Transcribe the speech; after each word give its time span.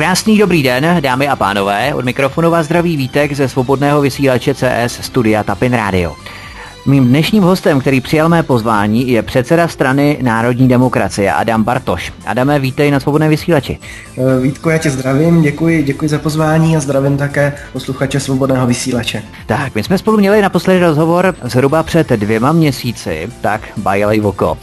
Krásný 0.00 0.38
dobrý 0.38 0.62
den, 0.62 0.96
dámy 1.00 1.28
a 1.28 1.36
pánové, 1.36 1.94
od 1.94 2.04
mikrofonu 2.04 2.50
vás 2.50 2.66
zdraví 2.66 2.96
Vítek 2.96 3.32
ze 3.32 3.48
svobodného 3.48 4.00
vysílače 4.00 4.54
CS 4.54 5.00
Studia 5.00 5.44
Tapin 5.44 5.72
Radio. 5.72 6.16
Mým 6.86 7.08
dnešním 7.08 7.42
hostem, 7.42 7.80
který 7.80 8.00
přijal 8.00 8.28
mé 8.28 8.42
pozvání, 8.42 9.08
je 9.08 9.22
předseda 9.22 9.68
strany 9.68 10.18
Národní 10.22 10.68
demokracie 10.68 11.32
Adam 11.32 11.64
Bartoš. 11.64 12.12
Adame, 12.26 12.58
vítej 12.58 12.90
na 12.90 13.00
svobodné 13.00 13.28
vysílači. 13.28 13.78
Eh, 14.18 14.40
Vítko, 14.40 14.70
já 14.70 14.78
tě 14.78 14.90
zdravím, 14.90 15.42
děkuji, 15.42 15.82
děkuji 15.82 16.08
za 16.08 16.18
pozvání 16.18 16.76
a 16.76 16.80
zdravím 16.80 17.16
také 17.16 17.52
posluchače 17.72 18.20
svobodného 18.20 18.66
vysílače. 18.66 19.22
Tak, 19.46 19.74
my 19.74 19.82
jsme 19.82 19.98
spolu 19.98 20.18
měli 20.18 20.42
naposledy 20.42 20.80
rozhovor 20.80 21.34
zhruba 21.42 21.82
před 21.82 22.08
dvěma 22.08 22.52
měsíci, 22.52 23.28
tak 23.40 23.60
bajeli 23.76 24.20
oko. 24.20 24.58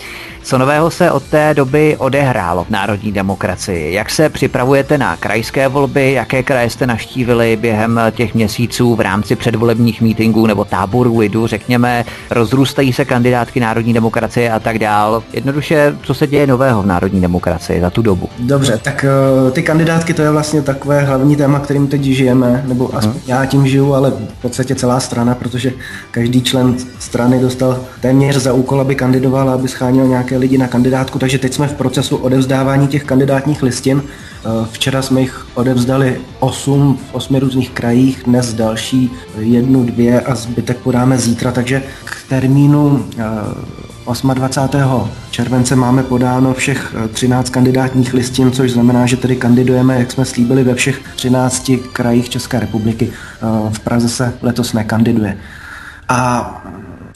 Co 0.47 0.57
nového 0.57 0.91
se 0.91 1.11
od 1.11 1.23
té 1.23 1.53
doby 1.53 1.95
odehrálo 1.97 2.63
v 2.63 2.69
národní 2.69 3.11
demokracii? 3.11 3.93
Jak 3.93 4.09
se 4.09 4.29
připravujete 4.29 4.97
na 4.97 5.17
krajské 5.17 5.67
volby? 5.67 6.13
Jaké 6.13 6.43
kraje 6.43 6.69
jste 6.69 6.87
naštívili 6.87 7.55
během 7.55 8.01
těch 8.11 8.33
měsíců 8.33 8.95
v 8.95 9.01
rámci 9.01 9.35
předvolebních 9.35 10.01
mítinků 10.01 10.45
nebo 10.45 10.65
táborů 10.65 11.17
lidu, 11.17 11.47
řekněme, 11.47 12.05
rozrůstají 12.29 12.93
se 12.93 13.05
kandidátky 13.05 13.59
národní 13.59 13.93
demokracie 13.93 14.51
a 14.51 14.59
tak 14.59 14.79
dál? 14.79 15.23
Jednoduše, 15.33 15.95
co 16.01 16.13
se 16.13 16.27
děje 16.27 16.47
nového 16.47 16.83
v 16.83 16.85
národní 16.85 17.21
demokracii 17.21 17.81
za 17.81 17.89
tu 17.89 18.01
dobu? 18.01 18.29
Dobře, 18.39 18.79
tak 18.83 19.05
uh, 19.45 19.51
ty 19.51 19.63
kandidátky 19.63 20.13
to 20.13 20.21
je 20.21 20.31
vlastně 20.31 20.61
takové 20.61 21.01
hlavní 21.01 21.35
téma, 21.35 21.59
kterým 21.59 21.87
teď 21.87 22.03
žijeme, 22.03 22.63
nebo 22.67 22.95
aspoň 22.95 23.13
hmm. 23.13 23.21
já 23.27 23.45
tím 23.45 23.67
žiju, 23.67 23.93
ale 23.93 24.11
v 24.11 24.41
podstatě 24.41 24.75
celá 24.75 24.99
strana, 24.99 25.35
protože 25.35 25.71
každý 26.11 26.41
člen 26.41 26.75
strany 26.99 27.39
dostal 27.39 27.79
téměř 28.01 28.35
za 28.35 28.53
úkol, 28.53 28.81
aby 28.81 28.95
kandidoval, 28.95 29.49
aby 29.49 29.67
schánil 29.67 30.07
nějaké 30.07 30.36
lidi 30.37 30.57
na 30.57 30.67
kandidátku, 30.67 31.19
takže 31.19 31.37
teď 31.37 31.53
jsme 31.53 31.67
v 31.67 31.73
procesu 31.73 32.17
odevzdávání 32.17 32.87
těch 32.87 33.03
kandidátních 33.03 33.63
listin. 33.63 34.03
Eh, 34.03 34.67
včera 34.71 35.01
jsme 35.01 35.21
jich 35.21 35.47
odevzdali 35.53 36.21
8 36.39 36.99
v 37.09 37.15
8 37.15 37.39
různých 37.39 37.69
krajích, 37.69 38.23
dnes 38.25 38.53
další 38.53 39.11
jednu, 39.37 39.83
dvě 39.83 40.21
a 40.21 40.35
zbytek 40.35 40.77
podáme 40.77 41.17
zítra, 41.17 41.51
takže 41.51 41.83
k 42.05 42.17
termínu 42.29 43.05
28. 44.33 45.07
Eh, 45.07 45.11
července 45.31 45.75
máme 45.75 46.03
podáno 46.03 46.53
všech 46.53 46.95
13 47.13 47.49
kandidátních 47.49 48.13
listin, 48.13 48.51
což 48.51 48.71
znamená, 48.71 49.05
že 49.05 49.17
tedy 49.17 49.35
kandidujeme, 49.35 49.99
jak 49.99 50.11
jsme 50.11 50.25
slíbili, 50.25 50.63
ve 50.63 50.75
všech 50.75 51.01
13 51.15 51.71
krajích 51.93 52.29
České 52.29 52.59
republiky. 52.59 53.11
Eh, 53.11 53.69
v 53.69 53.79
Praze 53.79 54.09
se 54.09 54.33
letos 54.41 54.73
nekandiduje. 54.73 55.37
A 56.09 56.63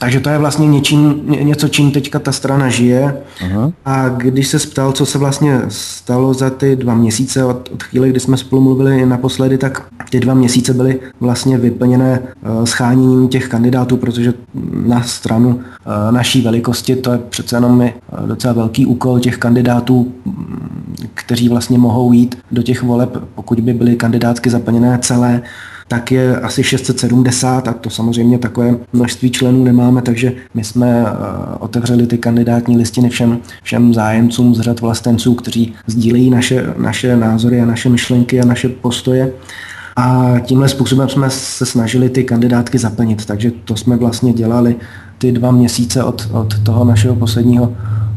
takže 0.02 0.20
to 0.20 0.30
je 0.30 0.38
vlastně 0.38 0.66
něčím, 0.66 1.22
něco, 1.26 1.68
čím 1.68 1.90
teďka 1.90 2.18
ta 2.18 2.32
strana 2.32 2.68
žije. 2.68 3.16
Aha. 3.44 3.72
A 3.84 4.08
když 4.08 4.48
se 4.48 4.58
ptal, 4.58 4.92
co 4.92 5.06
se 5.06 5.18
vlastně 5.18 5.60
stalo 5.68 6.34
za 6.34 6.50
ty 6.50 6.76
dva 6.76 6.94
měsíce 6.94 7.44
od, 7.44 7.70
od 7.72 7.82
chvíle, 7.82 8.08
kdy 8.08 8.20
jsme 8.20 8.36
spolu 8.36 8.62
mluvili 8.62 9.06
naposledy, 9.06 9.58
tak 9.58 9.86
ty 10.10 10.20
dva 10.20 10.34
měsíce 10.34 10.74
byly 10.74 11.00
vlastně 11.20 11.58
vyplněné 11.58 12.20
uh, 12.20 12.64
scháněním 12.64 13.28
těch 13.28 13.48
kandidátů, 13.48 13.96
protože 13.96 14.34
na 14.86 15.02
stranu 15.02 15.48
uh, 15.48 15.62
naší 16.10 16.42
velikosti 16.42 16.96
to 16.96 17.12
je 17.12 17.18
přece 17.18 17.56
jenom 17.56 17.80
uh, 17.80 18.26
docela 18.26 18.52
velký 18.52 18.86
úkol 18.86 19.20
těch 19.20 19.38
kandidátů, 19.38 20.12
kteří 21.14 21.48
vlastně 21.48 21.78
mohou 21.78 22.12
jít 22.12 22.38
do 22.52 22.62
těch 22.62 22.82
voleb, 22.82 23.16
pokud 23.34 23.60
by 23.60 23.72
byly 23.72 23.96
kandidátky 23.96 24.50
zaplněné 24.50 24.98
celé, 25.02 25.42
tak 25.92 26.12
je 26.12 26.40
asi 26.40 26.62
670 26.62 27.68
a 27.68 27.72
to 27.72 27.90
samozřejmě 27.90 28.38
takové 28.38 28.74
množství 28.92 29.30
členů 29.30 29.64
nemáme, 29.64 30.02
takže 30.02 30.32
my 30.54 30.64
jsme 30.64 31.04
eh, 31.06 31.14
otevřeli 31.58 32.06
ty 32.06 32.18
kandidátní 32.18 32.76
listiny 32.76 33.08
všem, 33.08 33.38
všem 33.62 33.94
zájemcům 33.94 34.54
z 34.54 34.60
řad 34.60 34.80
vlastenců, 34.80 35.34
kteří 35.34 35.74
sdílejí 35.86 36.30
naše, 36.30 36.74
naše 36.76 37.16
názory 37.16 37.60
a 37.60 37.66
naše 37.66 37.88
myšlenky 37.88 38.40
a 38.40 38.44
naše 38.44 38.68
postoje. 38.68 39.32
A 39.96 40.34
tímhle 40.44 40.68
způsobem 40.68 41.08
jsme 41.08 41.30
se 41.30 41.66
snažili 41.66 42.08
ty 42.08 42.24
kandidátky 42.24 42.78
zaplnit, 42.78 43.24
takže 43.24 43.52
to 43.64 43.76
jsme 43.76 43.96
vlastně 43.96 44.32
dělali 44.32 44.76
ty 45.18 45.32
dva 45.32 45.50
měsíce 45.50 46.04
od, 46.04 46.28
od 46.32 46.58
toho 46.58 46.84
našeho 46.84 47.16
posledního 47.16 47.72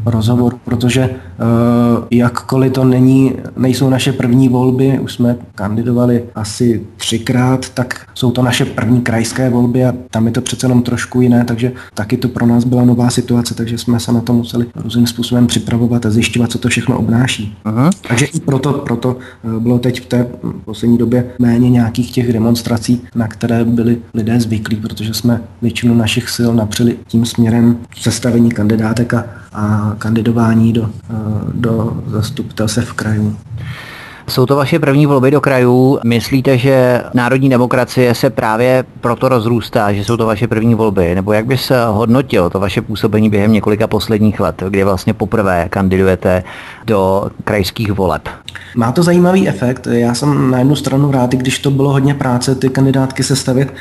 rozhovoru, 0.06 0.60
protože 0.64 1.10
uh, 1.10 2.04
jakkoliv 2.10 2.72
to 2.72 2.84
není, 2.84 3.32
nejsou 3.56 3.90
naše 3.90 4.12
první 4.12 4.48
volby, 4.48 4.98
už 4.98 5.12
jsme 5.12 5.36
kandidovali 5.54 6.24
asi 6.34 6.86
třikrát, 6.96 7.68
tak 7.68 8.06
jsou 8.14 8.30
to 8.30 8.42
naše 8.42 8.64
první 8.64 9.00
krajské 9.00 9.50
volby 9.50 9.84
a 9.84 9.94
tam 10.10 10.26
je 10.26 10.32
to 10.32 10.40
přece 10.40 10.64
jenom 10.64 10.82
trošku 10.82 11.20
jiné, 11.20 11.44
takže 11.44 11.72
taky 11.94 12.16
to 12.16 12.28
pro 12.28 12.46
nás 12.46 12.64
byla 12.64 12.84
nová 12.84 13.10
situace, 13.10 13.54
takže 13.54 13.78
jsme 13.78 14.00
se 14.00 14.12
na 14.12 14.20
to 14.20 14.32
museli 14.32 14.66
různým 14.74 15.06
způsobem 15.06 15.46
připravovat 15.46 16.06
a 16.06 16.10
zjišťovat, 16.10 16.50
co 16.50 16.58
to 16.58 16.68
všechno 16.68 16.98
obnáší. 16.98 17.56
Aha. 17.64 17.90
Takže 18.08 18.26
i 18.26 18.40
proto, 18.40 18.72
proto 18.72 19.16
eh, 19.44 19.60
bylo 19.60 19.78
teď 19.78 20.00
v 20.02 20.06
té 20.06 20.26
poslední 20.64 20.98
době 20.98 21.24
méně 21.38 21.70
nějakých 21.70 22.12
těch 22.12 22.32
demonstrací, 22.32 23.02
na 23.14 23.28
které 23.28 23.64
byli 23.64 23.98
lidé 24.14 24.40
zvyklí, 24.40 24.76
protože 24.76 25.14
jsme 25.14 25.40
většinu 25.62 25.94
našich 25.94 26.28
sil 26.36 26.50
napřeli 26.54 26.96
tím 27.06 27.26
směrem 27.26 27.78
sestavení 28.00 28.50
kandidátek 28.50 29.14
a, 29.14 29.24
a 29.56 29.94
kandidování 29.98 30.72
do, 30.72 30.90
eh, 31.10 31.14
do 31.52 32.02
zastupitelstv 32.06 32.92
krajů. 32.92 33.36
Jsou 34.28 34.46
to 34.46 34.56
vaše 34.56 34.78
první 34.78 35.06
volby 35.06 35.30
do 35.30 35.40
krajů. 35.40 35.98
Myslíte, 36.04 36.58
že 36.58 37.02
národní 37.14 37.48
demokracie 37.48 38.14
se 38.14 38.30
právě 38.30 38.84
proto 39.00 39.28
rozrůstá, 39.28 39.92
že 39.92 40.04
jsou 40.04 40.16
to 40.16 40.26
vaše 40.26 40.48
první 40.48 40.74
volby? 40.74 41.14
Nebo 41.14 41.32
jak 41.32 41.46
by 41.46 41.58
se 41.58 41.84
hodnotilo 41.86 42.50
to 42.50 42.60
vaše 42.60 42.82
působení 42.82 43.30
během 43.30 43.52
několika 43.52 43.86
posledních 43.86 44.40
let, 44.40 44.62
kdy 44.68 44.84
vlastně 44.84 45.14
poprvé 45.14 45.66
kandidujete 45.70 46.44
do 46.86 47.30
krajských 47.44 47.92
voleb? 47.92 48.28
Má 48.76 48.92
to 48.92 49.02
zajímavý 49.02 49.48
efekt. 49.48 49.86
Já 49.90 50.14
jsem 50.14 50.50
na 50.50 50.58
jednu 50.58 50.76
stranu 50.76 51.12
rád, 51.12 51.30
když 51.30 51.58
to 51.58 51.70
bylo 51.70 51.92
hodně 51.92 52.14
práce, 52.14 52.54
ty 52.54 52.68
kandidátky 52.68 53.22
sestavit 53.22 53.74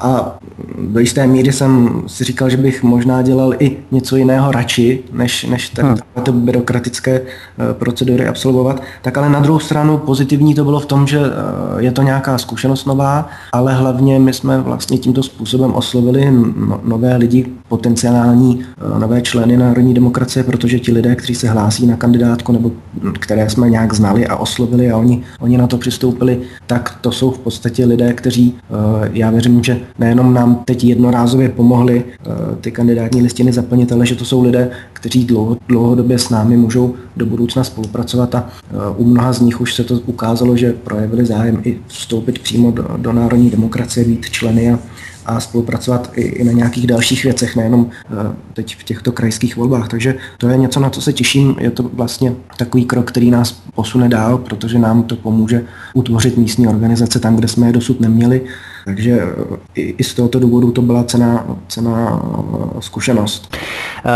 a 0.00 0.38
do 0.78 1.00
jisté 1.00 1.26
míry 1.26 1.52
jsem 1.52 2.02
si 2.06 2.24
říkal, 2.24 2.50
že 2.50 2.56
bych 2.56 2.82
možná 2.82 3.22
dělal 3.22 3.54
i 3.58 3.76
něco 3.90 4.16
jiného 4.16 4.52
radši, 4.52 5.02
než, 5.12 5.44
než 5.44 5.68
tak, 5.70 5.84
hmm. 5.84 5.96
ty 6.22 6.30
byrokratické 6.32 7.20
eh, 7.20 7.74
procedury 7.74 8.28
absolvovat. 8.28 8.82
Tak 9.02 9.18
ale 9.18 9.30
na 9.30 9.40
druhou 9.40 9.58
stranu 9.58 9.75
pozitivní 10.06 10.54
to 10.54 10.64
bylo 10.64 10.80
v 10.80 10.86
tom, 10.86 11.06
že 11.06 11.18
eh, 11.18 11.82
je 11.82 11.92
to 11.92 12.02
nějaká 12.02 12.38
zkušenost 12.38 12.84
nová, 12.84 13.28
ale 13.52 13.74
hlavně 13.74 14.18
my 14.18 14.32
jsme 14.32 14.60
vlastně 14.60 14.98
tímto 14.98 15.22
způsobem 15.22 15.74
oslovili 15.74 16.30
no, 16.30 16.80
nové 16.84 17.16
lidi, 17.16 17.46
potenciální 17.68 18.60
eh, 18.60 18.98
nové 18.98 19.22
členy 19.22 19.56
národní 19.56 19.94
demokracie, 19.94 20.42
protože 20.42 20.78
ti 20.78 20.92
lidé, 20.92 21.14
kteří 21.14 21.34
se 21.34 21.48
hlásí 21.48 21.86
na 21.86 21.96
kandidátku 21.96 22.52
nebo 22.52 22.70
které 23.20 23.50
jsme 23.50 23.70
nějak 23.70 23.94
znali 23.94 24.26
a 24.26 24.36
oslovili 24.36 24.90
a 24.90 24.96
oni, 24.96 25.22
oni 25.40 25.58
na 25.58 25.66
to 25.66 25.78
přistoupili, 25.78 26.40
tak 26.66 26.98
to 27.00 27.12
jsou 27.12 27.30
v 27.30 27.38
podstatě 27.38 27.84
lidé, 27.84 28.12
kteří, 28.12 28.54
eh, 28.70 29.10
já 29.12 29.30
věřím, 29.30 29.64
že 29.64 29.80
nejenom 29.98 30.34
nám 30.34 30.62
teď 30.64 30.84
jednorázově 30.84 31.48
pomohli 31.48 32.04
ty 32.60 32.70
kandidátní 32.70 33.22
listiny 33.22 33.52
zaplnit, 33.52 33.92
ale 33.92 34.06
že 34.06 34.14
to 34.14 34.24
jsou 34.24 34.42
lidé, 34.42 34.70
kteří 35.06 35.24
dlouho, 35.24 35.56
dlouhodobě 35.68 36.18
s 36.18 36.30
námi 36.30 36.56
můžou 36.56 36.94
do 37.16 37.26
budoucna 37.26 37.64
spolupracovat 37.64 38.34
a 38.34 38.48
eh, 38.48 38.74
u 38.96 39.04
mnoha 39.04 39.32
z 39.32 39.40
nich 39.40 39.60
už 39.60 39.74
se 39.74 39.84
to 39.84 39.94
ukázalo, 40.06 40.56
že 40.56 40.72
projevili 40.72 41.26
zájem 41.26 41.60
i 41.64 41.78
vstoupit 41.86 42.38
přímo 42.38 42.70
do, 42.70 42.88
do 42.96 43.12
národní 43.12 43.50
demokracie, 43.50 44.06
být 44.06 44.30
členy 44.30 44.72
a 44.72 44.78
a 45.26 45.40
spolupracovat 45.40 46.10
i, 46.14 46.20
i 46.20 46.44
na 46.44 46.52
nějakých 46.52 46.86
dalších 46.86 47.24
věcech, 47.24 47.56
nejenom 47.56 47.90
eh, 47.90 48.36
teď 48.52 48.76
v 48.76 48.84
těchto 48.84 49.12
krajských 49.12 49.56
volbách. 49.56 49.88
Takže 49.88 50.14
to 50.38 50.48
je 50.48 50.56
něco, 50.56 50.80
na 50.80 50.90
co 50.90 51.02
se 51.02 51.12
těším. 51.12 51.56
Je 51.60 51.70
to 51.70 51.82
vlastně 51.82 52.34
takový 52.56 52.84
krok, 52.84 53.08
který 53.08 53.30
nás 53.30 53.62
posune 53.74 54.08
dál, 54.08 54.38
protože 54.38 54.78
nám 54.78 55.02
to 55.02 55.16
pomůže 55.16 55.62
utvořit 55.94 56.36
místní 56.36 56.68
organizace 56.68 57.18
tam, 57.18 57.36
kde 57.36 57.48
jsme 57.48 57.66
je 57.66 57.72
dosud 57.72 58.00
neměli. 58.00 58.40
Takže 58.86 59.20
i, 59.74 59.94
i 59.98 60.04
z 60.04 60.14
tohoto 60.14 60.38
důvodu 60.38 60.72
to 60.72 60.82
byla 60.82 61.04
cena, 61.04 61.44
cena 61.68 62.22
eh, 62.22 62.80
zkušenost. 62.80 63.56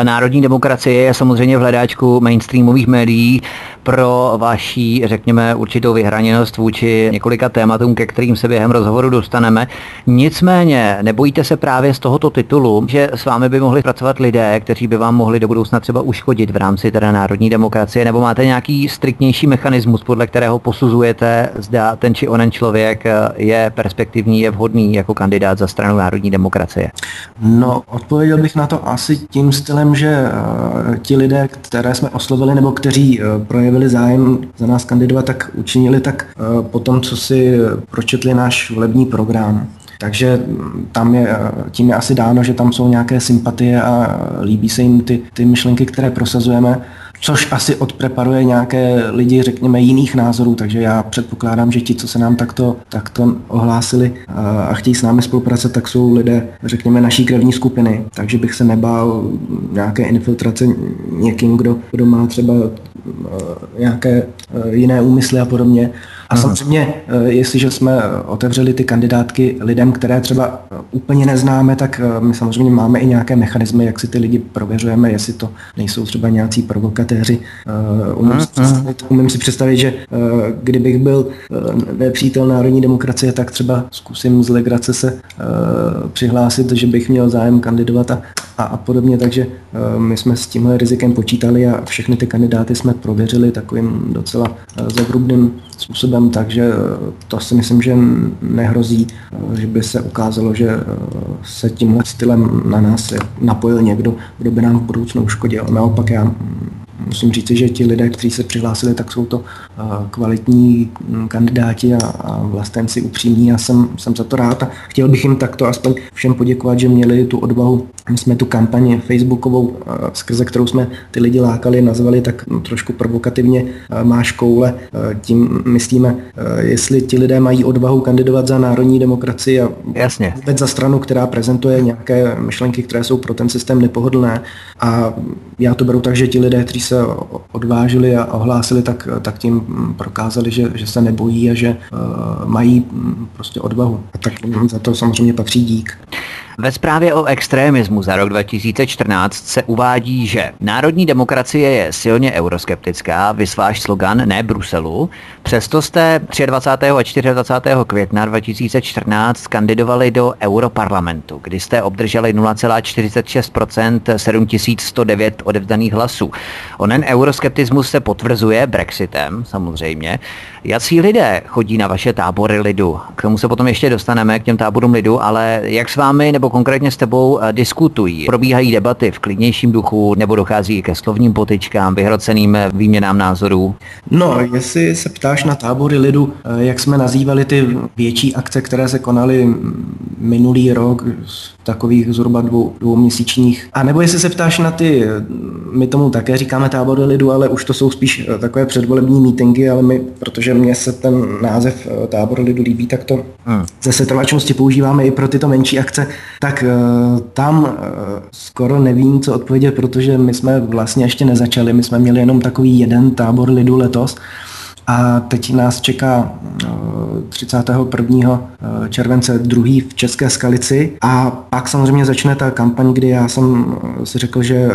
Národní 0.03 0.42
demokracie 0.42 1.03
je 1.03 1.14
samozřejmě 1.14 1.56
v 1.58 1.60
hledáčku 1.60 2.20
mainstreamových 2.20 2.86
médií 2.86 3.42
pro 3.82 4.34
vaší, 4.36 5.03
řekněme, 5.04 5.54
určitou 5.54 5.92
vyhraněnost 5.92 6.56
vůči 6.56 7.08
několika 7.12 7.49
tématům, 7.49 7.94
ke 7.94 8.06
kterým 8.06 8.37
se 8.37 8.49
během 8.49 8.70
rozhovoru 8.70 9.11
dostaneme. 9.11 9.69
Nicméně, 10.06 10.99
nebojíte 11.02 11.44
se 11.44 11.56
právě 11.56 11.94
z 11.94 11.99
tohoto 11.99 12.31
titulu, 12.31 12.87
že 12.88 13.11
s 13.12 13.25
vámi 13.25 13.49
by 13.49 13.61
mohli 13.61 13.82
pracovat 13.82 14.19
lidé, 14.19 14.61
kteří 14.61 14.87
by 14.87 14.96
vám 14.96 15.14
mohli 15.14 15.40
do 15.40 15.49
budoucna 15.49 15.81
třeba 15.81 16.02
uškodit 16.02 16.50
v 16.50 16.56
rámci 16.56 16.90
teda 16.90 17.12
národní 17.12 17.50
demokracie, 17.50 18.05
nebo 18.05 18.20
máte 18.20 18.44
nějaký 18.44 18.88
striktnější 18.88 19.46
mechanismus, 19.46 20.05
podle 20.05 20.26
kterého 20.26 20.58
posuzujete, 20.58 21.50
zda 21.55 21.96
ten 21.96 22.14
či 22.14 22.28
onen 22.28 22.50
člověk 22.50 23.05
je 23.37 23.72
perspektivní, 23.75 24.40
je 24.40 24.50
vhodný 24.50 24.59
jako 24.74 25.14
kandidát 25.14 25.58
za 25.58 25.66
stranu 25.66 25.96
národní 25.96 26.30
demokracie? 26.30 26.90
No, 27.40 27.82
odpověděl 27.86 28.38
bych 28.38 28.56
na 28.56 28.66
to 28.66 28.88
asi 28.88 29.16
tím 29.16 29.52
stylem, 29.52 29.94
že 29.94 30.24
uh, 30.88 30.96
ti 30.96 31.16
lidé, 31.16 31.48
které 31.48 31.94
jsme 31.94 32.10
oslovili 32.10 32.54
nebo 32.54 32.72
kteří 32.72 33.20
uh, 33.20 33.44
projevili 33.44 33.88
zájem 33.88 34.38
za 34.56 34.66
nás 34.66 34.84
kandidovat, 34.84 35.24
tak 35.24 35.50
učinili 35.54 36.00
tak 36.00 36.26
eh, 36.30 36.62
po 36.62 36.78
tom, 36.78 37.00
co 37.00 37.16
si 37.16 37.58
pročetli 37.90 38.34
náš 38.34 38.70
volební 38.70 39.06
program. 39.06 39.66
Takže 39.98 40.36
mm, 40.36 40.88
tam 40.92 41.14
je, 41.14 41.36
tím 41.70 41.88
je 41.88 41.94
asi 41.94 42.14
dáno, 42.14 42.42
že 42.42 42.54
tam 42.54 42.72
jsou 42.72 42.88
nějaké 42.88 43.20
sympatie 43.20 43.82
a 43.82 44.20
líbí 44.42 44.68
se 44.68 44.82
jim 44.82 45.00
ty, 45.00 45.20
ty 45.34 45.44
myšlenky, 45.44 45.86
které 45.86 46.10
prosazujeme. 46.10 46.80
Což 47.20 47.52
asi 47.52 47.76
odpreparuje 47.76 48.44
nějaké 48.44 49.11
lidi, 49.11 49.43
řekněme, 49.43 49.81
jiných 49.81 50.14
názorů, 50.14 50.55
takže 50.55 50.81
já 50.81 51.02
předpokládám, 51.02 51.72
že 51.72 51.81
ti, 51.81 51.94
co 51.94 52.08
se 52.08 52.19
nám 52.19 52.37
takto, 52.37 52.76
takto 52.88 53.37
ohlásili 53.49 54.12
a 54.69 54.75
chtějí 54.75 54.94
s 54.94 55.02
námi 55.02 55.22
spolupracovat, 55.22 55.72
tak 55.72 55.88
jsou 55.88 56.14
lidé, 56.14 56.49
řekněme, 56.64 57.00
naší 57.00 57.25
krevní 57.25 57.52
skupiny, 57.52 58.05
takže 58.14 58.38
bych 58.38 58.55
se 58.55 58.64
nebál 58.64 59.31
nějaké 59.72 60.02
infiltrace 60.02 60.67
někým, 61.11 61.56
kdo, 61.56 61.76
kdo 61.90 62.06
má 62.06 62.26
třeba 62.26 62.55
nějaké 63.78 64.22
jiné 64.70 65.02
úmysly 65.02 65.40
a 65.40 65.44
podobně. 65.44 65.90
A 66.31 66.37
samozřejmě, 66.37 66.94
eh, 67.09 67.25
jestliže 67.25 67.71
jsme 67.71 68.03
otevřeli 68.27 68.73
ty 68.73 68.85
kandidátky 68.85 69.56
lidem, 69.61 69.93
které 69.93 70.21
třeba 70.21 70.65
eh, 70.73 70.77
úplně 70.91 71.27
neznáme, 71.27 71.77
tak 71.77 72.00
eh, 72.05 72.21
my 72.21 72.35
samozřejmě 72.35 72.71
máme 72.71 72.99
i 72.99 73.06
nějaké 73.06 73.37
mechanismy, 73.37 73.85
jak 73.85 74.00
si 74.00 74.09
ty 74.09 74.19
lidi 74.19 74.38
prověřujeme, 74.38 75.12
jestli 75.12 75.32
to 75.32 75.50
nejsou 75.77 76.05
třeba 76.05 76.29
nějací 76.29 76.62
provokatéři. 76.62 77.38
Umím, 78.15 78.41
si 78.41 78.47
představit, 78.47 79.05
umím 79.09 79.31
si 79.31 79.38
představit, 79.38 79.77
že 79.77 79.94
kdybych 80.62 80.99
byl 80.99 81.27
nepřítel 81.99 82.47
národní 82.49 82.81
demokracie, 82.81 83.32
tak 83.32 83.50
třeba 83.50 83.85
zkusím 83.91 84.44
z 84.44 84.49
legrace 84.49 84.94
se 84.94 85.19
přihlásit, 86.12 86.73
že 86.73 86.87
bych 86.87 87.09
měl 87.09 87.29
zájem 87.29 87.61
kandidovat 87.61 88.11
a, 88.11 88.23
a, 88.60 88.62
a 88.62 88.76
podobně. 88.76 89.18
Takže 89.18 89.46
my 89.98 90.16
jsme 90.16 90.36
s 90.36 90.46
tímhle 90.46 90.78
rizikem 90.78 91.12
počítali 91.12 91.66
a 91.66 91.84
všechny 91.84 92.16
ty 92.16 92.26
kandidáty 92.26 92.74
jsme 92.74 92.94
prověřili 92.94 93.50
takovým 93.50 94.06
docela 94.12 94.56
zagrubným 94.94 95.52
způsobem, 95.80 96.30
takže 96.30 96.62
eh, 96.62 97.12
to 97.28 97.40
si 97.40 97.54
myslím, 97.54 97.82
že 97.82 97.96
nehrozí, 98.42 99.06
eh, 99.32 99.60
že 99.60 99.66
by 99.66 99.82
se 99.82 100.00
ukázalo, 100.00 100.54
že 100.54 100.68
eh, 100.68 100.84
se 101.42 101.70
tímhle 101.70 102.04
stylem 102.06 102.62
na 102.70 102.80
nás 102.80 103.12
napojil 103.40 103.82
někdo, 103.82 104.14
kdo 104.38 104.50
by 104.50 104.62
nám 104.62 104.78
v 104.78 104.82
budoucnu 104.82 105.22
uškodil. 105.22 105.66
Naopak 105.70 106.10
já 106.10 106.34
musím 107.06 107.32
říct, 107.32 107.50
že 107.50 107.68
ti 107.68 107.86
lidé, 107.86 108.08
kteří 108.08 108.30
se 108.30 108.42
přihlásili, 108.42 108.94
tak 108.94 109.12
jsou 109.12 109.26
to 109.26 109.44
kvalitní 110.10 110.90
hm, 111.08 111.28
kandidáti 111.28 111.94
a, 111.94 112.06
a 112.06 112.42
vlastenci 112.42 113.02
upřímní 113.02 113.52
a 113.52 113.58
jsem, 113.58 113.88
jsem 113.96 114.16
za 114.16 114.24
to 114.24 114.36
rád 114.36 114.62
a 114.62 114.68
chtěl 114.88 115.08
bych 115.08 115.24
jim 115.24 115.36
takto 115.36 115.66
aspoň 115.66 115.94
všem 116.14 116.34
poděkovat, 116.34 116.80
že 116.80 116.88
měli 116.88 117.24
tu 117.24 117.38
odvahu. 117.38 117.86
My 118.10 118.18
jsme 118.18 118.36
tu 118.36 118.46
kampaně 118.46 119.00
facebookovou, 119.00 119.76
skrze 120.12 120.44
kterou 120.44 120.66
jsme 120.66 120.88
ty 121.10 121.20
lidi 121.20 121.40
lákali, 121.40 121.82
nazvali 121.82 122.20
tak 122.20 122.46
no, 122.46 122.60
trošku 122.60 122.92
provokativně 122.92 123.64
máš 124.02 124.32
koule. 124.32 124.74
Tím 125.20 125.62
myslíme, 125.66 126.16
jestli 126.58 127.02
ti 127.02 127.18
lidé 127.18 127.40
mají 127.40 127.64
odvahu 127.64 128.00
kandidovat 128.00 128.46
za 128.46 128.58
národní 128.58 128.98
demokracii 128.98 129.60
a 129.60 129.68
Jasně. 129.94 130.32
vůbec 130.36 130.58
za 130.58 130.66
stranu, 130.66 130.98
která 130.98 131.26
prezentuje 131.26 131.80
nějaké 131.80 132.36
myšlenky, 132.38 132.82
které 132.82 133.04
jsou 133.04 133.16
pro 133.16 133.34
ten 133.34 133.48
systém 133.48 133.80
nepohodlné. 133.80 134.42
A 134.80 135.14
já 135.58 135.74
to 135.74 135.84
beru 135.84 136.00
tak, 136.00 136.16
že 136.16 136.28
ti 136.28 136.40
lidé, 136.40 136.64
kteří 136.64 136.80
se 136.80 136.96
odvážili 137.52 138.16
a 138.16 138.24
ohlásili, 138.24 138.82
tak, 138.82 139.08
tak 139.22 139.38
tím 139.38 139.62
prokázali, 139.96 140.50
že, 140.50 140.70
že 140.74 140.86
se 140.86 141.00
nebojí 141.00 141.50
a 141.50 141.54
že 141.54 141.76
mají 142.44 142.86
prostě 143.32 143.60
odvahu. 143.60 144.00
A 144.14 144.18
tak 144.18 144.32
za 144.70 144.78
to 144.78 144.94
samozřejmě 144.94 145.32
patří 145.32 145.64
dík. 145.64 145.98
Ve 146.60 146.72
zprávě 146.72 147.14
o 147.14 147.24
extremismu 147.24 148.02
za 148.02 148.16
rok 148.16 148.28
2014 148.28 149.34
se 149.34 149.62
uvádí, 149.62 150.26
že 150.26 150.52
národní 150.60 151.06
demokracie 151.06 151.70
je 151.70 151.92
silně 151.92 152.32
euroskeptická, 152.32 153.32
vysváš 153.32 153.80
slogan 153.80 154.28
ne 154.28 154.42
Bruselu. 154.42 155.10
Přesto 155.42 155.82
jste 155.82 156.20
23. 156.46 157.28
a 157.28 157.32
24. 157.32 157.74
května 157.86 158.24
2014 158.24 159.46
kandidovali 159.46 160.10
do 160.10 160.34
Europarlamentu, 160.40 161.40
kdy 161.42 161.60
jste 161.60 161.82
obdrželi 161.82 162.34
0,46% 162.34 164.16
7109 164.16 165.42
odevzdaných 165.44 165.92
hlasů. 165.92 166.30
Onen 166.78 167.04
euroskeptismus 167.06 167.90
se 167.90 168.00
potvrzuje 168.00 168.66
Brexitem, 168.66 169.44
samozřejmě. 169.44 170.18
Jací 170.64 171.00
lidé 171.00 171.42
chodí 171.46 171.78
na 171.78 171.86
vaše 171.86 172.12
tábory 172.12 172.60
lidu? 172.60 173.00
K 173.14 173.22
tomu 173.22 173.38
se 173.38 173.48
potom 173.48 173.68
ještě 173.68 173.90
dostaneme, 173.90 174.38
k 174.38 174.44
těm 174.44 174.56
táborům 174.56 174.92
lidu, 174.92 175.22
ale 175.22 175.60
jak 175.64 175.88
s 175.88 175.96
vámi 175.96 176.32
nebo 176.32 176.50
konkrétně 176.50 176.91
s 176.91 176.97
tebou 176.97 177.38
eh, 177.43 177.52
diskutují? 177.52 178.26
Probíhají 178.26 178.73
debaty 178.73 179.11
v 179.11 179.19
klidnějším 179.19 179.73
duchu 179.73 180.14
nebo 180.14 180.37
dochází 180.37 180.82
ke 180.82 180.94
slovním 180.94 181.32
potyčkám, 181.32 181.94
vyhroceným 181.94 182.56
eh, 182.56 182.70
výměnám 182.75 183.19
názorů? 183.19 183.75
No, 184.11 184.38
jestli 184.55 184.97
se 184.97 185.08
ptáš 185.08 185.44
na 185.44 185.55
tábory 185.55 185.99
lidu, 185.99 186.32
eh, 186.44 186.64
jak 186.64 186.81
jsme 186.81 186.99
nazývali 186.99 187.44
ty 187.44 187.67
větší 187.97 188.35
akce, 188.35 188.61
které 188.62 188.88
se 188.88 188.99
konaly 188.99 189.55
minulý 190.19 190.73
rok, 190.73 191.05
takových 191.64 192.14
zhruba 192.14 192.41
dvou, 192.41 192.75
dvouměsíčních. 192.81 193.69
A 193.73 193.82
nebo 193.82 194.00
jestli 194.00 194.19
se 194.19 194.29
ptáš 194.29 194.58
na 194.58 194.70
ty, 194.70 195.05
my 195.73 195.87
tomu 195.87 196.11
také 196.11 196.37
říkáme 196.37 196.69
tábory 196.69 197.05
lidu, 197.05 197.32
ale 197.32 197.49
už 197.49 197.64
to 197.64 197.75
jsou 197.75 197.91
spíš 197.91 198.29
takové 198.41 198.67
předvolební 198.67 199.20
mítingy, 199.20 199.69
ale 199.70 199.82
my, 199.82 200.00
protože 200.19 200.55
mně 200.55 200.75
se 200.75 200.93
ten 200.93 201.26
název 201.43 201.88
tábor 202.08 202.41
lidu 202.41 202.62
líbí, 202.62 202.87
tak 202.87 203.05
to 203.05 203.25
hmm. 203.44 203.64
ze 203.82 203.93
setrvačnosti 203.93 204.55
používáme 204.55 205.06
i 205.06 205.11
pro 205.11 205.29
tyto 205.29 205.49
menší 205.49 205.79
akce. 205.79 206.06
Tak 206.42 206.62
eh, 206.62 207.20
tam 207.32 207.66
eh, 207.66 207.82
skoro 208.32 208.78
nevím, 208.78 209.20
co 209.20 209.34
odpovědět, 209.34 209.75
protože 209.75 210.19
my 210.19 210.34
jsme 210.34 210.60
vlastně 210.60 211.04
ještě 211.04 211.25
nezačali. 211.25 211.72
My 211.72 211.82
jsme 211.82 211.98
měli 211.98 212.20
jenom 212.20 212.40
takový 212.40 212.78
jeden 212.78 213.10
tábor 213.10 213.50
lidu 213.50 213.76
letos. 213.76 214.16
A 214.87 215.20
teď 215.20 215.52
nás 215.52 215.81
čeká 215.81 216.32
31. 217.28 218.42
Eh, 218.84 218.88
července 218.88 219.38
druhý 219.38 219.81
v 219.81 219.94
České 219.94 220.31
Skalici 220.31 220.92
a 221.00 221.31
pak 221.31 221.69
samozřejmě 221.69 222.04
začne 222.04 222.37
ta 222.37 222.50
kampaň, 222.50 222.93
kdy 222.93 223.08
já 223.08 223.28
jsem 223.28 223.76
si 224.04 224.19
řekl, 224.19 224.43
že 224.43 224.69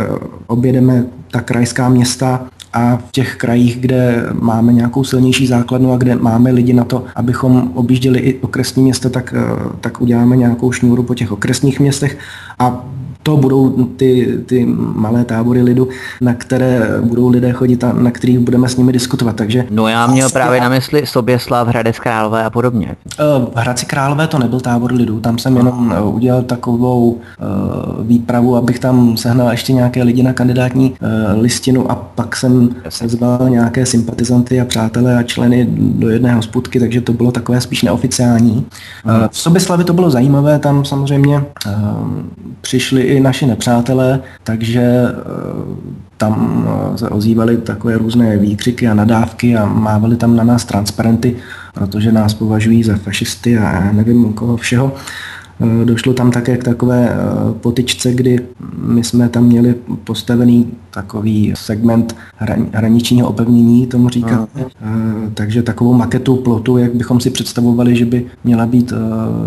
objedeme 0.48 1.06
ta 1.32 1.42
krajská 1.42 1.90
města 1.90 2.42
a 2.76 2.98
v 2.98 3.12
těch 3.12 3.36
krajích, 3.36 3.80
kde 3.80 4.26
máme 4.34 4.74
nějakou 4.74 5.04
silnější 5.04 5.48
základnu 5.48 5.92
a 5.92 5.98
kde 5.98 6.16
máme 6.16 6.52
lidi 6.52 6.74
na 6.74 6.84
to, 6.84 7.04
abychom 7.16 7.72
objížděli 7.74 8.20
i 8.20 8.40
okresní 8.40 8.84
města, 8.84 9.10
tak, 9.10 9.34
eh, 9.38 9.70
tak 9.82 10.02
uděláme 10.02 10.36
nějakou 10.36 10.72
šňůru 10.72 11.04
po 11.04 11.16
těch 11.16 11.32
okresních 11.32 11.80
městech. 11.80 12.18
A 12.60 12.86
to 13.26 13.38
budou 13.38 13.70
ty, 13.98 14.40
ty 14.46 14.66
malé 14.96 15.26
tábory 15.26 15.62
lidu, 15.62 15.90
na 16.22 16.34
které 16.34 16.88
budou 17.02 17.30
lidé 17.30 17.52
chodit 17.52 17.84
a 17.84 17.94
na 17.94 18.12
kterých 18.12 18.40
budeme 18.40 18.70
s 18.70 18.78
nimi 18.78 18.92
diskutovat. 18.92 19.36
Takže 19.36 19.66
no 19.70 19.88
já 19.88 20.08
měl 20.08 20.30
právě 20.30 20.62
na 20.62 20.70
mysli 20.70 21.06
Soběslav, 21.06 21.68
Hradec 21.68 22.00
Králové 22.00 22.44
a 22.44 22.50
podobně. 22.50 22.96
Eh, 23.20 23.24
v 23.54 23.56
Hradci 23.56 23.86
Králové 23.86 24.28
to 24.28 24.40
nebyl 24.40 24.60
tábor 24.60 24.94
lidu, 24.94 25.20
tam 25.20 25.38
jsem 25.38 25.58
jenom 25.58 25.94
eh, 25.98 26.02
udělal 26.02 26.42
takovou 26.42 27.10
uh, 27.10 27.18
výpravu, 28.08 28.56
abych 28.56 28.80
tam 28.80 29.18
sehnal 29.18 29.52
ještě 29.52 29.74
nějaké 29.74 30.04
lidi 30.04 30.24
na 30.24 30.34
kandidátní 30.34 30.96
listinu 31.36 31.92
a 31.92 31.96
pak 31.96 32.36
jsem 32.36 32.70
sezval 32.90 33.50
nějaké 33.50 33.86
sympatizanty 33.86 34.62
a 34.62 34.66
přátelé 34.66 35.18
a 35.18 35.24
členy 35.24 35.68
do 35.70 36.10
jedné 36.10 36.36
hospůdky, 36.36 36.80
takže 36.80 37.02
to 37.02 37.14
bylo 37.14 37.32
takové 37.32 37.62
spíš 37.62 37.84
neoficiální. 37.84 38.66
V 39.32 39.38
Soběslavě 39.38 39.86
to 39.86 39.94
bylo 39.94 40.10
zajímavé, 40.10 40.60
tam 40.60 40.86
samozřejmě 40.86 41.44
přišli 42.62 43.02
i 43.02 43.15
naši 43.20 43.46
nepřátelé, 43.46 44.22
takže 44.44 44.82
eh, 44.82 45.14
tam 46.18 46.68
eh, 46.68 46.98
se 46.98 47.10
ozývaly 47.10 47.58
takové 47.58 47.98
různé 47.98 48.38
výkřiky 48.38 48.88
a 48.88 48.94
nadávky 48.94 49.58
a 49.58 49.66
mávali 49.66 50.16
tam 50.16 50.36
na 50.36 50.44
nás 50.44 50.66
transparenty, 50.66 51.36
protože 51.74 52.12
nás 52.12 52.34
považují 52.34 52.84
za 52.84 52.96
fašisty 52.96 53.58
a 53.58 53.92
nevím 53.92 54.34
koho 54.34 54.58
všeho. 54.58 54.96
Eh, 55.62 55.86
došlo 55.86 56.14
tam 56.14 56.32
také 56.32 56.58
k 56.58 56.64
takové 56.64 57.10
eh, 57.10 57.16
potyčce, 57.62 58.14
kdy 58.14 58.40
my 58.78 59.04
jsme 59.04 59.30
tam 59.30 59.46
měli 59.46 59.76
postavený 60.04 60.68
takový 60.92 61.54
segment 61.56 62.16
hraničního 62.72 63.28
opevnění, 63.28 63.88
tomu 63.88 64.10
říkáme. 64.10 64.48
Uh, 64.56 64.72
takže 65.34 65.64
takovou 65.64 65.94
maketu 65.94 66.36
plotu, 66.36 66.78
jak 66.78 66.96
bychom 66.96 67.20
si 67.20 67.30
představovali, 67.30 67.96
že 67.96 68.06
by 68.06 68.26
měla 68.44 68.66
být 68.66 68.94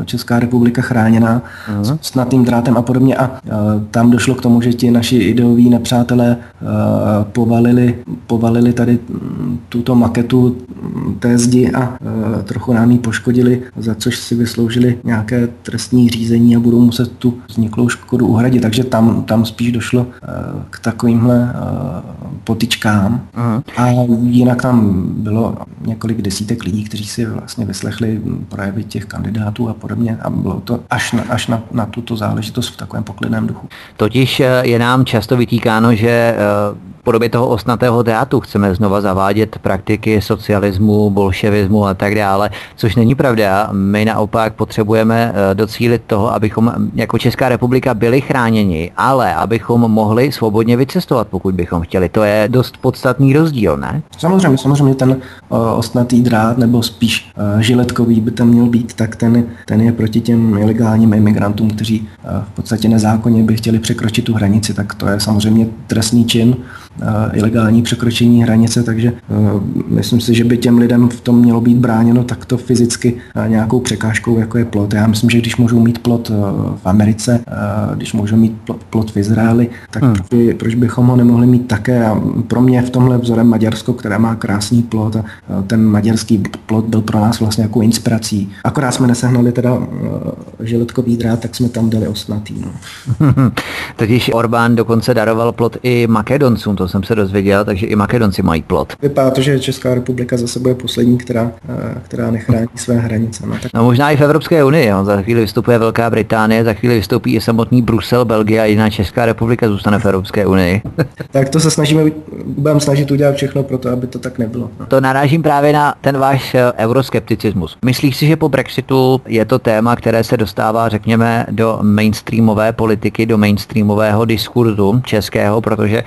Česká 0.05 0.39
republika 0.39 0.83
chráněná 0.83 1.43
s 1.83 1.99
snadným 2.01 2.45
drátem 2.45 2.77
a 2.77 2.83
podobně. 2.83 3.17
A 3.17 3.41
tam 3.91 4.11
došlo 4.11 4.35
k 4.35 4.43
tomu, 4.43 4.61
že 4.61 4.73
ti 4.73 4.91
naši 4.91 5.17
ideoví 5.17 5.71
nepřátelé 5.71 6.37
povalili, 7.23 7.95
povalili 8.27 8.73
tady 8.73 8.99
mm, 9.09 9.48
tuto 9.69 9.95
maketu 9.95 10.57
mm, 10.83 11.15
té 11.19 11.39
zdi 11.39 11.73
a 11.73 11.99
trochu 12.45 12.73
nám 12.73 12.91
ji 12.91 12.99
poškodili, 12.99 13.63
za 13.77 13.95
což 13.95 14.17
si 14.17 14.35
vysloužili 14.35 14.99
nějaké 15.05 15.49
trestní 15.63 16.09
řízení 16.09 16.57
a 16.57 16.61
budou 16.61 16.81
muset 16.81 17.13
tu 17.13 17.39
vzniklou 17.49 17.89
škodu 17.89 18.27
uhradit. 18.27 18.63
Takže 18.63 18.85
tam, 18.85 19.23
tam 19.23 19.45
spíš 19.45 19.73
došlo 19.73 20.07
eh, 20.23 20.27
k 20.71 20.79
takovýmhle 20.81 21.55
eh, 21.55 22.03
potičkám. 22.45 23.21
Uh-huh. 23.37 23.63
A 23.77 23.87
jinak 24.23 24.63
tam 24.63 25.05
bylo 25.09 25.57
několik 25.87 26.23
desítek 26.23 26.65
lidí, 26.65 26.85
kteří 26.85 27.05
si 27.05 27.25
vlastně 27.27 27.65
vyslechli 27.65 28.21
projevy 28.49 28.85
těch 28.85 29.05
kandidátů 29.05 29.69
a 29.69 29.75
podobně 29.75 30.19
a 30.23 30.31
bylo 30.31 30.61
to 30.61 30.81
až 30.91 31.13
na, 31.13 31.23
až 31.29 31.47
na, 31.47 31.63
na 31.73 31.87
tuto 31.87 32.17
záležitost 32.17 32.69
v 32.69 32.77
takovém 32.77 33.05
poklidném 33.05 33.47
duchu. 33.47 33.69
Totiž 33.97 34.43
je 34.63 34.79
nám 34.79 35.05
často 35.05 35.37
vytýkáno, 35.37 35.95
že 35.95 36.35
podobě 37.09 37.29
toho 37.29 37.49
osnatého 37.49 38.05
teatru 38.05 38.41
chceme 38.41 38.75
znova 38.75 39.01
zavádět 39.01 39.48
praktiky 39.57 40.21
socialismu, 40.21 41.11
bolševismu 41.11 41.87
a 41.87 41.95
tak 41.95 42.15
dále, 42.15 42.51
což 42.77 42.97
není 42.97 43.15
pravda. 43.15 43.69
My 43.73 44.05
naopak 44.05 44.55
potřebujeme 44.55 45.33
eh, 45.35 45.55
docílit 45.55 46.03
toho, 46.07 46.35
abychom 46.35 46.73
jako 46.95 47.19
Česká 47.19 47.49
republika 47.49 47.95
byli 47.95 48.21
chráněni, 48.21 48.91
ale 48.97 49.35
abychom 49.35 49.81
mohli 49.81 50.33
svobodně 50.33 50.77
vycestovat, 50.77 51.29
pokud 51.29 51.55
bychom 51.55 51.83
chtěli. 51.83 52.09
To 52.09 52.23
je 52.23 52.49
dost 52.49 52.77
podstatný 52.77 53.33
rozdíl, 53.33 53.77
ne? 53.77 54.03
Samozřejmě, 54.19 54.59
samozřejmě 54.59 54.95
ten 54.95 55.11
uh, 55.11 55.59
osnatý 55.59 56.23
drát, 56.23 56.59
nebo 56.59 56.83
spíš 56.83 57.33
uh, 57.55 57.61
žiletkový 57.61 58.21
by 58.21 58.31
tam 58.31 58.49
měl 58.49 58.67
být, 58.67 58.95
tak 58.95 59.17
ten, 59.17 59.45
ten 59.67 59.81
je 59.81 59.93
proti 59.93 60.21
těm 60.21 60.59
ilegálním 60.59 61.13
imigrantům, 61.13 61.71
kteří 61.71 62.09
v 62.43 62.51
podstatě 62.55 62.89
nezákonně 62.89 63.43
by 63.43 63.57
chtěli 63.57 63.79
překročit 63.79 64.25
tu 64.25 64.35
hranici, 64.35 64.75
tak 64.75 64.95
to 64.95 65.09
je 65.09 65.21
samozřejmě 65.21 65.67
trestný 65.87 66.25
čin 66.25 66.57
ilegální 67.33 67.83
překročení 67.83 68.43
hranice, 68.43 68.83
takže 68.83 69.13
myslím 69.89 70.21
si, 70.21 70.35
že 70.35 70.45
by 70.45 70.59
těm 70.59 70.79
lidem 70.79 71.09
v 71.09 71.21
tom 71.21 71.39
mělo 71.39 71.61
být 71.61 71.77
bráněno 71.77 72.25
takto 72.25 72.57
fyzicky 72.57 73.15
nějakou 73.47 73.81
překážkou, 73.81 74.39
jako 74.39 74.59
je 74.59 74.65
plot. 74.65 74.95
Já 74.95 75.07
myslím, 75.07 75.31
že 75.31 75.39
když 75.39 75.57
můžou 75.57 75.81
mít 75.81 75.99
plot 75.99 76.29
v 76.77 76.81
Americe, 76.85 77.41
když 77.95 78.13
můžou 78.13 78.37
mít 78.37 78.57
plot 78.91 79.11
v 79.11 79.17
Izraeli, 79.17 79.69
tak 79.91 80.03
hmm. 80.03 80.15
proč, 80.15 80.57
proč 80.57 80.75
bychom 80.75 81.07
ho 81.07 81.17
nemohli 81.17 81.47
mít 81.47 81.69
také? 81.69 82.07
A 82.07 82.21
pro 82.47 82.61
mě 82.61 82.83
v 82.83 82.91
tomhle 82.91 83.19
vzorem 83.19 83.47
Maďarsko, 83.47 83.93
které 83.93 84.19
má 84.19 84.35
krásný 84.35 84.83
plot 84.83 85.17
a 85.17 85.25
ten 85.67 85.85
maďarský 85.85 86.43
plot 86.67 86.85
byl 86.85 87.01
pro 87.01 87.21
nás 87.21 87.41
vlastně 87.41 87.63
jako 87.63 87.81
inspirací. 87.81 88.51
Akorát 88.65 88.93
jsme 88.93 89.07
nesehnali 89.07 89.53
teda 89.53 89.79
žiletkový 90.61 91.17
drát, 91.17 91.41
tak 91.41 91.55
jsme 91.55 91.69
tam 91.69 91.91
dali 91.91 92.09
osnatý. 92.09 92.55
No. 92.61 92.71
Totiž 93.97 94.31
Orbán 94.35 94.77
dokonce 94.77 95.15
daroval 95.15 95.53
plot 95.53 95.77
i 95.83 96.07
Makedoncům, 96.07 96.77
to 96.77 96.88
jsem 96.89 97.03
se 97.03 97.15
dozvěděl, 97.15 97.65
takže 97.65 97.87
i 97.87 97.97
Makedonci 97.97 98.43
mají 98.43 98.63
plot. 98.63 98.93
Vypadá 99.03 99.31
to, 99.31 99.41
že 99.41 99.61
Česká 99.61 99.95
republika 99.95 100.37
za 100.37 100.47
sebou 100.47 100.69
je 100.69 100.75
poslední, 100.75 101.19
která, 101.19 101.53
eh, 101.69 102.01
která 102.03 102.31
nechrání 102.31 102.67
své 102.75 102.95
hranice. 102.95 103.47
No, 103.47 103.57
tak... 103.63 103.73
no 103.75 103.85
možná 103.85 104.11
i 104.11 104.17
v 104.17 104.21
Evropské 104.21 104.65
unii, 104.65 104.87
jo. 104.87 105.05
za 105.05 105.23
chvíli 105.23 105.41
vystupuje 105.41 105.79
Velká 105.79 106.11
Británie, 106.11 106.65
za 106.65 106.73
chvíli 106.73 106.95
vystoupí 106.95 107.35
i 107.35 107.41
samotný 107.41 107.83
Brusel, 107.83 108.25
Belgie 108.25 108.61
a 108.61 108.65
jiná 108.65 108.91
Česká 108.91 109.27
republika 109.27 109.69
zůstane 109.69 109.99
v 109.99 110.05
Evropské 110.05 110.47
unii. 110.47 110.83
tak 111.31 111.49
to 111.49 111.61
se 111.61 111.71
snažíme, 111.71 112.03
budeme 112.47 112.81
snažit 112.81 113.11
udělat 113.11 113.35
všechno 113.35 113.63
pro 113.63 113.79
to, 113.79 113.91
aby 113.91 114.07
to 114.07 114.19
tak 114.19 114.39
nebylo. 114.39 114.71
No. 114.81 114.87
To 114.87 115.01
narážím 115.01 115.43
právě 115.43 115.73
na 115.73 115.95
ten 116.01 116.19
váš 116.19 116.55
eh, 116.55 116.73
euroskepticismus. 116.77 117.77
Myslíš 117.85 118.17
si, 118.17 118.27
že 118.27 118.37
po 118.37 118.49
Brexitu 118.49 119.21
je 119.27 119.45
to 119.45 119.59
téma, 119.59 119.97
které 119.97 120.25
se 120.25 120.37
dostává, 120.37 120.89
řekněme, 120.89 121.47
do 121.51 121.79
mainstreamové 121.83 122.73
politiky, 122.73 123.27
do 123.27 123.39
mainstreamového 123.39 124.25
diskurzu 124.25 125.01
českého, 125.05 125.61
protože 125.61 126.05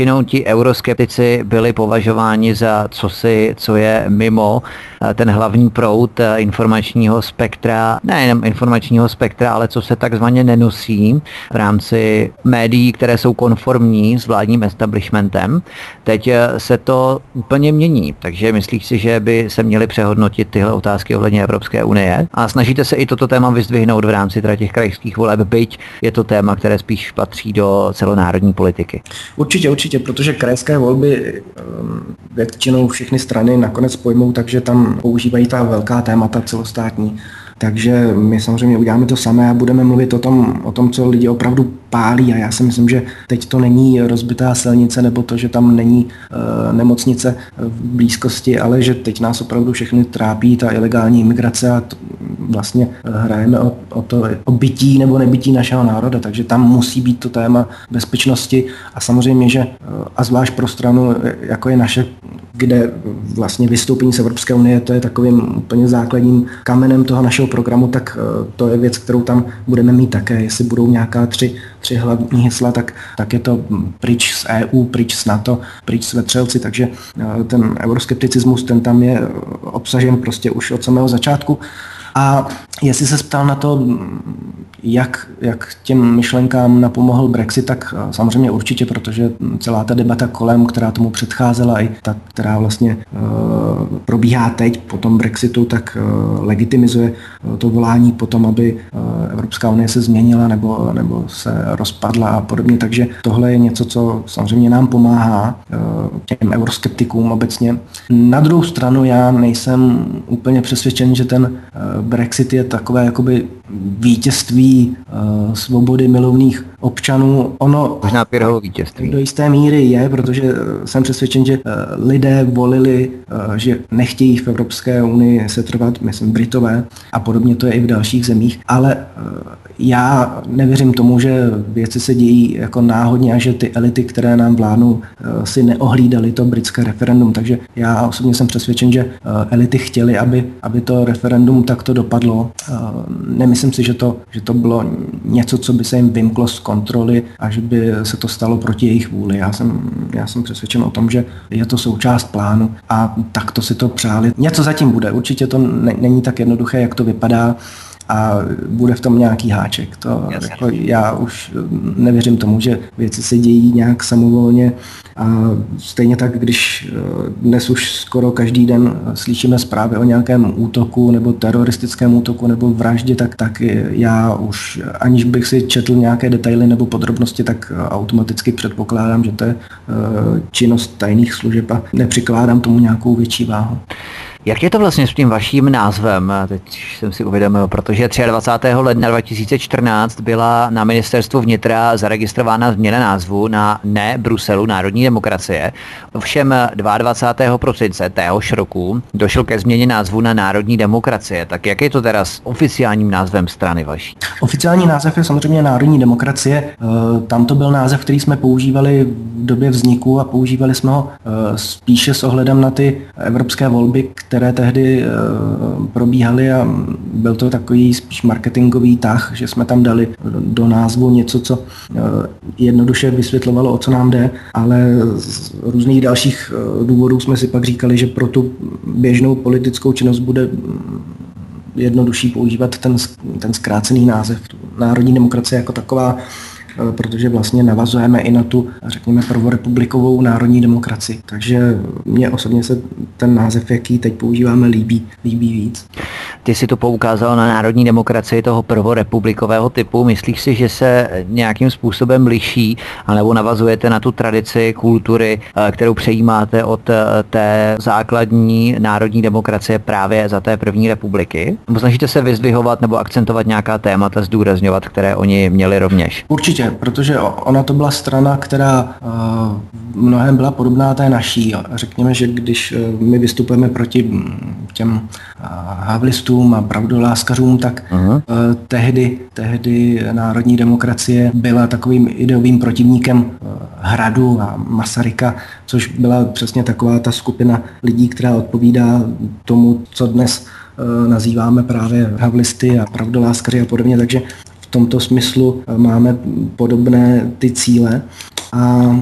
většinou 0.00 0.22
ti 0.22 0.44
euroskeptici 0.46 1.40
byli 1.44 1.72
považováni 1.72 2.54
za 2.54 2.88
cosi, 2.90 3.54
co 3.56 3.76
je 3.76 4.04
mimo 4.08 4.62
eh, 5.10 5.14
ten 5.14 5.30
hlavní 5.30 5.70
proud 5.70 6.20
eh, 6.20 6.36
informačního 6.38 7.22
spektra, 7.22 8.00
nejenom 8.04 8.44
informačního 8.44 9.08
spektra, 9.08 9.52
ale 9.52 9.68
co 9.68 9.82
se 9.82 9.96
takzvaně 9.96 10.44
nenosí 10.44 11.20
v 11.52 11.56
rámci 11.56 12.32
médií, 12.44 12.92
které 12.92 13.18
jsou 13.18 13.34
konformní 13.34 14.18
s 14.18 14.26
vládním 14.26 14.62
establishmentem. 14.62 15.62
Teď 16.04 16.28
eh, 16.28 16.48
se 16.56 16.78
to 16.78 17.20
úplně 17.34 17.72
mění, 17.72 18.14
takže 18.18 18.52
myslíš 18.52 18.86
si, 18.86 18.98
že 18.98 19.20
by 19.20 19.46
se 19.48 19.62
měly 19.62 19.86
přehodnotit 19.86 20.48
tyhle 20.48 20.72
otázky 20.72 21.16
ohledně 21.16 21.42
Evropské 21.42 21.84
unie 21.84 22.28
a 22.34 22.48
snažíte 22.48 22.84
se 22.84 22.96
i 22.96 23.06
toto 23.06 23.28
téma 23.28 23.50
vyzdvihnout 23.50 24.04
v 24.04 24.10
rámci 24.10 24.42
těch 24.56 24.72
krajských 24.72 25.16
voleb, 25.16 25.40
byť 25.40 25.78
je 26.02 26.12
to 26.12 26.24
téma, 26.24 26.56
které 26.56 26.78
spíš 26.78 27.10
patří 27.10 27.52
do 27.52 27.90
celonárodní 27.92 28.52
politiky. 28.52 29.02
Určitě, 29.36 29.70
určitě, 29.70 29.89
protože 29.98 30.32
krajské 30.32 30.78
volby 30.78 31.42
ehm, 31.56 32.00
většinou 32.34 32.88
všechny 32.88 33.18
strany 33.18 33.56
nakonec 33.56 33.96
pojmou, 33.96 34.32
takže 34.32 34.60
tam 34.60 34.98
používají 35.02 35.46
ta 35.46 35.62
velká 35.62 36.02
témata 36.02 36.40
celostátní. 36.40 37.16
Takže 37.58 38.10
my 38.14 38.40
samozřejmě 38.40 38.78
uděláme 38.78 39.06
to 39.06 39.16
samé 39.16 39.50
a 39.50 39.54
budeme 39.54 39.84
mluvit 39.84 40.12
o 40.14 40.18
tom, 40.18 40.60
o 40.64 40.72
tom, 40.72 40.90
co 40.90 41.08
lidi 41.08 41.28
opravdu 41.28 41.72
pálí. 41.90 42.32
A 42.32 42.36
já 42.36 42.50
si 42.50 42.62
myslím, 42.62 42.88
že 42.88 43.02
teď 43.26 43.46
to 43.46 43.58
není 43.58 44.00
rozbitá 44.00 44.54
silnice 44.54 45.02
nebo 45.02 45.22
to, 45.22 45.36
že 45.36 45.48
tam 45.48 45.76
není 45.76 46.06
e, 46.08 46.72
nemocnice 46.72 47.36
v 47.58 47.82
blízkosti, 47.82 48.60
ale 48.60 48.82
že 48.82 48.94
teď 48.94 49.20
nás 49.20 49.40
opravdu 49.40 49.72
všechny 49.72 50.04
trápí 50.04 50.56
ta 50.56 50.72
ilegální 50.72 51.20
imigrace 51.20 51.70
a 51.70 51.80
t, 51.80 51.96
vlastně 52.38 52.88
hrajeme 53.04 53.60
o, 53.60 53.72
o 53.90 54.02
to 54.02 54.22
o 54.44 54.52
bytí 54.52 54.98
nebo 54.98 55.18
nebytí 55.18 55.52
našeho 55.52 55.84
národa. 55.84 56.18
Takže 56.18 56.44
tam 56.44 56.68
musí 56.68 57.00
být 57.00 57.20
to 57.20 57.28
téma 57.28 57.68
bezpečnosti 57.90 58.64
a 58.94 59.00
samozřejmě, 59.00 59.48
že 59.48 59.60
eh, 59.60 60.04
a 60.16 60.24
zvlášť 60.24 60.54
pro 60.54 60.68
stranu, 60.68 61.14
jako 61.40 61.68
je 61.68 61.76
naše, 61.76 62.06
kde 62.52 62.92
vlastně 63.34 63.68
vystoupení 63.68 64.12
z 64.12 64.18
Evropské 64.18 64.54
unie, 64.54 64.80
to 64.80 64.92
je 64.92 65.00
takovým 65.00 65.56
úplně 65.56 65.88
základním 65.88 66.46
kamenem 66.64 67.04
toho 67.04 67.22
našeho 67.22 67.48
programu, 67.48 67.88
tak 67.88 68.18
eh, 68.20 68.50
to 68.56 68.68
je 68.68 68.78
věc, 68.78 68.98
kterou 68.98 69.20
tam 69.20 69.44
budeme 69.66 69.92
mít 69.92 70.10
také. 70.10 70.42
Jestli 70.42 70.64
budou 70.64 70.86
nějaká 70.86 71.26
tři, 71.26 71.54
tři 71.80 71.96
hlavní 71.96 72.44
hesla, 72.44 72.72
tak, 72.72 72.94
tak 73.16 73.32
je 73.32 73.38
to 73.38 73.60
pryč 74.00 74.34
z 74.34 74.46
EU, 74.48 74.84
pryč 74.84 75.14
z 75.14 75.24
NATO, 75.26 75.60
pryč 75.84 76.04
s 76.04 76.12
vetřelci, 76.12 76.60
takže 76.60 76.88
eh, 77.20 77.44
ten 77.44 77.74
euroskepticismus, 77.80 78.62
ten 78.62 78.80
tam 78.80 79.02
je 79.02 79.20
obsažen 79.60 80.16
prostě 80.16 80.50
už 80.50 80.70
od 80.70 80.84
samého 80.84 81.08
začátku. 81.08 81.58
A 82.14 82.48
jestli 82.82 83.06
se 83.06 83.24
ptal 83.24 83.46
na 83.46 83.54
to, 83.54 83.86
jak, 84.82 85.26
jak 85.40 85.68
těm 85.82 86.16
myšlenkám 86.16 86.80
napomohl 86.80 87.28
Brexit, 87.28 87.66
tak 87.66 87.94
eh, 87.96 88.12
samozřejmě 88.12 88.50
určitě, 88.50 88.86
protože 88.86 89.30
celá 89.58 89.84
ta 89.84 89.94
debata 89.94 90.26
kolem, 90.26 90.66
která 90.66 90.90
tomu 90.90 91.10
předcházela, 91.10 91.80
i 91.80 91.90
ta, 92.02 92.16
která 92.24 92.58
vlastně 92.58 92.96
uh, 92.96 93.98
probíhá 94.04 94.50
teď 94.50 94.80
po 94.80 94.96
tom 94.96 95.18
Brexitu, 95.18 95.64
tak 95.64 95.98
uh, 96.00 96.46
legitimizuje 96.46 97.12
to 97.58 97.68
volání 97.70 98.12
potom, 98.12 98.46
aby 98.46 98.76
Evropská 99.32 99.70
unie 99.70 99.88
se 99.88 100.00
změnila 100.00 100.48
nebo, 100.48 100.90
nebo 100.92 101.24
se 101.26 101.64
rozpadla 101.66 102.28
a 102.28 102.40
podobně. 102.40 102.76
Takže 102.76 103.06
tohle 103.22 103.52
je 103.52 103.58
něco, 103.58 103.84
co 103.84 104.22
samozřejmě 104.26 104.70
nám 104.70 104.86
pomáhá 104.86 105.60
těm 106.24 106.52
euroskeptikům 106.52 107.32
obecně. 107.32 107.76
Na 108.10 108.40
druhou 108.40 108.62
stranu 108.62 109.04
já 109.04 109.30
nejsem 109.30 110.06
úplně 110.26 110.62
přesvědčen, 110.62 111.14
že 111.14 111.24
ten 111.24 111.58
Brexit 112.02 112.52
je 112.52 112.64
takové 112.64 113.04
jakoby 113.04 113.48
vítězství 113.98 114.96
uh, 115.46 115.54
svobody 115.54 116.08
milovných 116.08 116.66
občanů. 116.80 117.54
Ono 117.58 117.98
možná 118.02 118.24
Pirhovo 118.24 118.60
vítězství. 118.60 119.10
Do 119.10 119.18
jisté 119.18 119.50
míry 119.50 119.84
je, 119.84 120.08
protože 120.08 120.42
eh, 120.42 120.86
jsem 120.86 121.02
přesvědčen, 121.02 121.44
že 121.44 121.58
uh, 121.58 121.62
lidé 122.08 122.44
volili, 122.44 123.10
uh, 123.48 123.54
že 123.54 123.78
nechtějí 123.90 124.36
v 124.36 124.48
Evropské 124.48 125.02
unii 125.02 125.48
setrvat, 125.48 126.00
myslím 126.00 126.32
Britové 126.32 126.84
a 127.12 127.20
podobně 127.20 127.56
to 127.56 127.66
je 127.66 127.72
i 127.72 127.80
v 127.80 127.86
dalších 127.86 128.26
zemích, 128.26 128.60
ale 128.68 128.96
uh, 128.96 129.69
já 129.80 130.42
nevěřím 130.46 130.94
tomu, 130.94 131.20
že 131.20 131.50
věci 131.68 132.00
se 132.00 132.14
dějí 132.14 132.54
jako 132.54 132.80
náhodně 132.80 133.34
a 133.34 133.38
že 133.38 133.52
ty 133.52 133.70
elity, 133.70 134.04
které 134.04 134.36
nám 134.36 134.56
vládnou, 134.56 135.00
si 135.44 135.62
neohlídali 135.62 136.32
to 136.32 136.44
britské 136.44 136.84
referendum. 136.84 137.32
Takže 137.32 137.58
já 137.76 138.06
osobně 138.06 138.34
jsem 138.34 138.46
přesvědčen, 138.46 138.92
že 138.92 139.10
elity 139.50 139.78
chtěly, 139.78 140.18
aby, 140.18 140.46
aby 140.62 140.80
to 140.80 141.04
referendum 141.04 141.62
takto 141.62 141.92
dopadlo. 141.92 142.50
Nemyslím 143.26 143.72
si, 143.72 143.82
že 143.82 143.94
to, 143.94 144.16
že 144.30 144.40
to 144.40 144.54
bylo 144.54 144.84
něco, 145.24 145.58
co 145.58 145.72
by 145.72 145.84
se 145.84 145.96
jim 145.96 146.10
vymklo 146.10 146.48
z 146.48 146.58
kontroly 146.58 147.22
a 147.38 147.50
že 147.50 147.60
by 147.60 147.92
se 148.02 148.16
to 148.16 148.28
stalo 148.28 148.56
proti 148.56 148.86
jejich 148.86 149.12
vůli. 149.12 149.38
Já 149.38 149.52
jsem, 149.52 149.80
já 150.14 150.26
jsem 150.26 150.42
přesvědčen 150.42 150.82
o 150.82 150.90
tom, 150.90 151.10
že 151.10 151.24
je 151.50 151.66
to 151.66 151.78
součást 151.78 152.24
plánu 152.24 152.70
a 152.88 153.16
takto 153.32 153.62
si 153.62 153.74
to 153.74 153.88
přáli. 153.88 154.32
Něco 154.38 154.62
zatím 154.62 154.90
bude. 154.90 155.12
Určitě 155.12 155.46
to 155.46 155.58
ne, 155.58 155.94
není 156.00 156.22
tak 156.22 156.38
jednoduché, 156.38 156.80
jak 156.80 156.94
to 156.94 157.04
vypadá 157.04 157.56
a 158.10 158.38
bude 158.68 158.94
v 158.94 159.00
tom 159.00 159.18
nějaký 159.18 159.50
háček. 159.50 159.96
To, 159.96 160.28
jako, 160.30 160.68
já 160.70 161.12
už 161.12 161.52
nevěřím 161.96 162.36
tomu, 162.36 162.60
že 162.60 162.78
věci 162.98 163.22
se 163.22 163.38
dějí 163.38 163.72
nějak 163.72 164.04
samovolně 164.04 164.72
a 165.16 165.50
stejně 165.78 166.16
tak, 166.16 166.38
když 166.38 166.88
eh, 166.88 167.30
dnes 167.42 167.70
už 167.70 167.92
skoro 167.92 168.30
každý 168.30 168.66
den 168.66 169.00
slyšíme 169.14 169.58
zprávy 169.58 169.96
o 169.96 170.04
nějakém 170.04 170.52
útoku 170.56 171.10
nebo 171.10 171.32
teroristickém 171.32 172.14
útoku 172.14 172.46
nebo 172.46 172.70
vraždě, 172.70 173.14
tak, 173.14 173.34
tak 173.34 173.60
já 173.90 174.34
už, 174.34 174.80
aniž 175.00 175.24
bych 175.24 175.46
si 175.46 175.62
četl 175.62 175.94
nějaké 175.94 176.30
detaily 176.30 176.66
nebo 176.66 176.86
podrobnosti, 176.86 177.44
tak 177.44 177.72
automaticky 177.88 178.52
předpokládám, 178.52 179.24
že 179.24 179.32
to 179.32 179.44
je 179.44 179.54
eh, 179.58 180.42
činnost 180.50 180.98
tajných 180.98 181.34
služeb 181.34 181.70
a 181.70 181.82
nepřikládám 181.92 182.60
tomu 182.60 182.78
nějakou 182.78 183.14
větší 183.14 183.44
váhu. 183.44 183.78
Jak 184.44 184.62
je 184.62 184.70
to 184.70 184.78
vlastně 184.78 185.06
s 185.06 185.14
tím 185.14 185.28
vaším 185.28 185.72
názvem? 185.72 186.32
Teď 186.48 186.62
jsem 186.98 187.12
si 187.12 187.24
uvědomil, 187.24 187.68
protože 187.68 188.08
23. 188.26 188.74
ledna 188.74 189.08
2014 189.08 190.20
byla 190.20 190.70
na 190.70 190.84
ministerstvu 190.84 191.40
vnitra 191.40 191.96
zaregistrována 191.96 192.72
změna 192.72 193.00
názvu 193.00 193.48
na 193.48 193.80
ne 193.84 194.14
Bruselu 194.18 194.66
národní 194.66 195.04
demokracie. 195.04 195.72
Ovšem 196.12 196.54
22. 196.74 197.58
prosince 197.58 198.10
téhož 198.10 198.52
roku 198.52 199.02
došlo 199.14 199.44
ke 199.44 199.58
změně 199.58 199.86
názvu 199.86 200.20
na 200.20 200.34
národní 200.34 200.76
demokracie. 200.76 201.46
Tak 201.46 201.66
jak 201.66 201.80
je 201.80 201.90
to 201.90 202.02
teda 202.02 202.24
s 202.24 202.40
oficiálním 202.44 203.10
názvem 203.10 203.48
strany 203.48 203.84
vaší? 203.84 204.16
Oficiální 204.40 204.86
název 204.86 205.16
je 205.16 205.24
samozřejmě 205.24 205.62
národní 205.62 205.98
demokracie. 205.98 206.64
Eh, 206.64 207.20
tam 207.26 207.46
to 207.46 207.54
byl 207.54 207.70
název, 207.70 208.00
který 208.00 208.20
jsme 208.20 208.36
používali 208.36 209.04
v 209.04 209.46
době 209.46 209.70
vzniku 209.70 210.20
a 210.20 210.24
používali 210.24 210.74
jsme 210.74 210.90
ho 210.90 211.08
eh, 211.10 211.58
spíše 211.58 212.14
s 212.14 212.24
ohledem 212.24 212.60
na 212.60 212.70
ty 212.70 213.02
evropské 213.16 213.68
volby, 213.68 214.08
které 214.30 214.52
tehdy 214.52 215.02
eh, 215.02 215.08
probíhaly 215.92 216.52
a 216.52 216.68
byl 217.14 217.34
to 217.34 217.50
takový 217.50 217.94
spíš 217.94 218.22
marketingový 218.22 218.96
tah, 218.96 219.32
že 219.34 219.48
jsme 219.48 219.64
tam 219.64 219.82
dali 219.82 220.08
do 220.40 220.68
názvu 220.68 221.10
něco, 221.10 221.40
co 221.40 221.62
jednoduše 222.58 223.10
vysvětlovalo, 223.10 223.72
o 223.72 223.78
co 223.78 223.90
nám 223.90 224.10
jde, 224.10 224.30
ale 224.54 224.98
z 225.16 225.54
různých 225.62 226.00
dalších 226.00 226.52
důvodů 226.86 227.20
jsme 227.20 227.36
si 227.36 227.46
pak 227.46 227.64
říkali, 227.64 227.98
že 227.98 228.06
pro 228.06 228.26
tu 228.26 228.52
běžnou 228.86 229.34
politickou 229.34 229.92
činnost 229.92 230.18
bude 230.18 230.48
jednodušší 231.76 232.28
používat 232.28 232.78
ten, 232.78 232.96
ten 233.38 233.52
zkrácený 233.52 234.06
název. 234.06 234.38
Národní 234.78 235.14
demokracie 235.14 235.58
jako 235.58 235.72
taková 235.72 236.16
Eh, 236.16 236.49
protože 236.90 237.28
vlastně 237.28 237.62
navazujeme 237.62 238.20
i 238.20 238.30
na 238.30 238.42
tu, 238.42 238.68
řekněme, 238.86 239.22
prvorepublikovou 239.28 240.20
národní 240.20 240.60
demokracii. 240.60 241.20
Takže 241.26 241.78
mně 242.04 242.30
osobně 242.30 242.62
se 242.62 242.80
ten 243.16 243.34
název, 243.34 243.70
jaký 243.70 243.98
teď 243.98 244.14
používáme, 244.14 244.66
líbí, 244.66 245.06
líbí 245.24 245.52
víc. 245.52 245.86
Ty 246.42 246.54
si 246.54 246.66
to 246.66 246.76
poukázal 246.76 247.36
na 247.36 247.48
národní 247.48 247.84
demokracii 247.84 248.42
toho 248.42 248.62
prvorepublikového 248.62 249.70
typu. 249.70 250.04
Myslíš 250.04 250.40
si, 250.40 250.54
že 250.54 250.68
se 250.68 251.08
nějakým 251.28 251.70
způsobem 251.70 252.26
liší, 252.26 252.76
anebo 253.06 253.34
navazujete 253.34 253.90
na 253.90 254.00
tu 254.00 254.12
tradici 254.12 254.72
kultury, 254.72 255.40
eh, 255.56 255.72
kterou 255.72 255.94
přejímáte 255.94 256.64
od 256.64 256.90
eh, 256.90 256.94
té 257.30 257.76
základní 257.80 258.76
národní 258.78 259.22
demokracie 259.22 259.78
právě 259.78 260.28
za 260.28 260.40
té 260.40 260.56
první 260.56 260.88
republiky? 260.88 261.58
Nebo 261.68 261.80
snažíte 261.80 262.08
se 262.08 262.22
vyzdvihovat 262.22 262.80
nebo 262.80 262.98
akcentovat 262.98 263.46
nějaká 263.46 263.78
témata, 263.78 264.22
zdůrazňovat, 264.22 264.88
které 264.88 265.16
oni 265.16 265.50
měli 265.50 265.78
rovněž? 265.78 266.24
Určitě 266.28 266.69
protože 266.70 267.18
ona 267.20 267.62
to 267.62 267.74
byla 267.74 267.90
strana, 267.90 268.36
která 268.36 268.82
uh, 268.82 270.02
mnohem 270.02 270.36
byla 270.36 270.50
podobná 270.50 270.94
té 270.94 271.10
naší. 271.10 271.54
Řekněme, 271.74 272.14
že 272.14 272.26
když 272.26 272.72
uh, 272.72 273.00
my 273.00 273.18
vystupujeme 273.18 273.68
proti 273.68 274.02
mm, 274.02 274.66
těm 274.72 274.92
uh, 274.92 275.00
havlistům 275.78 276.54
a 276.54 276.62
pravdoláskařům, 276.62 277.58
tak 277.58 277.84
uh, 277.92 278.20
tehdy, 278.68 279.18
tehdy 279.34 280.04
národní 280.12 280.56
demokracie 280.56 281.30
byla 281.34 281.66
takovým 281.66 282.08
ideovým 282.10 282.58
protivníkem 282.58 283.30
Hradu 283.80 284.40
a 284.40 284.54
Masaryka, 284.68 285.34
což 285.66 285.86
byla 285.98 286.24
přesně 286.24 286.64
taková 286.64 286.98
ta 286.98 287.12
skupina 287.12 287.62
lidí, 287.82 288.08
která 288.08 288.34
odpovídá 288.34 289.02
tomu, 289.44 289.80
co 289.90 290.06
dnes 290.06 290.46
nazýváme 291.08 291.62
právě 291.62 292.14
havlisty 292.18 292.78
a 292.78 292.84
pravdoláskaři 292.92 293.60
a 293.60 293.64
podobně, 293.64 293.96
takže 293.96 294.22
tomto 294.70 295.00
smyslu 295.00 295.62
eh, 295.66 295.78
máme 295.78 296.18
podobné 296.56 297.30
ty 297.38 297.50
cíle 297.50 298.02
a 298.52 298.96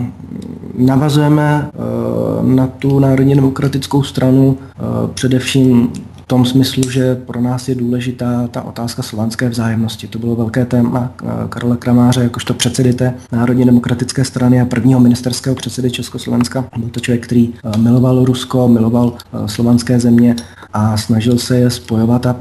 navazujeme 0.78 1.70
eh, 1.70 2.54
na 2.54 2.66
tu 2.66 2.98
národně 2.98 3.34
demokratickou 3.34 4.02
stranu 4.02 4.58
eh, 4.60 4.82
především 5.14 5.92
tom 6.28 6.44
smyslu, 6.44 6.90
že 6.90 7.14
pro 7.14 7.40
nás 7.40 7.68
je 7.68 7.74
důležitá 7.74 8.48
ta 8.50 8.62
otázka 8.62 9.02
slovanské 9.02 9.48
vzájemnosti. 9.48 10.06
To 10.06 10.18
bylo 10.18 10.36
velké 10.36 10.64
téma 10.64 11.12
Karola 11.48 11.76
Kramáře, 11.76 12.22
jakožto 12.22 12.54
předsedy 12.54 12.92
té 12.92 13.14
Národně 13.32 13.64
demokratické 13.64 14.24
strany 14.24 14.60
a 14.60 14.64
prvního 14.64 15.00
ministerského 15.00 15.56
předsedy 15.56 15.90
Československa. 15.90 16.64
Byl 16.78 16.88
to 16.88 17.00
člověk, 17.00 17.24
který 17.24 17.54
miloval 17.76 18.24
Rusko, 18.24 18.68
miloval 18.68 19.12
slovanské 19.46 20.00
země 20.00 20.36
a 20.72 20.96
snažil 20.96 21.38
se 21.38 21.56
je 21.56 21.70
spojovat 21.70 22.26
a 22.26 22.36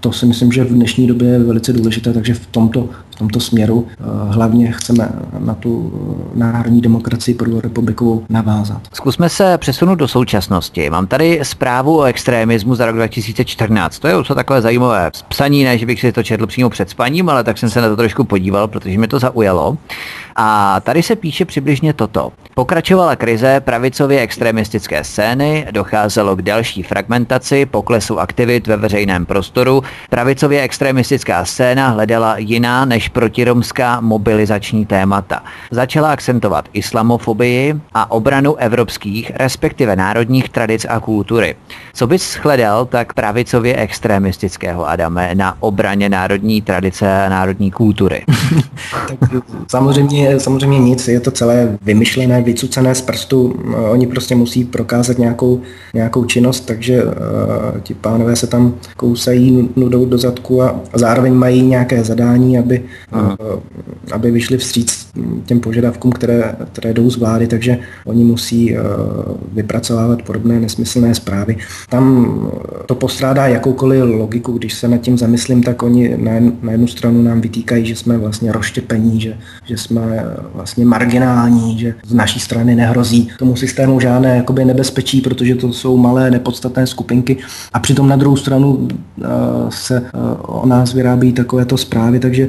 to 0.00 0.12
si 0.12 0.26
myslím, 0.26 0.52
že 0.52 0.64
v 0.64 0.72
dnešní 0.72 1.06
době 1.06 1.28
je 1.28 1.38
velice 1.38 1.72
důležité, 1.72 2.12
takže 2.12 2.34
v 2.34 2.46
tomto, 2.46 2.88
v 3.14 3.18
tomto 3.18 3.40
směru 3.40 3.86
eh, 3.90 4.04
hlavně 4.28 4.72
chceme 4.72 5.08
na 5.38 5.54
tu 5.54 5.92
eh, 6.34 6.38
národní 6.38 6.80
demokracii 6.80 7.38
republikovou 7.62 8.24
navázat. 8.28 8.80
Zkusme 8.92 9.28
se 9.28 9.58
přesunout 9.58 9.94
do 9.94 10.08
současnosti. 10.08 10.90
Mám 10.90 11.06
tady 11.06 11.40
zprávu 11.42 11.98
o 11.98 12.02
extremismu 12.02 12.74
za 12.74 12.86
rok 12.86 12.94
2014. 12.94 13.98
To 13.98 14.08
je 14.08 14.16
už 14.16 14.28
takové 14.28 14.62
zajímavé 14.62 15.10
psaní, 15.28 15.64
ne, 15.64 15.78
že 15.78 15.86
bych 15.86 16.00
si 16.00 16.12
to 16.12 16.22
četl 16.22 16.46
přímo 16.46 16.70
před 16.70 16.90
spaním, 16.90 17.28
ale 17.28 17.44
tak 17.44 17.58
jsem 17.58 17.70
se 17.70 17.80
na 17.80 17.88
to 17.88 17.96
trošku 17.96 18.24
podíval, 18.24 18.68
protože 18.68 18.98
mi 18.98 19.08
to 19.08 19.18
zaujalo. 19.18 19.76
A 20.36 20.80
tady 20.80 21.02
se 21.02 21.16
píše 21.16 21.44
přibližně 21.44 21.92
toto. 21.92 22.32
Pokračovala 22.54 23.16
krize 23.16 23.60
pravicově 23.60 24.20
extremistické 24.20 25.04
scény, 25.04 25.66
docházelo 25.70 26.36
k 26.36 26.42
další 26.42 26.82
fragmentaci, 26.82 27.66
poklesu 27.66 28.20
aktivit 28.20 28.66
ve 28.66 28.76
veřejném 28.76 29.26
prostoru, 29.26 29.82
pravicově 30.10 30.62
extremistická 30.62 31.44
scéna 31.44 31.88
hledala 31.88 32.38
jiná 32.38 32.84
než 32.84 33.03
protiromská 33.08 34.00
mobilizační 34.00 34.86
témata. 34.86 35.42
Začala 35.70 36.12
akcentovat 36.12 36.68
islamofobii 36.72 37.74
a 37.94 38.10
obranu 38.10 38.56
evropských, 38.56 39.32
respektive 39.34 39.96
národních 39.96 40.48
tradic 40.48 40.86
a 40.88 41.00
kultury. 41.00 41.56
Co 41.94 42.06
bys 42.06 42.38
hledal 42.42 42.86
tak 42.86 43.12
pravicově 43.12 43.76
extremistického, 43.76 44.88
Adame, 44.88 45.34
na 45.34 45.56
obraně 45.60 46.08
národní 46.08 46.62
tradice 46.62 47.24
a 47.24 47.28
národní 47.28 47.70
kultury? 47.70 48.24
tak 49.08 49.30
samozřejmě, 49.68 50.40
samozřejmě 50.40 50.78
nic, 50.78 51.08
je 51.08 51.20
to 51.20 51.30
celé 51.30 51.78
vymyšlené, 51.82 52.42
vycucené 52.42 52.94
z 52.94 53.00
prstu. 53.02 53.54
Oni 53.90 54.06
prostě 54.06 54.34
musí 54.34 54.64
prokázat 54.64 55.18
nějakou, 55.18 55.60
nějakou 55.94 56.24
činnost, 56.24 56.60
takže 56.60 57.04
uh, 57.04 57.12
ti 57.82 57.94
pánové 57.94 58.36
se 58.36 58.46
tam 58.46 58.74
kousají 58.96 59.68
nudou 59.76 60.06
do 60.06 60.18
zadku 60.18 60.62
a 60.62 60.80
zároveň 60.94 61.34
mají 61.34 61.62
nějaké 61.62 62.04
zadání, 62.04 62.58
aby, 62.58 62.84
aby 64.12 64.30
vyšli 64.30 64.58
vstříc 64.58 65.08
těm 65.46 65.60
požadavkům, 65.60 66.12
které, 66.12 66.54
které 66.72 66.92
jdou 66.92 67.10
z 67.10 67.16
vlády, 67.16 67.46
takže 67.46 67.78
oni 68.04 68.24
musí 68.24 68.76
vypracovávat 69.52 70.22
podobné 70.22 70.60
nesmyslné 70.60 71.14
zprávy. 71.14 71.56
Tam 71.88 72.34
to 72.86 72.94
postrádá 72.94 73.46
jakoukoliv 73.46 74.04
logiku, 74.04 74.52
když 74.52 74.74
se 74.74 74.88
nad 74.88 74.98
tím 74.98 75.18
zamyslím, 75.18 75.62
tak 75.62 75.82
oni 75.82 76.16
na, 76.16 76.32
na 76.62 76.72
jednu 76.72 76.86
stranu 76.86 77.22
nám 77.22 77.40
vytýkají, 77.40 77.86
že 77.86 77.96
jsme 77.96 78.18
vlastně 78.18 78.52
roštěpení, 78.52 79.20
že, 79.20 79.36
že 79.64 79.76
jsme 79.76 80.24
vlastně 80.54 80.84
marginální, 80.84 81.78
že 81.78 81.94
z 82.06 82.14
naší 82.14 82.40
strany 82.40 82.74
nehrozí 82.74 83.28
tomu 83.38 83.56
systému 83.56 84.00
žádné 84.00 84.36
jakoby 84.36 84.64
nebezpečí, 84.64 85.20
protože 85.20 85.54
to 85.54 85.72
jsou 85.72 85.96
malé 85.96 86.30
nepodstatné 86.30 86.86
skupinky 86.86 87.36
a 87.72 87.78
přitom 87.78 88.08
na 88.08 88.16
druhou 88.16 88.36
stranu 88.36 88.88
se 89.68 90.02
o 90.42 90.66
nás 90.66 90.92
vyrábí 90.92 91.32
takovéto 91.32 91.76
zprávy, 91.76 92.20
takže 92.20 92.48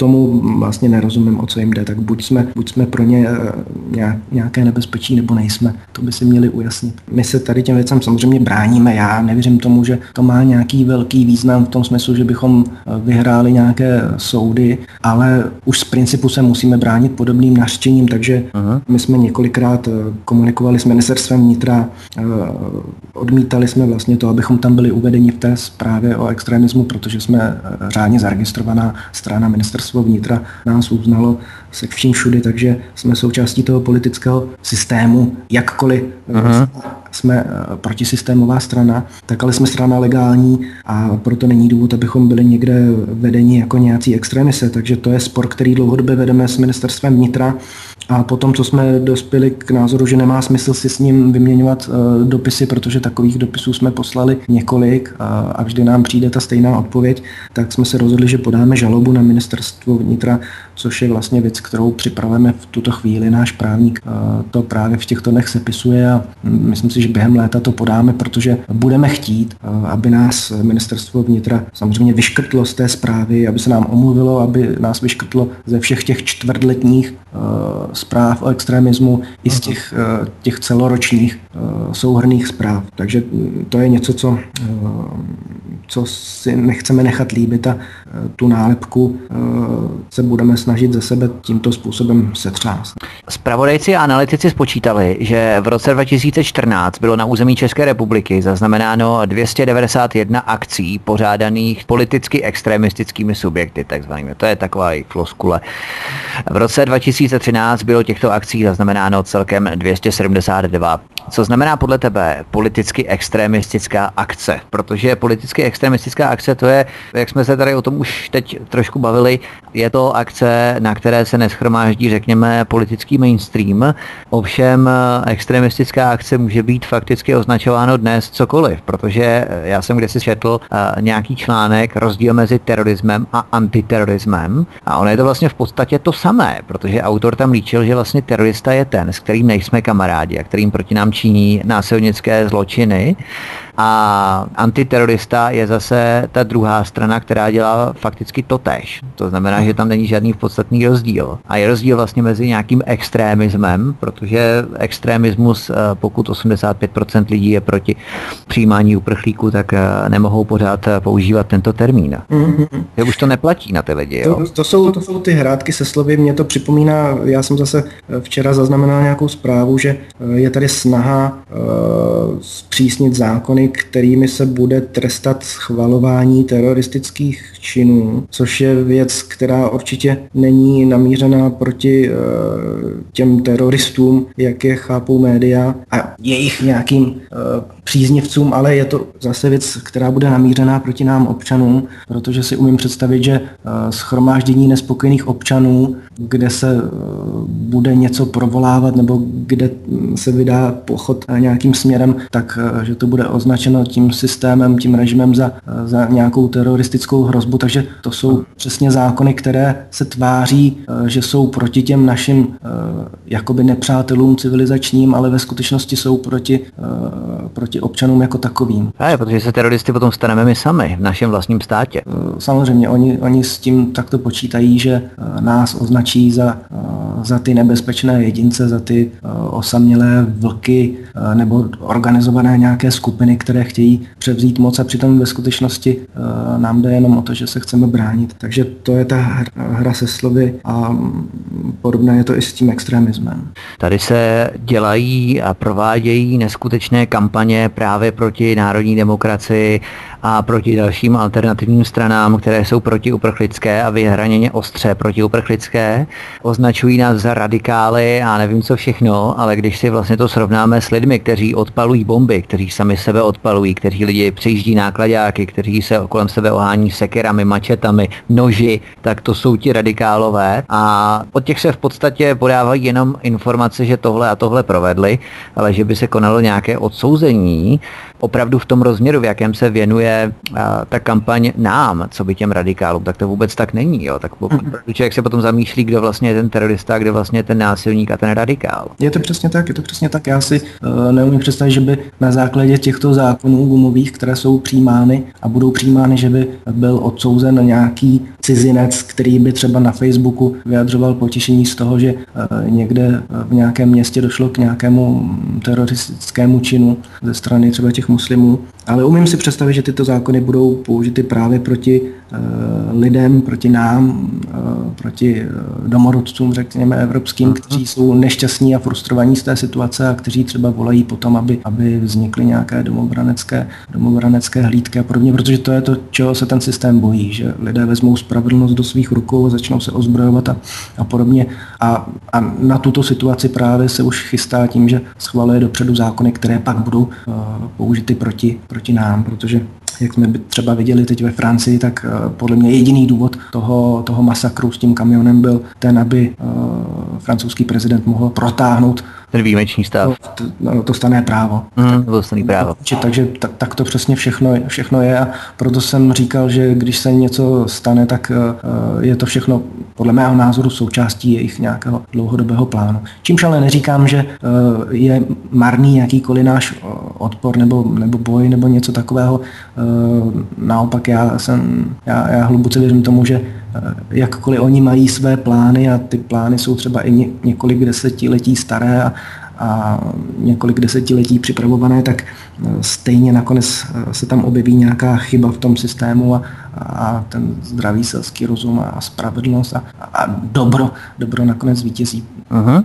tomu 0.00 0.40
vlastně 0.58 0.88
nerozumím, 0.88 1.40
o 1.40 1.46
co 1.46 1.60
jim 1.60 1.70
jde, 1.70 1.84
tak 1.84 2.00
buď 2.00 2.24
jsme, 2.24 2.46
buď 2.56 2.72
jsme 2.72 2.86
pro 2.86 3.02
ně 3.02 3.28
uh, 3.30 4.12
nějaké 4.32 4.64
nebezpečí, 4.64 5.16
nebo 5.16 5.34
nejsme. 5.34 5.74
To 5.92 6.02
by 6.02 6.12
si 6.12 6.24
měli 6.24 6.48
ujasnit. 6.48 6.94
My 7.12 7.24
se 7.24 7.40
tady 7.40 7.62
těm 7.62 7.76
věcem 7.76 8.02
samozřejmě 8.02 8.40
bráníme. 8.40 8.94
Já 8.94 9.22
nevěřím 9.22 9.58
tomu, 9.58 9.84
že 9.84 9.98
to 10.12 10.22
má 10.22 10.42
nějaký 10.42 10.84
velký 10.84 11.24
význam 11.24 11.64
v 11.64 11.68
tom 11.68 11.84
smyslu, 11.84 12.14
že 12.14 12.24
bychom 12.24 12.64
vyhráli 13.04 13.52
nějaké 13.52 14.02
soudy, 14.16 14.78
ale 15.02 15.44
už 15.64 15.78
z 15.78 15.84
principu 15.84 16.28
se 16.28 16.42
musíme 16.42 16.76
bránit 16.76 17.12
podobným 17.12 17.56
nařčením, 17.56 18.08
takže 18.08 18.42
Aha. 18.54 18.82
my 18.88 18.98
jsme 18.98 19.18
několikrát 19.18 19.88
eh, 19.88 19.90
komunikovali 20.24 20.78
s 20.78 20.84
ministerstvem 20.84 21.40
vnitra, 21.40 21.88
eh, 22.18 22.22
odmítali 23.12 23.68
jsme 23.68 23.86
vlastně 23.86 24.16
to, 24.16 24.28
abychom 24.28 24.58
tam 24.58 24.74
byli 24.74 24.92
uvedeni 24.92 25.30
v 25.30 25.38
té 25.38 25.56
zprávě 25.56 26.16
o 26.16 26.28
extremismu, 26.28 26.84
protože 26.84 27.20
jsme 27.20 27.38
eh, 27.40 27.90
řádně 27.90 28.20
zaregistrovaná 28.20 28.94
strana 29.12 29.48
ministerstvo 29.90 30.02
vnitra 30.02 30.42
nás 30.66 30.92
uznalo 30.92 31.38
se 31.72 31.86
vším 31.86 32.12
všudy, 32.12 32.40
takže 32.40 32.76
jsme 32.94 33.16
součástí 33.16 33.62
toho 33.62 33.80
politického 33.80 34.48
systému, 34.62 35.36
jakkoliv 35.50 36.04
Aha 36.34 36.99
jsme 37.10 37.44
protisystémová 37.76 38.60
strana, 38.60 39.06
tak 39.26 39.42
ale 39.42 39.52
jsme 39.52 39.66
strana 39.66 39.98
legální 39.98 40.60
a 40.86 41.16
proto 41.16 41.46
není 41.46 41.68
důvod, 41.68 41.94
abychom 41.94 42.28
byli 42.28 42.44
někde 42.44 42.86
vedeni 43.06 43.60
jako 43.60 43.78
nějací 43.78 44.14
extremise. 44.14 44.70
Takže 44.70 44.96
to 44.96 45.10
je 45.10 45.20
spor, 45.20 45.46
který 45.46 45.74
dlouhodobě 45.74 46.16
vedeme 46.16 46.48
s 46.48 46.58
ministerstvem 46.58 47.16
vnitra 47.16 47.54
a 48.08 48.22
potom, 48.22 48.54
co 48.54 48.64
jsme 48.64 48.98
dospěli 48.98 49.50
k 49.50 49.70
názoru, 49.70 50.06
že 50.06 50.16
nemá 50.16 50.42
smysl 50.42 50.74
si 50.74 50.88
s 50.88 50.98
ním 50.98 51.32
vyměňovat 51.32 51.88
uh, 51.88 52.28
dopisy, 52.28 52.66
protože 52.66 53.00
takových 53.00 53.38
dopisů 53.38 53.72
jsme 53.72 53.90
poslali 53.90 54.36
několik 54.48 55.14
a, 55.18 55.38
a 55.38 55.62
vždy 55.62 55.84
nám 55.84 56.02
přijde 56.02 56.30
ta 56.30 56.40
stejná 56.40 56.78
odpověď, 56.78 57.22
tak 57.52 57.72
jsme 57.72 57.84
se 57.84 57.98
rozhodli, 57.98 58.28
že 58.28 58.38
podáme 58.38 58.76
žalobu 58.76 59.12
na 59.12 59.22
ministerstvo 59.22 59.98
vnitra, 59.98 60.40
což 60.74 61.02
je 61.02 61.08
vlastně 61.08 61.40
věc, 61.40 61.60
kterou 61.60 61.90
připravujeme 61.90 62.54
v 62.58 62.66
tuto 62.66 62.90
chvíli. 62.90 63.30
Náš 63.30 63.52
právník 63.52 64.00
to 64.50 64.62
právě 64.62 64.96
v 64.96 65.06
těchto 65.06 65.30
dnech 65.30 65.48
sepisuje 65.48 66.12
a 66.12 66.24
myslím 66.44 66.90
si, 66.90 66.99
si, 67.00 67.06
že 67.06 67.12
během 67.12 67.36
léta 67.36 67.60
to 67.60 67.72
podáme, 67.72 68.12
protože 68.12 68.58
budeme 68.72 69.08
chtít, 69.08 69.56
aby 69.84 70.10
nás 70.10 70.50
ministerstvo 70.50 71.22
vnitra 71.22 71.64
samozřejmě 71.72 72.12
vyškrtlo 72.12 72.64
z 72.64 72.74
té 72.74 72.88
zprávy, 72.88 73.48
aby 73.48 73.58
se 73.58 73.70
nám 73.70 73.86
omluvilo, 73.90 74.40
aby 74.40 74.76
nás 74.80 75.00
vyškrtlo 75.00 75.48
ze 75.66 75.80
všech 75.80 76.04
těch 76.04 76.24
čtvrtletních 76.24 77.14
zpráv 77.92 78.42
o 78.42 78.48
extremismu 78.48 79.22
i 79.44 79.50
z 79.50 79.60
těch, 79.60 79.94
těch 80.42 80.60
celoročních 80.60 81.38
souhrných 81.92 82.46
zpráv. 82.46 82.84
Takže 82.94 83.22
to 83.68 83.78
je 83.78 83.88
něco, 83.88 84.12
co, 84.12 84.38
co 85.86 86.06
si 86.06 86.56
nechceme 86.56 87.02
nechat 87.02 87.32
líbit 87.32 87.66
a 87.66 87.76
tu 88.36 88.48
nálepku 88.48 89.16
se 90.10 90.22
budeme 90.22 90.56
snažit 90.56 90.92
ze 90.92 91.00
sebe 91.00 91.30
tímto 91.40 91.72
způsobem 91.72 92.32
setřást. 92.34 92.94
Spravodajci 93.28 93.96
a 93.96 94.02
analytici 94.02 94.50
spočítali, 94.50 95.16
že 95.20 95.56
v 95.60 95.68
roce 95.68 95.94
2014 95.94 96.89
bylo 96.98 97.16
na 97.16 97.24
území 97.24 97.56
České 97.56 97.84
republiky 97.84 98.42
zaznamenáno 98.42 99.26
291 99.26 100.40
akcí 100.40 100.98
pořádaných 100.98 101.84
politicky 101.84 102.42
extremistickými 102.44 103.34
subjekty, 103.34 103.84
takzvanými. 103.84 104.34
To 104.34 104.46
je 104.46 104.56
taková 104.56 104.90
floskule. 105.08 105.60
V 106.50 106.56
roce 106.56 106.86
2013 106.86 107.82
bylo 107.82 108.02
těchto 108.02 108.32
akcí 108.32 108.64
zaznamenáno 108.64 109.22
celkem 109.22 109.70
272. 109.74 111.00
Co 111.30 111.44
znamená 111.44 111.76
podle 111.76 111.98
tebe 111.98 112.44
politicky 112.50 113.08
extremistická 113.08 114.12
akce? 114.16 114.60
Protože 114.70 115.16
politicky 115.16 115.62
extremistická 115.62 116.28
akce 116.28 116.54
to 116.54 116.66
je, 116.66 116.86
jak 117.14 117.28
jsme 117.28 117.44
se 117.44 117.56
tady 117.56 117.74
o 117.74 117.82
tom 117.82 118.00
už 118.00 118.28
teď 118.28 118.58
trošku 118.68 118.98
bavili, 118.98 119.38
je 119.74 119.90
to 119.90 120.16
akce, 120.16 120.76
na 120.78 120.94
které 120.94 121.24
se 121.24 121.38
neschromáždí, 121.38 122.10
řekněme, 122.10 122.64
politický 122.64 123.18
mainstream. 123.18 123.94
Ovšem 124.30 124.90
extremistická 125.26 126.10
akce 126.10 126.38
může 126.38 126.62
být 126.62 126.86
fakticky 126.86 127.36
označováno 127.36 127.96
dnes 127.96 128.30
cokoliv, 128.30 128.80
protože 128.80 129.48
já 129.62 129.82
jsem 129.82 129.96
kdysi 129.96 130.20
četl 130.20 130.60
uh, 130.72 131.02
nějaký 131.02 131.36
článek 131.36 131.96
rozdíl 131.96 132.34
mezi 132.34 132.58
terorismem 132.58 133.26
a 133.32 133.46
antiterorismem 133.52 134.66
a 134.86 134.98
ono 134.98 135.10
je 135.10 135.16
to 135.16 135.24
vlastně 135.24 135.48
v 135.48 135.54
podstatě 135.54 135.98
to 135.98 136.12
samé, 136.12 136.60
protože 136.66 137.02
autor 137.02 137.36
tam 137.36 137.50
líčil, 137.50 137.84
že 137.84 137.94
vlastně 137.94 138.22
terorista 138.22 138.72
je 138.72 138.84
ten, 138.84 139.12
s 139.12 139.18
kterým 139.18 139.46
nejsme 139.46 139.82
kamarádi 139.82 140.38
a 140.38 140.44
kterým 140.44 140.70
proti 140.70 140.94
nám 140.94 141.12
činí 141.20 141.60
násilnické 141.64 142.48
zločiny 142.48 143.16
a 143.80 144.46
antiterorista 144.56 145.50
je 145.50 145.66
zase 145.66 146.28
ta 146.32 146.42
druhá 146.42 146.84
strana, 146.84 147.20
která 147.20 147.50
dělá 147.50 147.92
fakticky 147.92 148.42
to 148.42 148.58
tež. 148.58 149.00
To 149.14 149.28
znamená, 149.28 149.62
že 149.62 149.74
tam 149.74 149.88
není 149.88 150.06
žádný 150.06 150.32
podstatný 150.32 150.86
rozdíl. 150.86 151.38
A 151.48 151.56
je 151.56 151.68
rozdíl 151.68 151.96
vlastně 151.96 152.22
mezi 152.22 152.46
nějakým 152.46 152.82
extrémismem, 152.86 153.94
protože 154.00 154.64
extrémismus, 154.78 155.70
eh, 155.70 155.74
pokud 155.94 156.28
85% 156.28 157.30
lidí 157.30 157.50
je 157.50 157.60
proti 157.60 157.96
přijímání 158.46 158.96
uprchlíků, 158.96 159.50
tak 159.50 159.72
eh, 159.72 159.80
nemohou 160.08 160.44
pořád 160.44 160.88
eh, 160.88 161.00
používat 161.00 161.46
tento 161.46 161.72
termín. 161.72 162.18
Mm-hmm. 162.30 162.84
Že 162.96 163.02
už 163.02 163.16
to 163.16 163.26
neplatí 163.26 163.72
na 163.72 163.82
ty 163.82 163.92
lidi. 163.92 164.22
Jo? 164.26 164.34
To, 164.34 164.50
to, 164.52 164.64
jsou, 164.64 164.92
to 164.92 165.00
jsou 165.00 165.20
ty 165.20 165.32
hrátky 165.32 165.72
se 165.72 165.84
slovy, 165.84 166.16
mě 166.16 166.34
to 166.34 166.44
připomíná, 166.44 167.18
já 167.24 167.42
jsem 167.42 167.58
zase 167.58 167.84
včera 168.20 168.54
zaznamenal 168.54 169.02
nějakou 169.02 169.28
zprávu, 169.28 169.78
že 169.78 169.96
je 170.34 170.50
tady 170.50 170.68
snaha 170.68 171.38
uh, 171.50 172.38
zpřísnit 172.40 173.14
zákony, 173.14 173.69
kterými 173.70 174.28
se 174.28 174.46
bude 174.46 174.80
trestat 174.80 175.44
schvalování 175.44 176.44
teroristických 176.44 177.52
činů, 177.60 178.26
což 178.30 178.60
je 178.60 178.84
věc, 178.84 179.22
která 179.22 179.68
určitě 179.68 180.18
není 180.34 180.86
namířená 180.86 181.50
proti 181.50 182.10
uh, 182.10 182.16
těm 183.12 183.42
teroristům, 183.42 184.26
jak 184.36 184.64
je 184.64 184.76
chápou 184.76 185.18
média 185.18 185.74
a 185.90 186.14
jejich 186.22 186.62
nějakým 186.62 187.04
uh, 187.04 187.14
příznivcům, 187.90 188.52
ale 188.54 188.76
je 188.76 188.84
to 188.84 189.06
zase 189.20 189.50
věc, 189.50 189.76
která 189.82 190.10
bude 190.10 190.30
namířená 190.30 190.78
proti 190.78 191.04
nám 191.04 191.26
občanům, 191.26 191.84
protože 192.08 192.42
si 192.42 192.56
umím 192.56 192.76
představit, 192.76 193.24
že 193.24 193.40
uh, 193.40 193.90
schromáždění 193.90 194.68
nespokojených 194.68 195.28
občanů, 195.28 195.96
kde 196.18 196.50
se 196.50 196.74
uh, 196.74 196.80
bude 197.48 197.94
něco 197.94 198.26
provolávat 198.26 198.96
nebo 198.96 199.22
kde 199.46 199.70
se 200.14 200.32
vydá 200.32 200.74
pochod 200.84 201.24
nějakým 201.38 201.74
směrem, 201.74 202.14
tak 202.30 202.58
že 202.82 202.94
to 202.94 203.06
bude 203.06 203.26
označeno 203.26 203.84
tím 203.84 204.12
systémem, 204.12 204.78
tím 204.78 204.94
režimem 204.94 205.34
za, 205.34 205.52
za 205.84 206.06
nějakou 206.06 206.48
teroristickou 206.48 207.22
hrozbu. 207.22 207.58
Takže 207.58 207.84
to 208.02 208.12
jsou 208.12 208.44
přesně 208.56 208.90
zákony, 208.90 209.34
které 209.34 209.86
se 209.90 210.04
tváří, 210.04 210.76
že 211.06 211.22
jsou 211.22 211.46
proti 211.46 211.82
těm 211.82 212.06
našim 212.06 212.46
jakoby 213.26 213.64
nepřátelům 213.64 214.36
civilizačním, 214.36 215.14
ale 215.14 215.30
ve 215.30 215.38
skutečnosti 215.38 215.96
jsou 215.96 216.16
proti, 216.16 216.60
proti 217.52 217.79
občanům 217.80 218.22
jako 218.22 218.38
takovým. 218.38 218.92
Právě, 218.96 219.18
protože 219.18 219.40
se 219.40 219.52
teroristy 219.52 219.92
potom 219.92 220.12
staneme 220.12 220.44
my 220.44 220.54
sami 220.54 220.96
v 220.98 221.02
našem 221.02 221.30
vlastním 221.30 221.60
státě. 221.60 222.02
Samozřejmě, 222.38 222.88
oni, 222.88 223.18
oni 223.18 223.44
s 223.44 223.58
tím 223.58 223.92
takto 223.92 224.18
počítají, 224.18 224.78
že 224.78 225.02
nás 225.40 225.74
označí 225.74 226.32
za, 226.32 226.58
za 227.22 227.38
ty 227.38 227.54
nebezpečné 227.54 228.24
jedince, 228.24 228.68
za 228.68 228.80
ty 228.80 229.10
osamělé 229.50 230.26
vlky 230.28 230.94
nebo 231.34 231.64
organizované 231.80 232.58
nějaké 232.58 232.90
skupiny, 232.90 233.36
které 233.36 233.64
chtějí 233.64 234.00
převzít 234.18 234.58
moc 234.58 234.78
a 234.78 234.84
přitom 234.84 235.18
ve 235.18 235.26
skutečnosti 235.26 235.96
nám 236.56 236.82
jde 236.82 236.92
jenom 236.92 237.18
o 237.18 237.22
to, 237.22 237.34
že 237.34 237.46
se 237.46 237.60
chceme 237.60 237.86
bránit. 237.86 238.34
Takže 238.38 238.64
to 238.64 238.92
je 238.92 239.04
ta 239.04 239.16
hra 239.56 239.92
se 239.92 240.06
slovy 240.06 240.54
a 240.64 240.96
podobné 241.82 242.16
je 242.16 242.24
to 242.24 242.36
i 242.36 242.42
s 242.42 242.52
tím 242.52 242.70
extremismem. 242.70 243.48
Tady 243.78 243.98
se 243.98 244.50
dělají 244.64 245.42
a 245.42 245.54
provádějí 245.54 246.38
neskutečné 246.38 247.06
kampaně 247.06 247.68
právě 247.70 248.12
proti 248.12 248.56
národní 248.56 248.96
demokracii 248.96 249.80
a 250.22 250.42
proti 250.42 250.76
dalším 250.76 251.16
alternativním 251.16 251.84
stranám, 251.84 252.36
které 252.36 252.64
jsou 252.64 252.80
protiuprchlické 252.80 253.82
a 253.82 253.90
vyhraněně 253.90 254.50
ostře 254.50 254.94
protiuprchlické. 254.94 256.06
Označují 256.42 256.98
nás 256.98 257.16
za 257.16 257.34
radikály 257.34 258.22
a 258.22 258.38
nevím 258.38 258.62
co 258.62 258.76
všechno, 258.76 259.40
ale 259.40 259.56
když 259.56 259.78
si 259.78 259.90
vlastně 259.90 260.16
to 260.16 260.28
srovnáme 260.28 260.80
s 260.80 260.90
lidmi, 260.90 261.18
kteří 261.18 261.54
odpalují 261.54 262.04
bomby, 262.04 262.42
kteří 262.42 262.70
sami 262.70 262.96
sebe 262.96 263.22
odpalují, 263.22 263.74
kteří 263.74 264.04
lidi 264.04 264.30
přejíždí 264.30 264.74
nákladáky, 264.74 265.46
kteří 265.46 265.82
se 265.82 266.00
kolem 266.08 266.28
sebe 266.28 266.52
ohání 266.52 266.90
sekerami, 266.90 267.44
mačetami, 267.44 268.08
noži, 268.28 268.80
tak 269.00 269.20
to 269.20 269.34
jsou 269.34 269.56
ti 269.56 269.72
radikálové 269.72 270.62
a 270.68 271.22
od 271.32 271.44
těch 271.44 271.60
se 271.60 271.72
v 271.72 271.76
podstatě 271.76 272.34
podávají 272.34 272.84
jenom 272.84 273.14
informace, 273.22 273.84
že 273.84 273.96
tohle 273.96 274.30
a 274.30 274.36
tohle 274.36 274.62
provedli, 274.62 275.18
ale 275.56 275.72
že 275.72 275.84
by 275.84 275.96
se 275.96 276.06
konalo 276.06 276.40
nějaké 276.40 276.78
odsouzení, 276.78 277.80
opravdu 278.20 278.58
v 278.58 278.66
tom 278.66 278.82
rozměru, 278.82 279.20
v 279.20 279.24
jakém 279.24 279.54
se 279.54 279.70
věnuje 279.70 280.09
a, 280.54 280.84
ta 280.84 281.00
kampaň 281.00 281.52
nám, 281.56 282.08
co 282.10 282.24
by 282.24 282.34
těm 282.34 282.52
radikálům, 282.52 283.04
tak 283.04 283.16
to 283.16 283.28
vůbec 283.28 283.54
tak 283.54 283.72
není. 283.72 284.04
Jo. 284.04 284.18
Tak 284.18 284.40
mhm. 284.40 284.72
člověk 284.92 285.12
se 285.12 285.22
potom 285.22 285.40
zamýšlí, 285.40 285.84
kdo 285.84 286.00
vlastně 286.00 286.28
je 286.28 286.34
ten 286.34 286.50
terorista, 286.50 286.98
kdo 286.98 287.12
vlastně 287.12 287.38
je 287.38 287.42
ten 287.42 287.58
násilník 287.58 288.10
a 288.10 288.16
ten 288.16 288.30
radikál. 288.30 288.88
Je 288.98 289.10
to 289.10 289.18
přesně 289.20 289.48
tak, 289.48 289.68
je 289.68 289.74
to 289.74 289.82
přesně 289.82 290.08
tak. 290.08 290.26
Já 290.26 290.40
si 290.40 290.60
uh, 290.60 291.12
neumím 291.12 291.40
představit, 291.40 291.70
že 291.70 291.80
by 291.80 291.98
na 292.20 292.32
základě 292.32 292.78
těchto 292.78 293.14
zákonů 293.14 293.66
gumových, 293.66 294.12
které 294.12 294.36
jsou 294.36 294.58
přijímány 294.58 295.22
a 295.42 295.48
budou 295.48 295.70
přijímány, 295.70 296.16
že 296.16 296.30
by 296.30 296.46
byl 296.70 297.00
odsouzen 297.02 297.66
nějaký 297.66 298.26
cizinec, 298.40 299.02
který 299.02 299.38
by 299.38 299.52
třeba 299.52 299.80
na 299.80 299.92
Facebooku 299.92 300.56
vyjadřoval 300.66 301.14
potěšení 301.14 301.66
z 301.66 301.74
toho, 301.74 301.98
že 301.98 302.14
uh, 302.14 302.70
někde 302.70 303.22
v 303.48 303.54
nějakém 303.54 303.88
městě 303.88 304.22
došlo 304.22 304.48
k 304.48 304.58
nějakému 304.58 305.30
teroristickému 305.64 306.60
činu 306.60 306.96
ze 307.22 307.34
strany 307.34 307.70
třeba 307.70 307.92
těch 307.92 308.08
muslimů, 308.08 308.58
ale 308.86 309.04
umím 309.04 309.26
si 309.26 309.36
představit, 309.36 309.72
že 309.74 309.82
tyto 309.82 310.04
zákony 310.04 310.40
budou 310.40 310.74
použity 310.74 311.22
právě 311.22 311.58
proti 311.58 312.00
uh, 312.00 313.00
lidem, 313.00 313.40
proti 313.40 313.68
nám, 313.68 314.30
uh, 314.48 314.92
proti 314.92 315.42
uh, 315.42 315.88
domorodcům, 315.88 316.52
řekněme, 316.52 316.96
evropským, 316.96 317.48
uh-huh. 317.48 317.60
kteří 317.60 317.86
jsou 317.86 318.14
nešťastní 318.14 318.74
a 318.74 318.78
frustrovaní 318.78 319.36
z 319.36 319.42
té 319.42 319.56
situace 319.56 320.08
a 320.08 320.14
kteří 320.14 320.44
třeba 320.44 320.70
volají 320.70 321.04
potom, 321.04 321.36
aby, 321.36 321.58
aby 321.64 322.00
vznikly 322.00 322.44
nějaké 322.44 322.82
domobranecké, 322.82 323.68
domobranecké 323.92 324.62
hlídky 324.62 324.98
a 324.98 325.02
podobně, 325.02 325.32
protože 325.32 325.58
to 325.58 325.72
je 325.72 325.80
to, 325.80 325.96
čeho 326.10 326.34
se 326.34 326.46
ten 326.46 326.60
systém 326.60 327.00
bojí, 327.00 327.32
že 327.32 327.54
lidé 327.58 327.86
vezmou 327.86 328.16
spravedlnost 328.16 328.74
do 328.74 328.84
svých 328.84 329.12
rukou 329.12 329.50
začnou 329.50 329.80
se 329.80 329.92
ozbrojovat 329.92 330.48
a, 330.48 330.56
a 330.98 331.04
podobně. 331.04 331.46
A, 331.80 332.10
a 332.32 332.54
na 332.58 332.78
tuto 332.78 333.02
situaci 333.02 333.48
právě 333.48 333.88
se 333.88 334.02
už 334.02 334.22
chystá 334.22 334.66
tím, 334.66 334.88
že 334.88 335.00
schvaluje 335.18 335.60
dopředu 335.60 335.94
zákony, 335.94 336.32
které 336.32 336.58
pak 336.58 336.76
budou 336.78 337.08
použity 337.76 338.14
proti, 338.14 338.58
proti 338.70 338.92
nám, 338.92 339.24
protože 339.24 339.66
jak 340.00 340.14
jsme 340.14 340.32
třeba 340.48 340.74
viděli 340.74 341.04
teď 341.04 341.22
ve 341.22 341.30
Francii, 341.30 341.78
tak 341.78 342.06
eh, 342.08 342.28
podle 342.28 342.56
mě 342.56 342.70
jediný 342.70 343.06
důvod 343.06 343.36
toho, 343.52 344.02
toho 344.06 344.22
masakru 344.22 344.72
s 344.72 344.78
tím 344.78 344.94
kamionem 344.94 345.40
byl 345.40 345.60
ten, 345.78 345.98
aby 345.98 346.34
uh, 346.40 347.18
francouzský 347.18 347.64
prezident 347.64 348.06
mohl 348.06 348.28
protáhnout 348.30 349.04
Ten 349.30 349.42
výjimečný 349.42 349.84
stav. 349.84 350.18
To, 350.34 350.44
no, 350.60 350.82
to 350.82 350.94
stané 350.94 351.22
právo. 351.22 351.62
Mm, 351.76 352.04
to 352.04 352.22
stané 352.22 352.44
právo. 352.44 352.76
Takže 353.02 353.26
tak, 353.38 353.50
tak 353.58 353.74
to 353.74 353.84
přesně 353.84 354.16
všechno, 354.16 354.54
všechno 354.66 355.02
je 355.02 355.18
a 355.18 355.28
proto 355.56 355.80
jsem 355.80 356.12
říkal, 356.12 356.50
že 356.50 356.74
když 356.74 356.98
se 356.98 357.12
něco 357.12 357.64
stane, 357.68 358.06
tak 358.06 358.32
uh, 358.34 359.04
je 359.04 359.16
to 359.16 359.26
všechno 359.26 359.62
podle 359.94 360.12
mého 360.12 360.34
názoru 360.34 360.70
součástí 360.70 361.32
jejich 361.32 361.58
nějakého 361.58 362.02
dlouhodobého 362.12 362.66
plánu. 362.66 363.00
Čímž 363.22 363.44
ale 363.44 363.60
neříkám, 363.60 364.08
že 364.08 364.24
uh, 364.24 364.94
je 364.94 365.22
marný 365.50 365.96
jakýkoliv 365.96 366.44
náš 366.44 366.74
odpor 367.18 367.56
nebo, 367.56 367.84
nebo 367.98 368.18
boj 368.18 368.48
nebo 368.48 368.68
něco 368.68 368.92
takového. 368.92 369.40
Uh, 369.40 370.32
naopak 370.58 371.08
já 371.08 371.38
jsem, 371.38 371.84
já, 372.06 372.30
já 372.30 372.44
hluboce 372.44 372.80
věřím 372.80 373.02
tomu, 373.02 373.24
že 373.24 373.40
jakkoliv 374.10 374.60
oni 374.60 374.80
mají 374.80 375.08
své 375.08 375.36
plány 375.36 375.90
a 375.90 375.98
ty 375.98 376.18
plány 376.18 376.58
jsou 376.58 376.74
třeba 376.74 377.00
i 377.00 377.10
ně, 377.10 377.26
několik 377.44 377.84
desetiletí 377.84 378.56
staré 378.56 379.02
a, 379.02 379.12
a 379.58 380.00
několik 380.38 380.80
desetiletí 380.80 381.38
připravované, 381.38 382.02
tak 382.02 382.22
eh, 382.22 382.68
stejně 382.80 383.32
nakonec 383.32 383.86
eh, 383.94 384.14
se 384.14 384.26
tam 384.26 384.44
objeví 384.44 384.76
nějaká 384.76 385.16
chyba 385.16 385.52
v 385.52 385.58
tom 385.58 385.76
systému 385.76 386.34
a, 386.34 386.42
a 386.78 387.24
ten 387.28 387.56
zdravý 387.62 388.04
selský 388.04 388.46
rozum 388.46 388.84
a 388.94 389.00
spravedlnost 389.00 389.76
a, 389.76 389.82
a 390.14 390.26
dobro, 390.42 390.90
dobro 391.18 391.44
nakonec 391.44 391.82
vítězí. 391.82 392.24
Uh-huh. 392.50 392.84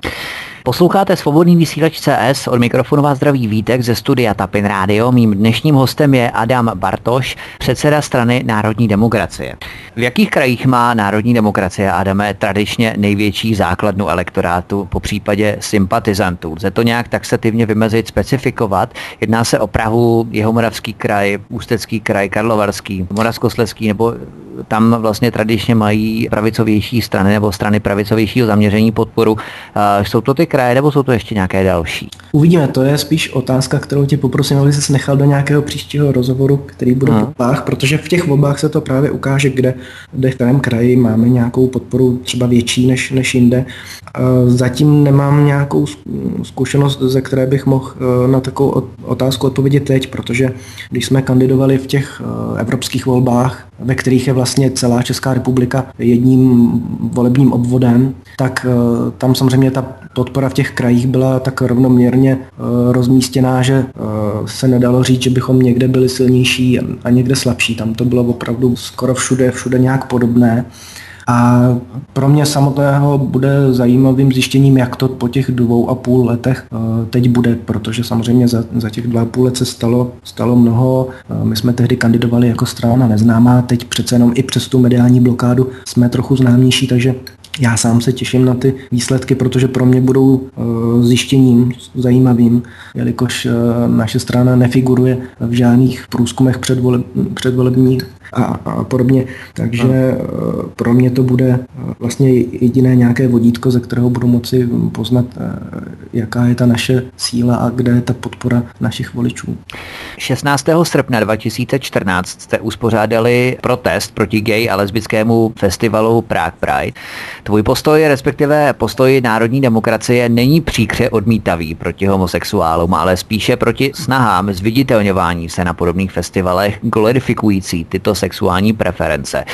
Posloucháte 0.66 1.16
svobodný 1.16 1.56
vysílač 1.56 2.00
CS, 2.00 2.48
od 2.48 2.60
mikrofonu 2.60 3.04
vás 3.04 3.18
zdraví 3.18 3.48
Vítek 3.48 3.82
ze 3.82 3.96
studia 3.96 4.34
Tapin 4.34 4.66
Radio. 4.66 5.12
Mým 5.12 5.34
dnešním 5.34 5.76
hostem 5.76 6.14
je 6.14 6.32
Adam 6.32 6.72
Bartoš, 6.76 7.36
předseda 7.60 8.02
strany 8.02 8.44
Národní 8.46 8.88
demokracie. 8.88 9.56
V 9.96 10.00
jakých 10.00 10.30
krajích 10.30 10.66
má 10.66 10.94
Národní 10.94 11.34
demokracie, 11.34 11.92
Adame, 11.92 12.34
tradičně 12.34 12.94
největší 12.98 13.56
základnu 13.56 14.10
elektorátu, 14.10 14.88
po 14.92 15.00
případě 15.00 15.58
sympatizantů? 15.60 16.54
Lze 16.58 16.72
to 16.72 16.82
nějak 16.82 17.08
taxativně 17.08 17.66
vymezit, 17.66 18.08
specifikovat? 18.08 18.94
Jedná 19.22 19.44
se 19.44 19.60
o 19.60 19.68
Prahu, 19.68 20.28
Jihomoravský 20.32 20.94
kraj, 20.94 21.38
Ústecký 21.50 22.00
kraj, 22.00 22.30
Karlovarský, 22.30 23.08
Moravskoslezský, 23.12 23.75
nebo 23.82 24.14
tam 24.68 24.96
vlastně 25.02 25.32
tradičně 25.32 25.76
mají 25.76 26.28
pravicovější 26.30 27.02
strany 27.02 27.34
nebo 27.34 27.52
strany 27.52 27.80
pravicovějšího 27.80 28.48
zaměření 28.48 28.92
podporu. 28.92 29.38
Jsou 30.02 30.22
to 30.22 30.34
ty 30.34 30.46
kraje 30.46 30.76
nebo 30.76 30.92
jsou 30.92 31.04
to 31.04 31.12
ještě 31.12 31.36
nějaké 31.36 31.64
další? 31.64 32.10
Uvidíme, 32.32 32.68
to 32.68 32.84
je 32.84 32.98
spíš 32.98 33.34
otázka, 33.34 33.80
kterou 33.80 34.06
tě 34.06 34.18
poprosím, 34.18 34.58
aby 34.58 34.74
se 34.74 34.94
nechal 34.94 35.18
do 35.18 35.26
nějakého 35.26 35.62
příštího 35.62 36.12
rozhovoru, 36.12 36.58
který 36.58 36.96
bude 36.96 37.12
v 37.12 37.16
volbách, 37.16 37.64
protože 37.64 37.98
v 37.98 38.08
těch 38.08 38.28
volbách 38.28 38.60
se 38.60 38.70
to 38.70 38.82
právě 38.82 39.12
ukáže, 39.12 39.50
kde, 39.50 39.74
kde 40.12 40.32
v 40.32 40.36
kterém 40.36 40.60
kraji 40.60 40.96
máme 40.96 41.30
nějakou 41.30 41.68
podporu 41.68 42.20
třeba 42.24 42.48
větší 42.48 42.88
než, 42.88 43.12
než 43.12 43.36
jinde. 43.36 43.66
Zatím 44.46 45.04
nemám 45.04 45.46
nějakou 45.46 45.86
zkušenost, 46.44 47.02
ze 47.02 47.22
které 47.22 47.48
bych 47.48 47.66
mohl 47.66 47.94
e, 48.26 48.28
na 48.28 48.40
takovou 48.40 48.88
otázku 49.04 49.48
odpovědět 49.48 49.84
teď, 49.84 50.08
protože 50.08 50.54
když 50.90 51.06
jsme 51.06 51.22
kandidovali 51.22 51.78
v 51.78 51.88
těch 51.88 52.22
e, 52.22 52.62
evropských 52.62 53.06
volbách, 53.06 53.65
ve 53.80 53.96
kterých 53.96 54.28
je 54.28 54.34
vlastně 54.34 54.72
celá 54.72 55.02
Česká 55.02 55.34
republika 55.34 55.86
jedním 56.00 56.72
volebním 57.14 57.54
obvodem, 57.54 58.16
tak 58.38 58.66
e, 58.70 59.12
tam 59.18 59.36
samozřejmě 59.36 59.72
ta 59.72 59.86
podpora 60.14 60.50
v 60.50 60.54
těch 60.54 60.72
krajích 60.72 61.08
byla 61.08 61.40
tak 61.40 61.62
rovnoměrně 61.62 62.38
rozmístěná, 62.92 63.62
že 63.62 63.86
se 64.46 64.68
nedalo 64.68 65.04
říct, 65.04 65.22
že 65.22 65.30
bychom 65.30 65.60
někde 65.60 65.88
byli 65.88 66.10
silnější 66.10 66.80
a 67.04 67.10
někde 67.10 67.36
slabší. 67.36 67.76
Tam 67.76 67.94
to 67.94 68.06
bylo 68.06 68.24
opravdu 68.24 68.76
skoro 68.76 69.14
všude, 69.14 69.52
všude 69.52 69.80
nějak 69.80 70.08
podobné. 70.08 70.66
A 71.28 71.62
pro 72.14 72.30
mě 72.30 72.46
samotného 72.46 73.18
bude 73.18 73.74
zajímavým 73.74 74.34
zjištěním, 74.34 74.78
jak 74.78 74.96
to 74.96 75.08
po 75.08 75.28
těch 75.28 75.52
dvou 75.52 75.90
a 75.90 75.96
půl 75.96 76.26
letech 76.26 76.68
eh, 76.72 77.06
teď 77.06 77.30
bude, 77.30 77.56
protože 77.56 78.04
samozřejmě 78.04 78.48
za, 78.48 78.64
za 78.76 78.90
těch 78.90 79.08
dva 79.08 79.22
a 79.22 79.26
půl 79.26 79.46
let 79.46 79.58
se 79.58 79.66
stalo, 79.66 80.12
stalo 80.24 80.56
mnoho. 80.56 81.08
Eh, 81.30 81.46
my 81.46 81.56
jsme 81.56 81.74
tehdy 81.74 81.96
kandidovali 81.96 82.48
jako 82.48 82.66
strana 82.66 83.08
neznámá, 83.08 83.62
teď 83.62 83.86
přece 83.86 84.16
jenom 84.16 84.32
i 84.36 84.44
přes 84.44 84.68
tu 84.68 84.80
mediální 84.80 85.20
blokádu 85.20 85.70
jsme 85.88 86.10
trochu 86.10 86.36
známější, 86.36 86.88
takže 86.88 87.16
já 87.60 87.78
sám 87.78 88.02
se 88.02 88.14
těším 88.14 88.46
na 88.46 88.54
ty 88.54 88.74
výsledky, 88.92 89.36
protože 89.36 89.68
pro 89.68 89.86
mě 89.86 90.02
budou 90.02 90.36
uh, 90.36 91.04
zjištěním 91.04 91.72
zajímavým, 91.96 92.64
jelikož 92.96 93.46
uh, 93.46 93.52
naše 93.96 94.20
strana 94.20 94.56
nefiguruje 94.56 95.18
v 95.40 95.52
žádných 95.52 96.06
průzkumech 96.10 96.58
předvole, 96.58 97.00
předvolebních 97.34 98.08
a, 98.34 98.44
a 98.44 98.84
podobně. 98.84 99.26
Takže 99.54 99.84
uh, 99.86 100.64
pro 100.76 100.94
mě 100.94 101.10
to 101.10 101.24
bude 101.24 101.60
vlastně 102.00 102.30
jediné 102.40 102.96
nějaké 102.96 103.28
vodítko, 103.28 103.72
ze 103.72 103.80
kterého 103.80 104.10
budu 104.10 104.28
moci 104.28 104.70
poznat, 104.92 105.26
jaká 106.14 106.46
je 106.46 106.56
ta 106.56 106.66
naše 106.66 107.04
síla 107.18 107.56
a 107.56 107.70
kde 107.70 107.92
je 107.92 108.02
ta 108.02 108.14
podpora 108.14 108.64
našich 108.82 109.14
voličů. 109.14 109.58
16. 110.18 110.66
srpna 110.84 111.20
2014 111.20 112.42
jste 112.42 112.60
uspořádali 112.60 113.58
protest 113.62 114.14
proti 114.14 114.42
gay 114.42 114.70
a 114.70 114.76
lesbickému 114.76 115.54
festivalu 115.60 116.22
Prague 116.22 116.58
Pride. 116.60 117.00
Tvůj 117.46 117.64
postoj, 117.64 118.08
respektive 118.08 118.74
postoj 118.74 119.22
národní 119.22 119.62
demokracie, 119.62 120.30
není 120.30 120.62
příkře 120.62 121.10
odmítavý 121.10 121.76
proti 121.76 122.06
homosexuálům, 122.06 122.94
ale 122.94 123.18
spíše 123.18 123.56
proti 123.56 123.92
snahám 123.96 124.54
zviditelňování 124.54 125.50
se 125.50 125.66
na 125.66 125.74
podobných 125.74 126.12
festivalech 126.12 126.80
glorifikující 126.82 127.86
tyto 127.86 128.16
sexuální 128.16 128.74
preference. 128.74 129.46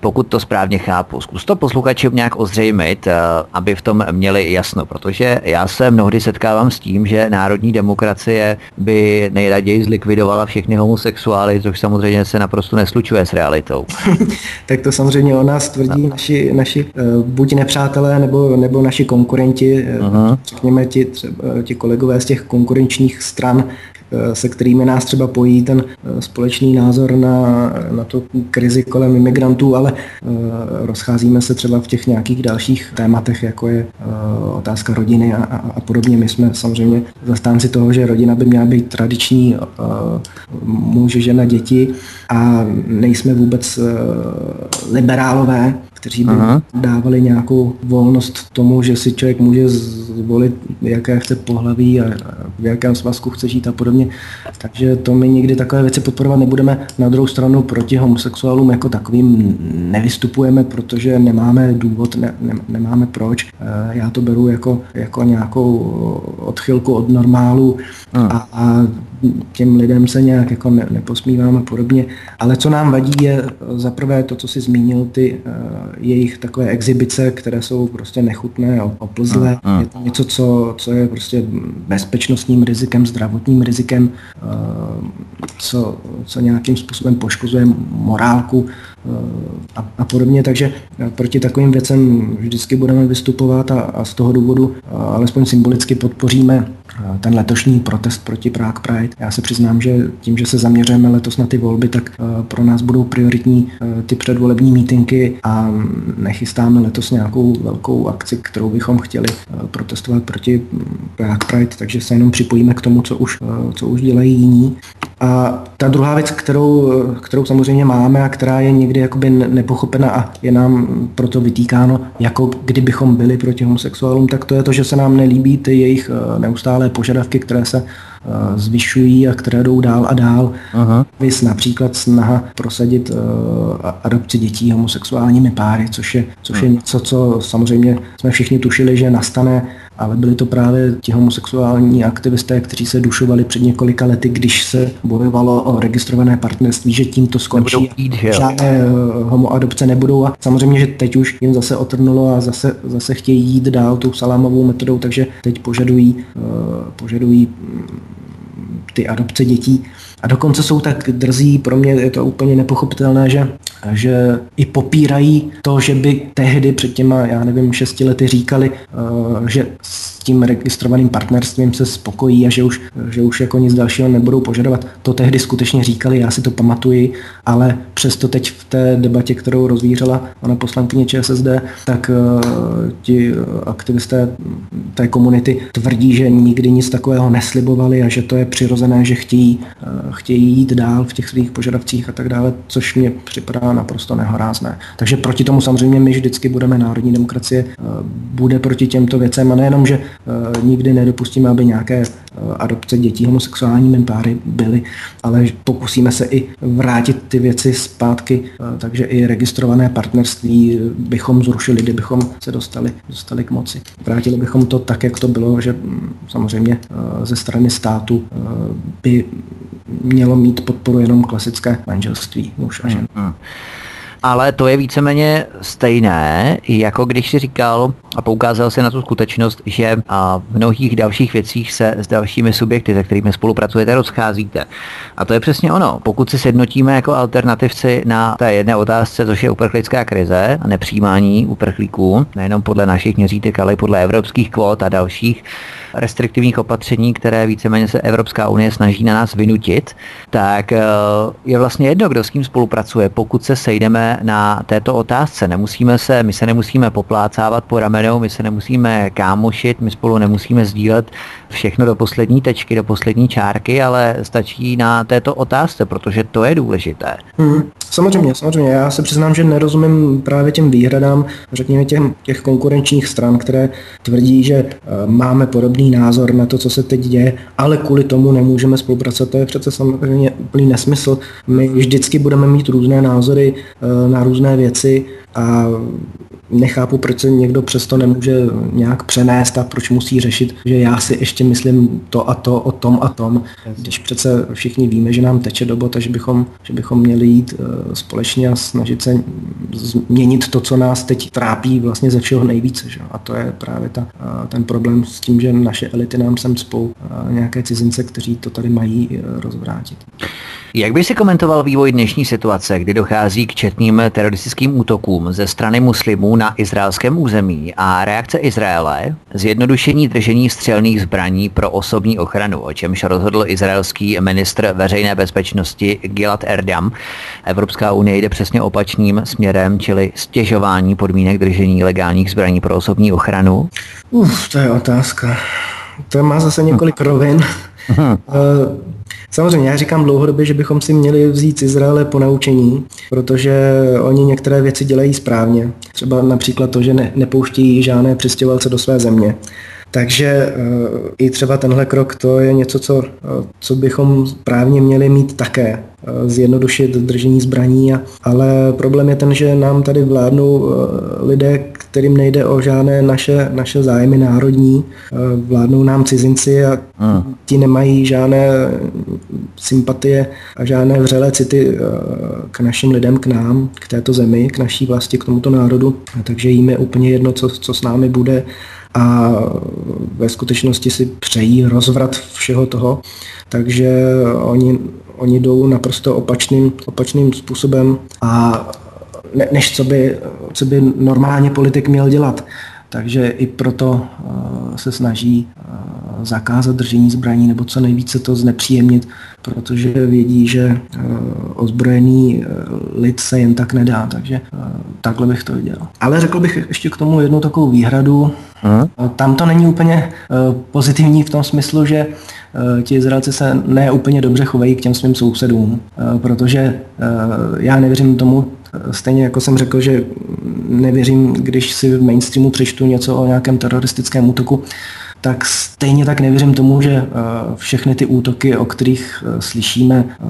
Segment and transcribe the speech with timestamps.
[0.00, 3.14] Pokud to správně chápu, zkus to posluchačům nějak ozřejmit, eh,
[3.52, 8.56] aby v tom měli jasno, protože já se mnohdy setkávám s tím, že národní demokracie
[8.76, 13.86] by nejraději zlikvidovala všechny homosexuály, což samozřejmě se naprosto neslučuje s realitou.
[14.66, 16.08] tak to samozřejmě o nás tvrdí no.
[16.08, 20.38] naši, naši uh, buď nepřátelé nebo, nebo naši konkurenti, uh-huh.
[20.46, 23.64] řekněme ti, třeba, ti kolegové z těch konkurenčních stran,
[24.12, 29.16] Eh, se kterými nás třeba pojí ten eh, společný názor na, na tu krizi kolem
[29.16, 30.26] imigrantů, ale eh,
[30.86, 33.86] rozcházíme se třeba v těch nějakých dalších tématech, jako je
[34.54, 36.16] otázka rodiny a, a, a podobně.
[36.16, 39.56] My jsme samozřejmě zastánci toho, že rodina by měla být tradiční
[40.64, 41.88] muž, žena, děti
[42.28, 43.78] a nejsme vůbec
[44.92, 46.62] liberálové, kteří by Aha.
[46.74, 52.04] dávali nějakou volnost tomu, že si člověk může zvolit, jaké chce pohlaví a
[52.58, 54.08] v jakém svazku chce žít a podobně.
[54.58, 56.86] Takže to my nikdy takové věci podporovat nebudeme.
[56.98, 63.46] Na druhou stranu proti homosexuálům jako takovým nevystupujeme, protože nemáme důvod, ne, ne, nemáme proč.
[63.60, 65.78] Eh, já to beru jako, jako nějakou
[66.38, 67.76] odchylku od normálu
[68.12, 68.86] a, a
[69.52, 72.04] těm lidem se nějak jako ne, neposmíváme podobně.
[72.38, 73.44] Ale co nám vadí je
[73.76, 75.52] zaprvé to, co si zmínil, ty uh,
[75.98, 79.58] jejich takové exibice, které jsou prostě nechutné, oplzlé.
[79.64, 79.80] Uh, uh.
[79.80, 81.42] Je to něco, co, co je prostě
[81.88, 84.10] bezpečnostním rizikem, zdravotním rizikem,
[84.42, 85.08] uh,
[85.58, 88.66] co, co nějakým způsobem poškozuje morálku
[89.76, 90.72] a, a podobně, takže
[91.14, 96.68] proti takovým věcem vždycky budeme vystupovat a, a z toho důvodu alespoň symbolicky podpoříme
[97.20, 99.14] ten letošní protest proti Prague Pride.
[99.20, 102.10] Já se přiznám, že tím, že se zaměřujeme letos na ty volby, tak
[102.48, 103.68] pro nás budou prioritní
[104.06, 105.70] ty předvolební mítinky a
[106.18, 109.28] nechystáme letos nějakou velkou akci, kterou bychom chtěli
[109.70, 110.62] protestovat proti
[111.16, 113.38] Prague Pride, takže se jenom připojíme k tomu, co už,
[113.74, 114.76] co už dělají jiní.
[115.20, 120.32] A ta druhá věc, kterou, kterou samozřejmě máme a která je někdy jakoby nepochopena a
[120.42, 124.96] je nám proto vytýkáno, jako kdybychom byli proti homosexuálům, tak to je to, že se
[124.96, 130.06] nám nelíbí ty jejich eh, neustálé požadavky, které se eh, zvyšují a které jdou dál
[130.08, 130.52] a dál.
[130.72, 131.06] Aha.
[131.20, 133.16] Vys například snaha prosadit uh,
[134.04, 139.10] adopci dětí homosexuálními páry, což je, což je něco, co samozřejmě jsme všichni tušili, že
[139.10, 139.66] nastane
[139.98, 144.90] ale byli to právě ti homosexuální aktivisté, kteří se dušovali před několika lety, když se
[145.04, 147.90] bojovalo o registrované partnerství, že tím to skončí.
[147.96, 148.84] Jít, žádné eh,
[149.22, 153.64] homoadopce nebudou a samozřejmě, že teď už jim zase otrnulo a zase, zase chtějí jít
[153.64, 156.40] dál tou salámovou metodou, takže teď požadují, eh,
[156.96, 158.00] požadují mm,
[158.94, 159.84] ty adopce dětí.
[160.22, 163.48] A dokonce jsou tak drzí, pro mě je to úplně nepochopitelné, že,
[163.92, 169.46] že i popírají to, že by tehdy před těma, já nevím, šesti lety říkali, uh,
[169.46, 174.08] že s tím registrovaným partnerstvím se spokojí a že už, že už jako nic dalšího
[174.08, 174.86] nebudou požadovat.
[175.02, 177.12] To tehdy skutečně říkali, já si to pamatuji,
[177.46, 181.46] ale přesto teď v té debatě, kterou rozvířela ona poslankyně ČSSD,
[181.84, 183.32] tak uh, ti
[183.66, 184.28] aktivisté
[184.94, 189.58] té komunity tvrdí, že nikdy nic takového neslibovali a že to je přirozené, že chtějí
[189.58, 194.14] uh, chtějí jít dál v těch svých požadavcích a tak dále, což mě připadá naprosto
[194.14, 194.78] nehorázné.
[194.96, 199.54] Takže proti tomu samozřejmě my vždycky budeme národní demokracie, eh, bude proti těmto věcem a
[199.54, 202.06] nejenom, že eh, nikdy nedopustíme, aby nějaké eh,
[202.58, 204.82] adopce dětí homosexuálními páry byly,
[205.22, 208.44] ale pokusíme se i vrátit ty věci zpátky,
[208.78, 213.80] takže i registrované partnerství bychom zrušili, kdybychom se dostali, dostali k moci.
[214.06, 216.78] Vrátili bychom to tak, jak to bylo, že hm, samozřejmě
[217.22, 218.24] ze strany státu
[219.02, 219.24] by
[220.02, 223.08] mělo mít podporu jenom klasické manželství muž a žen.
[223.14, 223.34] Hmm, hmm
[224.22, 229.62] ale to je víceméně stejné, jako když si říkal a poukázal se na tu skutečnost,
[229.66, 229.96] že
[230.48, 234.64] v mnohých dalších věcích se s dalšími subjekty, se kterými spolupracujete, rozcházíte.
[235.16, 236.00] A to je přesně ono.
[236.02, 241.46] Pokud si sjednotíme jako alternativci na té jedné otázce, což je uprchlická krize a nepřijímání
[241.46, 245.44] uprchlíků, nejenom podle našich měřítek, ale i podle evropských kvót a dalších
[245.94, 249.96] restriktivních opatření, které víceméně se Evropská unie snaží na nás vynutit,
[250.30, 250.82] tak eh,
[251.44, 255.48] je vlastně jedno, kdo s kým spolupracuje, pokud se sejdeme na této otázce.
[255.48, 260.64] Nemusíme se, my se nemusíme poplácávat po ramenou, my se nemusíme kámošit, my spolu nemusíme
[260.64, 261.10] sdílet
[261.48, 266.54] všechno do poslední tečky, do poslední čárky, ale stačí na této otázce, protože to je
[266.54, 267.16] důležité.
[267.38, 267.62] Hmm.
[267.90, 268.70] Samozřejmě, samozřejmě.
[268.70, 273.68] Já se přiznám, že nerozumím právě těm výhradám, řekněme těm, těch konkurenčních stran, které
[274.02, 278.32] tvrdí, že uh, máme podobný názor na to, co se teď děje, ale kvůli tomu
[278.32, 279.30] nemůžeme spolupracovat.
[279.30, 281.18] To je přece samozřejmě úplný nesmysl.
[281.46, 285.04] My vždycky budeme mít různé názory uh, na různé věci
[285.36, 285.66] a
[286.50, 291.16] nechápu, proč se někdo přesto nemůže nějak přenést a proč musí řešit, že já si
[291.20, 293.42] ještě myslím to a to o tom a tom,
[293.76, 297.54] když přece všichni víme, že nám teče do bota, že bychom, že bychom měli jít
[297.58, 299.24] eh, společně a snažit se
[299.72, 302.90] změnit to, co nás teď trápí vlastně ze všeho nejvíce.
[302.90, 303.00] Že?
[303.10, 306.56] A to je právě ta, eh, ten problém s tím, že naše elity nám sem
[306.56, 309.98] spou eh, nějaké cizince, kteří to tady mají rozvrátit.
[310.74, 315.80] Jak by si komentoval vývoj dnešní situace, kdy dochází k četným teroristickým útokům ze strany
[315.80, 322.72] muslimů na izraelském území a reakce Izraele, zjednodušení držení střelných zbraní pro osobní ochranu, o
[322.72, 326.92] čemž rozhodl izraelský ministr veřejné bezpečnosti Gilad Erdam.
[327.44, 333.68] Evropská unie jde přesně opačným směrem, čili stěžování podmínek držení legálních zbraní pro osobní ochranu?
[334.10, 335.36] Uf, to je otázka.
[336.08, 337.44] To má zase několik rovin.
[337.88, 338.06] Uh,
[339.30, 344.24] Samozřejmě, já říkám dlouhodobě, že bychom si měli vzít z Izraele po naučení, protože oni
[344.24, 345.70] některé věci dělají správně.
[345.92, 349.34] Třeba například to, že ne, nepouštějí žádné přistěhovalce do své země.
[349.90, 350.54] Takže eh,
[351.18, 355.78] i třeba tenhle krok, to je něco, co, eh, co bychom právně měli mít také.
[356.06, 360.70] Eh, zjednodušit držení zbraní, a, ale problém je ten, že nám tady vládnou
[361.20, 364.84] lidé, kterým nejde o žádné naše, naše zájmy národní,
[365.36, 367.34] vládnou nám cizinci a hmm.
[367.46, 368.48] ti nemají žádné
[369.56, 371.78] sympatie a žádné vřelé city
[372.50, 375.96] k našim lidem, k nám, k této zemi, k naší vlasti, k tomuto národu.
[376.24, 378.42] Takže jim je úplně jedno, co, co s námi bude
[378.96, 379.32] a
[380.16, 383.00] ve skutečnosti si přejí rozvrat všeho toho,
[383.48, 384.78] takže oni,
[385.16, 388.66] oni jdou naprosto opačným, opačným způsobem a
[389.34, 390.18] ne, než co by,
[390.52, 392.44] co by normálně politik měl dělat.
[392.96, 399.08] Takže i proto uh, se snaží uh, zakázat držení zbraní nebo co nejvíce to znepříjemnit,
[399.42, 401.02] protože vědí, že uh,
[401.54, 402.44] ozbrojený
[402.94, 404.40] lid se jen tak nedá, takže
[405.00, 405.76] takhle bych to viděl.
[406.00, 408.32] Ale řekl bych ještě k tomu jednu takovou výhradu.
[408.62, 409.10] Hmm.
[409.16, 410.08] Tam to není úplně
[410.70, 412.06] pozitivní v tom smyslu, že
[412.82, 415.80] ti Izraelci se ne úplně dobře chovají k těm svým sousedům,
[416.22, 416.80] protože
[417.58, 418.44] já nevěřím tomu,
[418.90, 420.04] Stejně jako jsem řekl, že
[420.68, 424.62] nevěřím, když si v mainstreamu přečtu něco o nějakém teroristickém útoku,
[425.20, 427.06] tak stejně tak nevěřím tomu, že eh,
[427.54, 430.24] všechny ty útoky, o kterých eh, slyšíme eh,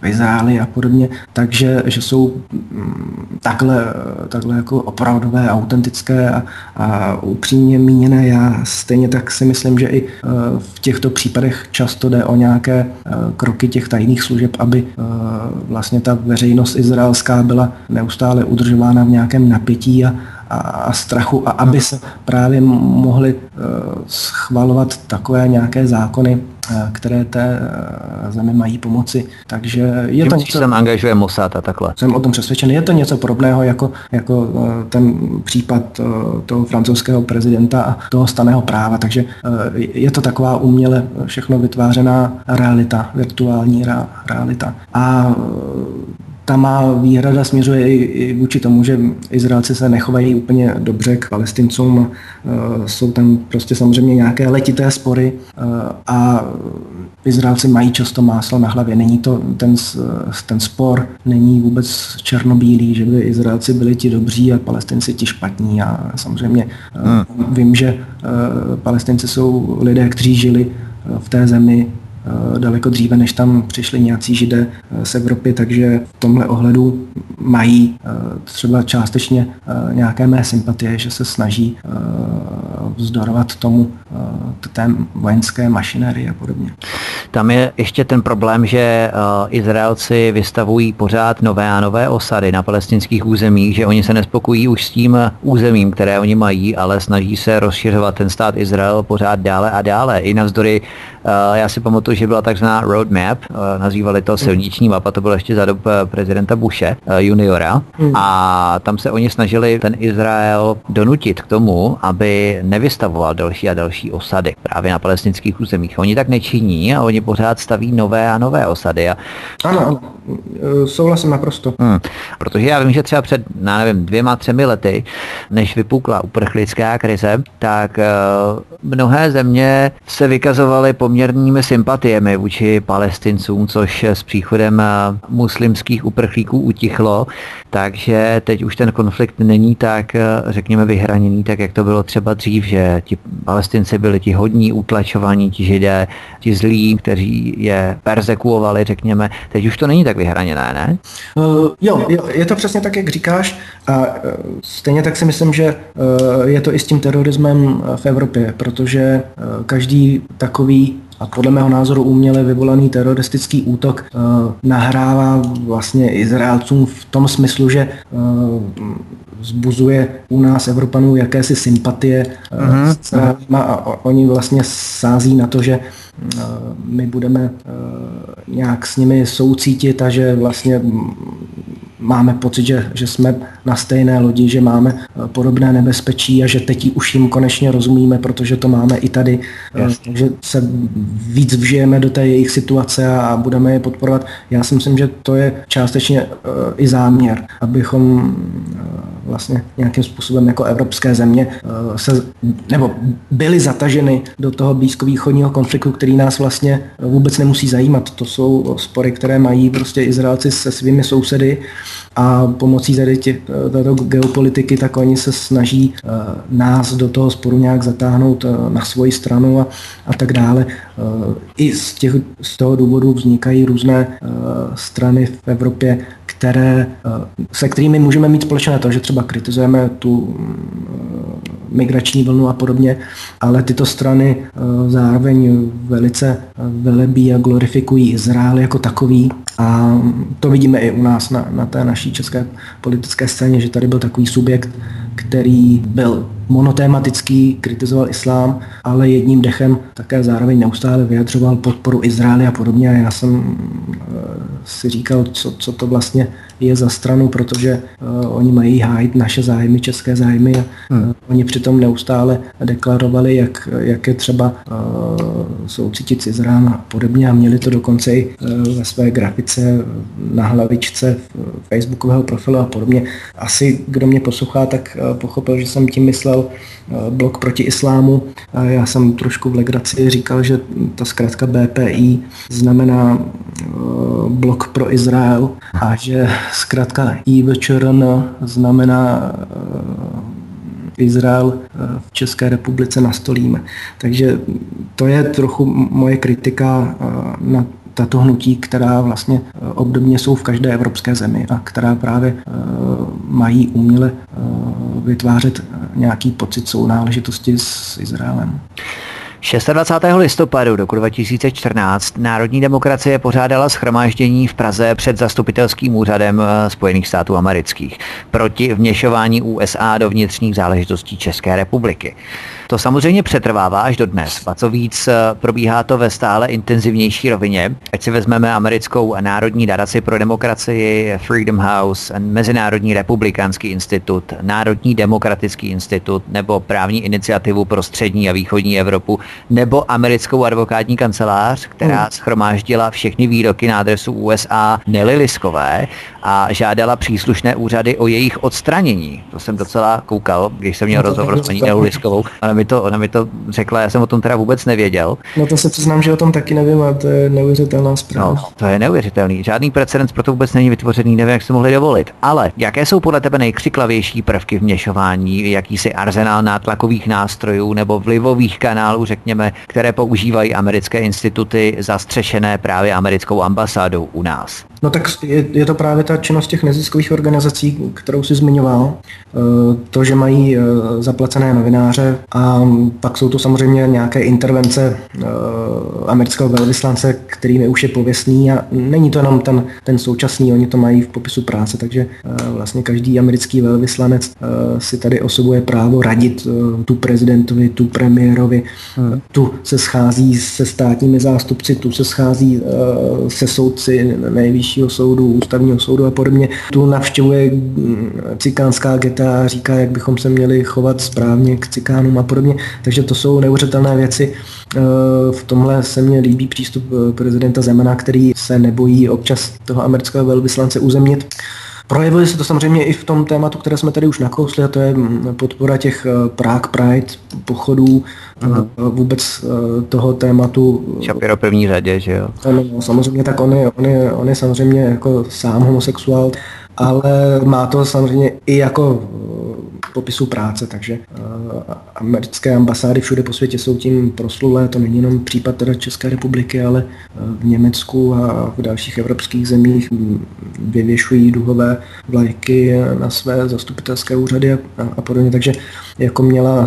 [0.00, 3.84] v Izraeli a podobně, takže že jsou mm, takhle,
[4.28, 6.42] takhle jako opravdové, autentické a,
[6.76, 8.26] a upřímně míněné.
[8.26, 10.08] Já stejně tak si myslím, že i
[10.58, 12.86] v těchto případech často jde o nějaké
[13.36, 14.84] kroky těch tajných služeb, aby
[15.68, 20.14] vlastně ta veřejnost izraelská byla neustále udržována v nějakém napětí a,
[20.50, 23.58] a strachu a aby se právě mohly eh,
[24.06, 26.40] schvalovat takové nějaké zákony,
[26.70, 29.26] eh, které té eh, zemi mají pomoci.
[29.46, 30.60] Takže je to něco...
[30.60, 31.92] tam angažuje Mossad a takhle.
[31.96, 32.70] Jsem o tom přesvědčen.
[32.70, 34.48] Je to něco podobného jako, jako
[34.88, 36.00] ten případ
[36.46, 38.98] toho francouzského prezidenta a toho staného práva.
[38.98, 39.24] Takže
[39.78, 43.84] je to taková uměle všechno vytvářená realita, virtuální
[44.30, 44.74] realita.
[44.94, 45.34] A
[46.50, 51.28] ta má výhrada směřuje i, i vůči tomu, že Izraelci se nechovají úplně dobře k
[51.28, 51.98] palestincům.
[51.98, 55.64] Uh, jsou tam prostě samozřejmě nějaké letité spory uh,
[56.06, 56.44] a
[57.24, 58.96] Izraelci mají často máslo na hlavě.
[58.96, 59.74] Není to ten,
[60.46, 65.82] ten spor, není vůbec černobílý, že by Izraelci byli ti dobří a palestinci ti špatní.
[65.82, 67.02] A samozřejmě uh,
[67.38, 67.54] hmm.
[67.54, 67.98] vím, že
[68.82, 70.66] palestinci jsou lidé, kteří žili
[71.18, 71.86] v té zemi
[72.58, 77.06] daleko dříve, než tam přišli nějací židé eh, z Evropy, takže v tomhle ohledu
[77.38, 78.08] mají eh,
[78.44, 79.46] třeba částečně
[79.92, 81.76] nějaké mé sympatie, že se snaží
[82.96, 83.90] vzdorovat tomu
[84.72, 86.70] té vojenské mašinerii a podobně.
[87.30, 89.10] Tam je ještě ten problém, že
[89.48, 94.84] Izraelci vystavují pořád nové a nové osady na palestinských územích, že oni se nespokojí už
[94.84, 99.70] s tím územím, které oni mají, ale snaží se rozšiřovat ten stát Izrael pořád dále
[99.70, 100.20] a dále.
[100.20, 100.80] I navzdory,
[101.54, 105.54] já si pamatuju, že byla takzvaná roadmap, eh, nazývali to silniční mapa, to bylo ještě
[105.54, 108.12] za dob eh, prezidenta Bushe eh, juniora hmm.
[108.14, 114.12] a tam se oni snažili ten Izrael donutit k tomu, aby nevystavoval další a další
[114.12, 115.98] osady právě na palestinských územích.
[115.98, 119.08] Oni tak nečiní a oni pořád staví nové a nové osady.
[119.08, 119.16] A...
[119.64, 120.00] Ano, ano,
[120.86, 121.74] souhlasím naprosto.
[121.80, 121.98] Hmm.
[122.38, 125.04] Protože já vím, že třeba před, já nevím, dvěma, třemi lety,
[125.50, 127.98] než vypukla uprchlická krize, tak
[128.82, 134.84] mnohé země se vykazovaly poměrnými sympatiemi sympatiemi vůči palestincům, což s příchodem eh,
[135.28, 137.26] muslimských uprchlíků utichlo,
[137.70, 142.34] takže teď už ten konflikt není tak, eh, řekněme, vyhraněný, tak jak to bylo třeba
[142.34, 146.08] dřív, že ti palestinci byli ti hodní, utlačovaní, ti židé,
[146.40, 149.30] ti zlí, kteří je persekuovali, řekněme.
[149.52, 150.98] Teď už to není tak vyhraněné, ne?
[151.34, 151.44] Uh,
[151.80, 153.58] jo, jo, je to přesně tak, jak říkáš.
[153.86, 154.06] A uh,
[154.62, 159.22] stejně tak si myslím, že uh, je to i s tím terorismem v Evropě, protože
[159.36, 164.20] uh, každý takový a podle mého názoru uměle vyvolaný teroristický útok uh,
[164.62, 168.62] nahrává vlastně Izraelcům v tom smyslu, že uh,
[169.42, 173.56] zbuzuje u nás Evropanů jakési sympatie uh, uh-huh.
[173.56, 175.80] a oni vlastně sází na to, že
[176.84, 177.50] my budeme
[178.48, 180.80] nějak s nimi soucítit a že vlastně
[182.00, 183.34] máme pocit, že, že jsme
[183.64, 188.18] na stejné lodi, že máme eh, podobné nebezpečí a že teď už jim konečně rozumíme,
[188.18, 189.40] protože to máme i tady.
[189.74, 190.04] Eh, Jasně.
[190.04, 190.68] Takže se
[191.26, 194.26] víc vžijeme do té jejich situace a budeme je podporovat.
[194.50, 196.28] Já si myslím, že to je částečně eh,
[196.76, 198.36] i záměr, abychom
[199.26, 201.46] vlastně nějakým způsobem jako evropské země
[201.96, 202.22] se,
[202.70, 202.90] nebo
[203.30, 208.10] byly zataženy do toho blízkovýchodního konfliktu, který nás vlastně vůbec nemusí zajímat.
[208.10, 211.58] To jsou spory, které mají prostě Izraelci se svými sousedy
[212.16, 213.38] a pomocí tady tě,
[213.72, 216.10] této geopolitiky, tak oni se snaží uh,
[216.50, 219.66] nás do toho sporu nějak zatáhnout uh, na svoji stranu a,
[220.06, 220.66] a tak dále.
[220.66, 224.18] Uh, I z, těch, z toho důvodu vznikají různé
[224.74, 226.86] strany v Evropě, které,
[227.52, 230.36] se kterými můžeme mít společné to, že třeba kritizujeme tu
[231.70, 232.96] migrační vlnu a podobně,
[233.40, 234.36] ale tyto strany
[234.88, 239.30] zároveň velice velebí a glorifikují Izrael jako takový.
[239.58, 239.98] A
[240.40, 242.46] to vidíme i u nás na, na té naší české
[242.80, 244.68] politické scéně, že tady byl takový subjekt,
[245.14, 252.52] který byl monotématický, kritizoval islám, ale jedním dechem také zároveň neustále vyjadřoval podporu Izraeli a
[252.52, 252.90] podobně.
[252.90, 253.56] A já jsem
[253.92, 254.06] eh,
[254.64, 256.28] si říkal, co, co to vlastně
[256.60, 261.02] je za stranu, protože uh, oni mají hájit naše zájmy, české zájmy a hmm.
[261.02, 264.76] uh, oni přitom neustále deklarovali, jak, jak je třeba uh,
[265.66, 269.84] soucítit s Izraelem a podobně a měli to dokonce i uh, ve své grafice
[270.34, 271.16] na hlavičce
[271.68, 273.04] Facebookového profilu a podobně.
[273.38, 278.22] Asi kdo mě poslouchá, tak uh, pochopil, že jsem tím myslel napsal blok proti islámu.
[278.62, 280.60] Já jsem trošku v legraci říkal, že
[280.94, 282.18] ta zkrátka BPI
[282.50, 283.18] znamená
[284.28, 288.04] blok pro Izrael a že zkrátka IVČRN
[288.40, 289.32] znamená
[290.98, 291.54] Izrael
[292.08, 293.62] v České republice nastolíme.
[293.98, 294.40] Takže
[294.96, 296.94] to je trochu moje kritika
[297.40, 297.64] na
[297.94, 299.40] tato hnutí, která vlastně
[299.74, 302.36] obdobně jsou v každé evropské zemi a která právě
[303.28, 304.12] mají uměle
[305.04, 305.62] vytvářet
[305.94, 308.60] nějaký pocit sounáležitosti s Izraelem.
[309.72, 310.16] 26.
[310.16, 317.36] listopadu roku 2014 Národní demokracie pořádala schromáždění v Praze před zastupitelským úřadem eh, Spojených států
[317.36, 317.98] amerických
[318.30, 322.16] proti vměšování USA do vnitřních záležitostí České republiky.
[322.70, 324.42] To samozřejmě přetrvává až do dnes.
[324.46, 327.76] A co víc, eh, probíhá to ve stále intenzivnější rovině.
[327.92, 335.68] Ať si vezmeme americkou národní nadaci pro demokracii, Freedom House, Mezinárodní republikánský institut, Národní demokratický
[335.68, 342.10] institut nebo právní iniciativu pro střední a východní Evropu, nebo americkou advokátní kancelář, která hmm.
[342.10, 345.86] schromáždila všechny výroky na adresu USA Nelly Liskové
[346.22, 349.22] a žádala příslušné úřady o jejich odstranění.
[349.30, 352.24] To jsem docela koukal, když jsem měl no rozhovor s paní Nelly Liskovou.
[352.42, 355.18] Ona mi, to, ona mi to řekla, já jsem o tom teda vůbec nevěděl.
[355.36, 358.34] No to se přiznám, že o tom taky nevím a to je neuvěřitelná zpráva.
[358.34, 359.44] No, to je neuvěřitelný.
[359.44, 362.14] Žádný precedens pro to vůbec není vytvořený, nevím, jak se mohli dovolit.
[362.22, 369.04] Ale jaké jsou podle tebe nejkřiklavější prvky vměšování, jakýsi arzenál nátlakových nástrojů nebo vlivových kanálů,
[369.04, 374.64] řekněme, které používají americké instituty zastřešené právě americkou ambasádou u nás?
[374.82, 378.94] No tak je, je to právě ta činnost těch neziskových organizací, kterou si zmiňoval.
[378.94, 380.60] E, to, že mají e,
[380.98, 382.62] zaplacené novináře a
[383.00, 385.24] pak jsou to samozřejmě nějaké intervence e,
[386.06, 390.76] amerického velvyslance, který už je pověstný a není to jenom ten, ten současný, oni to
[390.76, 392.06] mají v popisu práce, takže
[392.48, 394.32] vlastně každý americký velvyslanec
[394.78, 396.46] si tady osobuje právo radit
[396.84, 398.62] tu prezidentovi, tu premiérovi,
[398.96, 399.20] hmm.
[399.32, 402.62] tu se schází se státními zástupci, tu se schází
[403.28, 406.48] se soudci nejvyšší nejvyššího soudu, ústavního soudu a podobně.
[406.72, 412.18] Tu navštěvuje mm, cikánská geta a říká, jak bychom se měli chovat správně k cikánům
[412.18, 412.56] a podobně.
[412.82, 414.34] Takže to jsou neuvěřitelné věci.
[414.76, 414.80] E,
[415.32, 420.24] v tomhle se mně líbí přístup e, prezidenta Zemana, který se nebojí občas toho amerického
[420.24, 421.34] velvyslance uzemnit.
[421.90, 424.80] Projevuje se to samozřejmě i v tom tématu, které jsme tady už nakousli, a to
[424.80, 427.06] je mm, podpora těch e, Prague Pride
[427.44, 428.02] pochodů,
[428.40, 428.66] Aha.
[428.76, 429.44] vůbec
[429.88, 430.84] toho tématu.
[431.00, 432.28] Šapiro první řadě, že jo?
[432.44, 436.30] Ano, samozřejmě, tak on je, on je, on je samozřejmě jako sám homosexuál,
[436.76, 439.02] ale má to samozřejmě i jako
[439.92, 441.62] popisu práce, takže uh,
[441.94, 446.62] americké ambasády všude po světě jsou tím proslulé, to není jenom případ teda České republiky,
[446.62, 449.88] ale uh, v Německu a v dalších evropských zemích
[450.58, 451.76] vyvěšují duhové
[452.08, 455.52] vlajky na své zastupitelské úřady a, a, a podobně, takže
[456.00, 456.66] jako měla uh,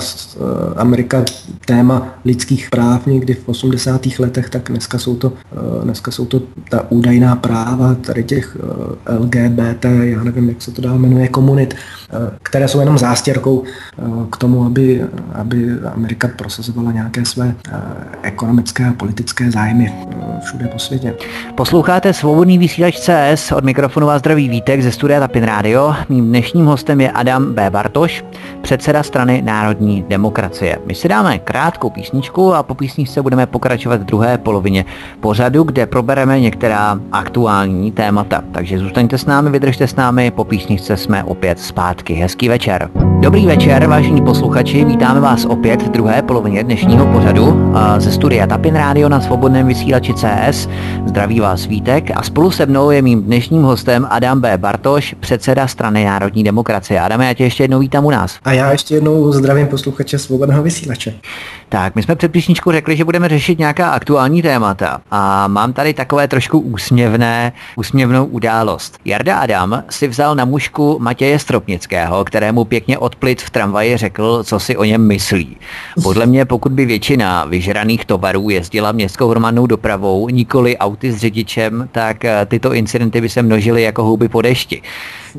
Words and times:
Amerika 0.75 1.23
téma 1.65 2.07
lidských 2.25 2.69
práv 2.69 3.05
někdy 3.05 3.33
v 3.33 3.49
80. 3.49 4.01
letech, 4.19 4.49
tak 4.49 4.69
dneska 4.69 4.97
jsou 4.97 5.15
to, 5.15 5.27
uh, 5.27 5.83
dneska 5.83 6.11
jsou 6.11 6.25
to 6.25 6.41
ta 6.69 6.91
údajná 6.91 7.35
práva 7.35 7.95
tady 7.95 8.23
těch 8.23 8.57
uh, 9.09 9.19
LGBT, 9.19 9.85
já 10.01 10.23
nevím, 10.23 10.49
jak 10.49 10.61
se 10.61 10.71
to 10.71 10.81
dá 10.81 10.93
jmenuje, 10.93 11.27
komunit, 11.27 11.75
které 12.43 12.67
jsou 12.67 12.79
jenom 12.79 12.97
zástěrkou 12.97 13.63
eh, 13.63 14.03
k 14.29 14.37
tomu, 14.37 14.65
aby, 14.65 15.01
aby 15.33 15.67
Amerika 15.93 16.29
prosazovala 16.37 16.91
nějaké 16.91 17.25
své 17.25 17.55
eh, 17.67 17.77
ekonomické 18.21 18.85
a 18.85 18.93
politické 18.93 19.51
zájmy 19.51 19.93
eh, 19.93 20.39
všude 20.45 20.67
po 20.67 20.79
světě. 20.79 21.13
Posloucháte 21.55 22.13
svobodný 22.13 22.57
vysílač 22.57 22.99
CS, 22.99 23.51
od 23.51 23.63
mikrofonu 23.63 24.07
vás 24.07 24.19
zdraví 24.19 24.49
Vítek 24.49 24.81
ze 24.81 24.91
studia 24.91 25.19
Tapin 25.19 25.43
Radio. 25.43 25.95
Mým 26.09 26.27
dnešním 26.27 26.65
hostem 26.65 27.01
je 27.01 27.11
Adam 27.11 27.53
B. 27.53 27.69
Bartoš, 27.69 28.25
předseda 28.61 29.03
strany 29.03 29.22
Národní 29.25 30.05
demokracie. 30.09 30.77
My 30.85 30.95
si 30.95 31.07
dáme 31.07 31.39
krátkou 31.39 31.89
písničku 31.89 32.53
a 32.53 32.63
po 32.63 32.75
písničce 32.75 33.21
budeme 33.21 33.45
pokračovat 33.45 34.01
v 34.01 34.05
druhé 34.05 34.37
polovině 34.37 34.85
pořadu, 35.19 35.63
kde 35.63 35.85
probereme 35.85 36.39
některá 36.39 36.99
aktuální 37.11 37.91
témata. 37.91 38.43
Takže 38.51 38.79
zůstaňte 38.79 39.17
s 39.17 39.25
námi, 39.25 39.49
vydržte 39.49 39.87
s 39.87 39.95
námi, 39.95 40.31
po 40.31 40.43
písničce 40.43 40.97
jsme 40.97 41.23
opět 41.23 41.59
zpátky. 41.59 42.13
Hezký 42.13 42.49
večer. 42.49 42.89
Dobrý 43.19 43.45
večer, 43.45 43.87
vážení 43.87 44.21
posluchači, 44.21 44.85
vítáme 44.85 45.19
vás 45.19 45.45
opět 45.45 45.81
v 45.81 45.89
druhé 45.89 46.21
polovině 46.21 46.63
dnešního 46.63 47.05
pořadu 47.05 47.73
ze 47.97 48.11
studia 48.11 48.47
Tapin 48.47 48.75
Radio 48.75 49.09
na 49.09 49.21
svobodném 49.21 49.67
vysílači 49.67 50.13
CS. 50.13 50.69
Zdraví 51.05 51.39
vás 51.39 51.65
Vítek 51.65 52.11
a 52.15 52.23
spolu 52.23 52.51
se 52.51 52.65
mnou 52.65 52.91
je 52.91 53.01
mým 53.01 53.23
dnešním 53.23 53.63
hostem 53.63 54.07
Adam 54.09 54.41
B. 54.41 54.57
Bartoš, 54.57 55.15
předseda 55.19 55.67
strany 55.67 56.05
Národní 56.05 56.43
demokracie. 56.43 56.99
Adame, 56.99 57.27
já 57.27 57.33
tě 57.33 57.43
ještě 57.43 57.63
jednou 57.63 57.79
vítám 57.79 58.05
u 58.05 58.11
nás. 58.11 58.39
A 58.45 58.53
já 58.53 58.71
ještě 58.71 58.95
jednou 58.95 59.12
zdravím 59.31 59.67
posluchače 59.67 60.19
svobodného 60.19 60.63
vysílače. 60.63 61.13
Tak, 61.73 61.95
my 61.95 62.03
jsme 62.03 62.15
před 62.15 62.31
písničkou 62.31 62.71
řekli, 62.71 62.97
že 62.97 63.05
budeme 63.05 63.29
řešit 63.29 63.59
nějaká 63.59 63.89
aktuální 63.89 64.41
témata 64.41 65.01
a 65.11 65.47
mám 65.47 65.73
tady 65.73 65.93
takové 65.93 66.27
trošku 66.27 66.59
úsměvné, 66.59 67.53
úsměvnou 67.75 68.25
událost. 68.25 68.99
Jarda 69.05 69.37
Adam 69.37 69.83
si 69.89 70.07
vzal 70.07 70.35
na 70.35 70.45
mužku 70.45 70.97
Matěje 70.99 71.39
Stropnického, 71.39 72.25
kterému 72.25 72.65
pěkně 72.65 72.97
odplit 72.97 73.41
v 73.41 73.49
tramvaji 73.49 73.97
řekl, 73.97 74.43
co 74.43 74.59
si 74.59 74.77
o 74.77 74.83
něm 74.83 75.07
myslí. 75.07 75.57
Podle 76.03 76.25
mě, 76.25 76.45
pokud 76.45 76.71
by 76.71 76.85
většina 76.85 77.45
vyžraných 77.45 78.05
tovarů 78.05 78.49
jezdila 78.49 78.91
městskou 78.91 79.29
hromadnou 79.29 79.67
dopravou, 79.67 80.29
nikoli 80.29 80.77
auty 80.77 81.11
s 81.11 81.17
řidičem, 81.17 81.89
tak 81.91 82.25
eh, 82.25 82.45
tyto 82.45 82.73
incidenty 82.73 83.21
by 83.21 83.29
se 83.29 83.41
množily 83.41 83.83
jako 83.83 84.03
houby 84.03 84.29
po 84.29 84.41
dešti. 84.41 84.81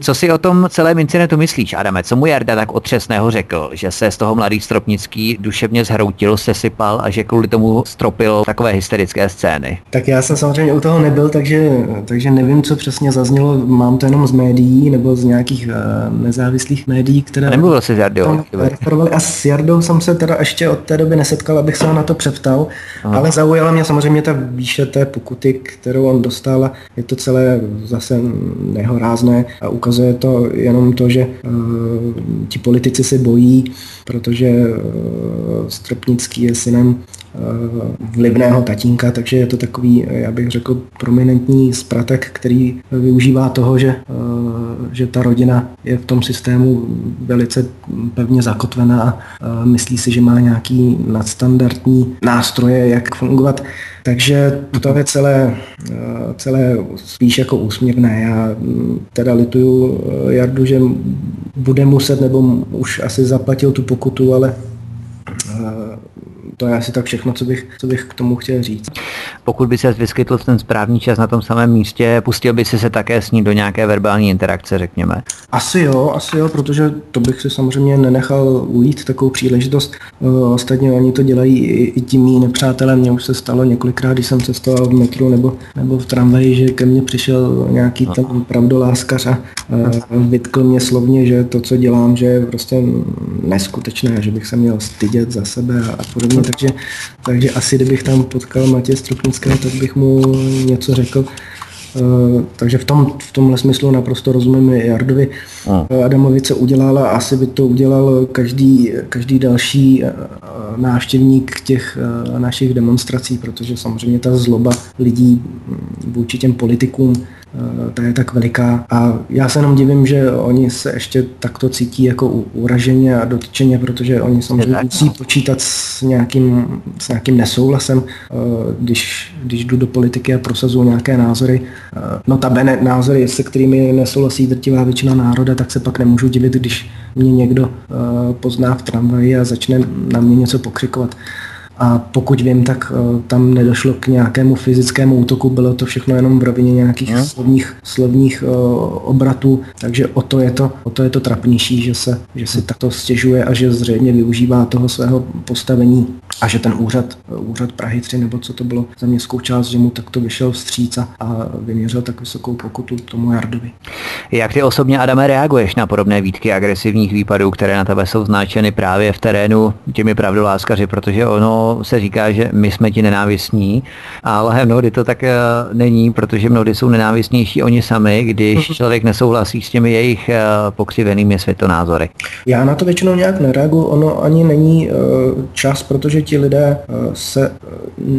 Co 0.00 0.14
si 0.14 0.32
o 0.32 0.38
tom 0.38 0.66
celém 0.70 0.98
incidentu 0.98 1.36
myslíš, 1.36 1.72
Adame? 1.72 2.02
Co 2.02 2.16
mu 2.16 2.26
Jarda 2.26 2.54
tak 2.54 2.72
otřesného 2.72 3.30
řekl, 3.30 3.70
že 3.72 3.90
se 3.90 4.10
z 4.10 4.16
toho 4.16 4.34
mladý 4.34 4.60
Stropnický 4.60 5.36
duševně 5.40 5.84
zhroutil, 5.84 6.23
sesypal 6.36 7.00
a 7.02 7.10
že 7.10 7.24
kvůli 7.24 7.48
tomu 7.48 7.82
stropil 7.86 8.42
takové 8.46 8.72
hysterické 8.72 9.28
scény? 9.28 9.78
Tak 9.90 10.08
já 10.08 10.22
jsem 10.22 10.36
samozřejmě 10.36 10.72
u 10.72 10.80
toho 10.80 10.98
nebyl, 10.98 11.28
takže, 11.28 11.70
takže 12.04 12.30
nevím, 12.30 12.62
co 12.62 12.76
přesně 12.76 13.12
zaznělo. 13.12 13.58
Mám 13.66 13.98
to 13.98 14.06
jenom 14.06 14.26
z 14.26 14.32
médií 14.32 14.90
nebo 14.90 15.16
z 15.16 15.24
nějakých 15.24 15.68
uh, 15.68 16.22
nezávislých 16.22 16.86
médií, 16.86 17.22
které... 17.22 17.50
Nemluvil 17.50 17.80
jsi 17.80 17.94
s 17.94 17.98
Jardou? 17.98 18.40
A 19.12 19.20
s 19.20 19.44
Jardou 19.44 19.82
jsem 19.82 20.00
se 20.00 20.14
teda 20.14 20.36
ještě 20.38 20.68
od 20.68 20.78
té 20.78 20.96
doby 20.96 21.16
nesetkal, 21.16 21.58
abych 21.58 21.76
se 21.76 21.86
ho 21.86 21.94
na 21.94 22.02
to 22.02 22.14
přeptal, 22.14 22.66
Aha. 23.04 23.18
ale 23.18 23.32
zaujala 23.32 23.72
mě 23.72 23.84
samozřejmě 23.84 24.22
ta 24.22 24.36
výše 24.38 24.86
té 24.86 25.06
pokuty, 25.06 25.52
kterou 25.52 26.04
on 26.04 26.22
dostal 26.22 26.64
a 26.64 26.72
je 26.96 27.02
to 27.02 27.16
celé 27.16 27.60
zase 27.84 28.20
nehorázné 28.72 29.44
a 29.60 29.68
ukazuje 29.68 30.14
to 30.14 30.48
jenom 30.52 30.92
to, 30.92 31.08
že 31.08 31.26
uh, 31.26 31.54
ti 32.48 32.58
politici 32.58 33.04
se 33.04 33.18
bojí, 33.18 33.64
protože 34.04 34.50
uh, 34.50 35.68
Stropnický 35.68 36.42
je 36.42 36.54
synem 36.54 37.04
Eh, 37.34 37.96
vlivného 38.16 38.62
tatínka, 38.62 39.10
takže 39.10 39.36
je 39.36 39.46
to 39.46 39.56
takový, 39.56 40.06
já 40.10 40.30
bych 40.30 40.50
řekl, 40.50 40.82
prominentní 40.98 41.72
spratek, 41.72 42.30
který 42.32 42.80
využívá 42.92 43.48
toho, 43.48 43.78
že, 43.78 43.88
eh, 43.88 44.88
že 44.92 45.06
ta 45.06 45.22
rodina 45.22 45.68
je 45.84 45.98
v 45.98 46.04
tom 46.04 46.22
systému 46.22 46.86
velice 47.26 47.66
pevně 48.14 48.42
zakotvená 48.42 49.02
a 49.02 49.18
eh, 49.18 49.66
myslí 49.66 49.98
si, 49.98 50.12
že 50.12 50.20
má 50.20 50.40
nějaký 50.40 50.98
nadstandardní 51.06 52.16
nástroje, 52.22 52.88
jak 52.88 53.14
fungovat. 53.14 53.62
Takže 54.04 54.60
to 54.80 54.98
je 54.98 55.04
celé, 55.04 55.56
celé 56.36 56.76
spíš 56.96 57.38
jako 57.38 57.56
úsměvné. 57.56 58.20
Já 58.22 58.56
hm, 58.58 59.06
teda 59.12 59.34
lituju 59.34 60.04
Jardu, 60.28 60.64
že 60.64 60.80
bude 61.56 61.86
muset, 61.86 62.20
nebo 62.20 62.40
už 62.70 63.00
asi 63.04 63.24
zaplatil 63.24 63.72
tu 63.72 63.82
pokutu, 63.82 64.34
ale 64.34 64.54
to 66.56 66.66
je 66.66 66.76
asi 66.76 66.92
tak 66.92 67.04
všechno, 67.04 67.32
co 67.32 67.44
bych, 67.44 67.66
co 67.78 67.86
bych 67.86 68.04
k 68.04 68.14
tomu 68.14 68.36
chtěl 68.36 68.62
říct. 68.62 68.90
Pokud 69.44 69.68
by 69.68 69.78
se 69.78 69.92
vyskytl 69.92 70.38
v 70.38 70.44
ten 70.44 70.58
správný 70.58 71.00
čas 71.00 71.18
na 71.18 71.26
tom 71.26 71.42
samém 71.42 71.72
místě, 71.72 72.22
pustil 72.24 72.52
by 72.52 72.64
si 72.64 72.78
se 72.78 72.90
také 72.90 73.22
s 73.22 73.30
ní 73.30 73.44
do 73.44 73.52
nějaké 73.52 73.86
verbální 73.86 74.30
interakce, 74.30 74.78
řekněme? 74.78 75.22
Asi 75.52 75.80
jo, 75.80 76.12
asi 76.14 76.38
jo, 76.38 76.48
protože 76.48 76.94
to 77.10 77.20
bych 77.20 77.40
si 77.40 77.50
samozřejmě 77.50 77.98
nenechal 77.98 78.64
ujít 78.68 79.04
takovou 79.04 79.30
příležitost. 79.30 79.92
Ostatně 80.54 80.92
oni 80.92 81.12
to 81.12 81.22
dělají 81.22 81.66
i, 81.66 82.00
tím 82.00 82.22
mý 82.22 82.40
nepřátelé. 82.40 82.96
Mně 82.96 83.10
už 83.10 83.24
se 83.24 83.34
stalo 83.34 83.64
několikrát, 83.64 84.12
když 84.12 84.26
jsem 84.26 84.40
cestoval 84.40 84.86
v 84.86 84.92
metru 84.92 85.28
nebo, 85.28 85.56
nebo 85.76 85.98
v 85.98 86.06
tramvaji, 86.06 86.54
že 86.54 86.66
ke 86.66 86.86
mně 86.86 87.02
přišel 87.02 87.68
nějaký 87.70 88.06
ten 88.06 88.24
pravdoláskař 88.48 89.26
a 89.26 89.38
vytkl 90.10 90.64
mě 90.64 90.80
slovně, 90.80 91.26
že 91.26 91.44
to, 91.44 91.60
co 91.60 91.76
dělám, 91.76 92.16
že 92.16 92.26
je 92.26 92.46
prostě 92.46 92.82
neskutečné, 93.42 94.22
že 94.22 94.30
bych 94.30 94.46
se 94.46 94.56
měl 94.56 94.80
stydět 94.80 95.32
za 95.32 95.44
sebe 95.44 95.82
a 95.98 96.02
podobně 96.14 96.42
takže, 96.44 96.68
takže 97.24 97.50
asi 97.50 97.76
kdybych 97.76 98.02
tam 98.02 98.24
potkal 98.24 98.66
Matěje 98.66 98.96
Stropnického, 98.96 99.58
tak 99.58 99.74
bych 99.74 99.96
mu 99.96 100.22
něco 100.64 100.94
řekl. 100.94 101.24
Uh, 102.00 102.42
takže 102.56 102.78
v, 102.78 102.84
tom, 102.84 103.12
v 103.18 103.32
tomhle 103.32 103.58
smyslu 103.58 103.90
naprosto 103.90 104.32
rozumím 104.32 104.72
Jardovi. 104.72 105.30
A. 105.70 105.86
Eh, 105.90 106.04
Adamovice 106.04 106.54
udělala, 106.54 107.08
asi 107.08 107.36
by 107.36 107.46
to 107.46 107.66
udělal 107.66 108.26
každý, 108.32 108.92
každý 109.08 109.38
další 109.38 110.02
uh, 110.02 110.10
návštěvník 110.76 111.60
těch 111.60 111.98
uh, 112.28 112.38
našich 112.38 112.74
demonstrací, 112.74 113.38
protože 113.38 113.76
samozřejmě 113.76 114.18
ta 114.18 114.36
zloba 114.36 114.70
lidí 114.98 115.42
hm, 115.44 116.12
vůči 116.12 116.38
těm 116.38 116.52
politikům 116.52 117.14
Eh, 117.14 117.43
ta 117.94 118.02
je 118.02 118.12
tak 118.12 118.34
veliká. 118.34 118.84
A 118.90 119.18
já 119.30 119.48
se 119.48 119.58
jenom 119.58 119.74
divím, 119.74 120.06
že 120.06 120.32
oni 120.32 120.70
se 120.70 120.92
ještě 120.94 121.24
takto 121.38 121.68
cítí 121.68 122.04
jako 122.04 122.28
uraženě 122.52 123.20
a 123.20 123.24
dotčeně, 123.24 123.78
protože 123.78 124.22
oni 124.22 124.42
samozřejmě 124.42 124.76
musí 124.82 125.10
počítat 125.10 125.60
s 125.60 126.02
nějakým, 126.02 126.66
s 126.98 127.08
nějakým 127.08 127.36
nesouhlasem, 127.36 128.02
eh, 128.06 128.34
když, 128.80 129.32
když 129.42 129.64
jdu 129.64 129.76
do 129.76 129.86
politiky 129.86 130.34
a 130.34 130.38
prosazuju 130.38 130.84
nějaké 130.88 131.16
názory. 131.16 131.60
Eh, 131.96 132.00
no 132.26 132.38
ta 132.38 132.50
bene 132.50 132.78
názory, 132.82 133.28
se 133.28 133.42
kterými 133.42 133.92
nesouhlasí 133.92 134.46
drtivá 134.46 134.84
většina 134.84 135.14
národa, 135.14 135.54
tak 135.54 135.70
se 135.70 135.80
pak 135.80 135.98
nemůžu 135.98 136.28
divit, 136.28 136.52
když 136.52 136.90
mě 137.14 137.32
někdo 137.32 137.70
pozná 138.40 138.74
v 138.74 138.82
tramvaji 138.82 139.36
a 139.36 139.44
začne 139.44 139.80
na 140.12 140.20
mě 140.20 140.36
něco 140.36 140.58
pokřikovat. 140.58 141.16
A 141.78 141.98
pokud 141.98 142.40
vím, 142.40 142.64
tak 142.64 142.92
uh, 142.92 143.20
tam 143.20 143.54
nedošlo 143.54 143.94
k 143.94 144.06
nějakému 144.06 144.54
fyzickému 144.54 145.16
útoku, 145.16 145.50
bylo 145.50 145.74
to 145.74 145.86
všechno 145.86 146.16
jenom 146.16 146.38
v 146.38 146.42
rovině 146.42 146.72
nějakých 146.72 147.10
hmm. 147.10 147.24
slovních, 147.24 147.76
slovních 147.82 148.44
uh, 148.46 148.50
obratů, 149.02 149.60
takže 149.80 150.06
o 150.06 150.22
to 150.22 150.40
je 150.40 150.50
to, 150.50 150.72
o 150.84 150.90
to 150.90 151.02
je 151.02 151.10
to 151.10 151.20
trapnější, 151.20 151.82
že 151.82 151.94
se, 151.94 152.20
že 152.34 152.46
si 152.46 152.62
takto 152.62 152.90
stěžuje 152.90 153.44
a 153.44 153.54
že 153.54 153.72
zřejmě 153.72 154.12
využívá 154.12 154.64
toho 154.64 154.88
svého 154.88 155.24
postavení 155.44 156.06
a 156.40 156.48
že 156.48 156.58
ten 156.58 156.74
úřad, 156.78 157.18
úřad 157.28 157.72
Prahy 157.72 158.00
3 158.00 158.18
nebo 158.18 158.38
co 158.38 158.52
to 158.52 158.64
bylo 158.64 158.84
za 158.98 159.06
městskou 159.06 159.40
část, 159.40 159.66
že 159.66 159.78
mu 159.78 159.90
takto 159.90 160.20
vyšel 160.20 160.52
vstříc 160.52 160.98
a 160.98 161.46
vyměřil 161.60 162.02
tak 162.02 162.20
vysokou 162.20 162.54
pokutu 162.54 162.96
tomu 162.96 163.32
Jardovi. 163.32 163.70
Jak 164.32 164.52
ty 164.52 164.62
osobně, 164.62 164.98
Adame, 164.98 165.26
reaguješ 165.26 165.74
na 165.74 165.86
podobné 165.86 166.20
výtky 166.20 166.52
agresivních 166.52 167.12
výpadů, 167.12 167.50
které 167.50 167.76
na 167.76 167.84
tebe 167.84 168.06
jsou 168.06 168.24
značeny 168.24 168.72
právě 168.72 169.12
v 169.12 169.18
terénu 169.18 169.74
těmi 169.92 170.14
pravdoláskaři, 170.14 170.86
protože 170.86 171.26
ono 171.26 171.63
se 171.82 172.00
říká, 172.00 172.32
že 172.32 172.50
my 172.52 172.70
jsme 172.70 172.90
ti 172.90 173.02
nenávistní, 173.02 173.82
ale 174.22 174.66
mnohdy 174.66 174.90
to 174.90 175.04
tak 175.04 175.22
eh, 175.22 175.34
není, 175.72 176.12
protože 176.12 176.50
mnohdy 176.50 176.74
jsou 176.74 176.88
nenávistnější 176.88 177.62
oni 177.62 177.82
sami, 177.82 178.24
když 178.24 178.68
mhm. 178.68 178.74
člověk 178.74 179.04
nesouhlasí 179.04 179.62
s 179.62 179.70
těmi 179.70 179.92
jejich 179.92 180.28
eh, 180.28 180.42
pokřivenými 180.70 181.38
světonázory. 181.38 182.08
Já 182.46 182.64
na 182.64 182.74
to 182.74 182.84
většinou 182.84 183.14
nějak 183.14 183.40
nereaguju, 183.40 183.84
ono 183.84 184.22
ani 184.22 184.44
není 184.44 184.90
eh, 184.90 184.94
čas, 185.52 185.82
protože 185.82 186.22
ti 186.22 186.38
lidé 186.38 186.78
se 187.14 187.50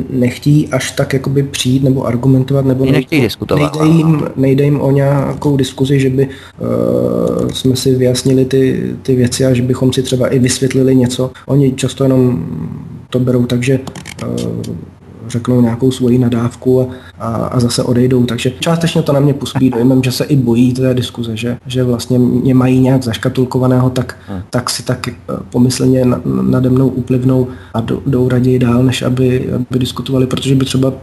nechtí 0.09 0.67
až 0.71 0.91
tak 0.91 1.13
jakoby 1.13 1.43
přijít 1.43 1.83
nebo 1.83 2.05
argumentovat, 2.05 2.65
nebo 2.65 2.85
nechtějí 2.85 3.21
diskutovat. 3.21 3.75
Nejde 3.75 3.97
jim, 3.97 4.23
nejde 4.35 4.63
jim 4.63 4.81
o 4.81 4.91
nějakou 4.91 5.57
diskuzi, 5.57 5.99
že 5.99 6.09
by 6.09 6.27
uh, 6.27 7.49
jsme 7.49 7.75
si 7.75 7.95
vyjasnili 7.95 8.45
ty, 8.45 8.93
ty 9.01 9.15
věci 9.15 9.45
a 9.45 9.53
že 9.53 9.61
bychom 9.61 9.93
si 9.93 10.03
třeba 10.03 10.27
i 10.27 10.39
vysvětlili 10.39 10.95
něco. 10.95 11.31
Oni 11.45 11.71
často 11.71 12.03
jenom 12.03 12.45
to 13.15 13.19
berou 13.19 13.45
tak, 13.45 13.63
že 13.63 13.79
eh, 14.21 14.25
řeknou 15.27 15.61
nějakou 15.61 15.91
svoji 15.91 16.17
nadávku 16.17 16.81
a, 16.81 16.87
a, 17.19 17.27
a 17.27 17.59
zase 17.59 17.83
odejdou. 17.83 18.25
Takže 18.25 18.51
částečně 18.59 19.01
to 19.01 19.13
na 19.13 19.19
mě 19.19 19.33
působí 19.33 19.69
dojmem, 19.69 20.03
že 20.03 20.11
se 20.11 20.23
i 20.23 20.35
bojí 20.35 20.73
té 20.73 20.93
diskuze, 20.93 21.37
že, 21.37 21.57
že 21.65 21.83
vlastně 21.83 22.19
mě 22.19 22.53
mají 22.53 22.79
nějak 22.79 23.03
zaškatulkovaného, 23.03 23.89
tak, 23.89 24.17
hmm. 24.27 24.41
tak 24.49 24.69
si 24.69 24.83
tak 24.83 25.07
eh, 25.07 25.13
pomyslně 25.49 26.05
nade 26.41 26.69
mnou 26.69 26.87
uplivnou 26.87 27.47
a 27.73 27.81
jdou 27.81 28.29
raději 28.29 28.59
dál, 28.59 28.83
než 28.83 29.01
aby, 29.01 29.49
aby 29.53 29.79
diskutovali, 29.79 30.27
protože 30.27 30.55
by 30.55 30.65
třeba 30.65 30.93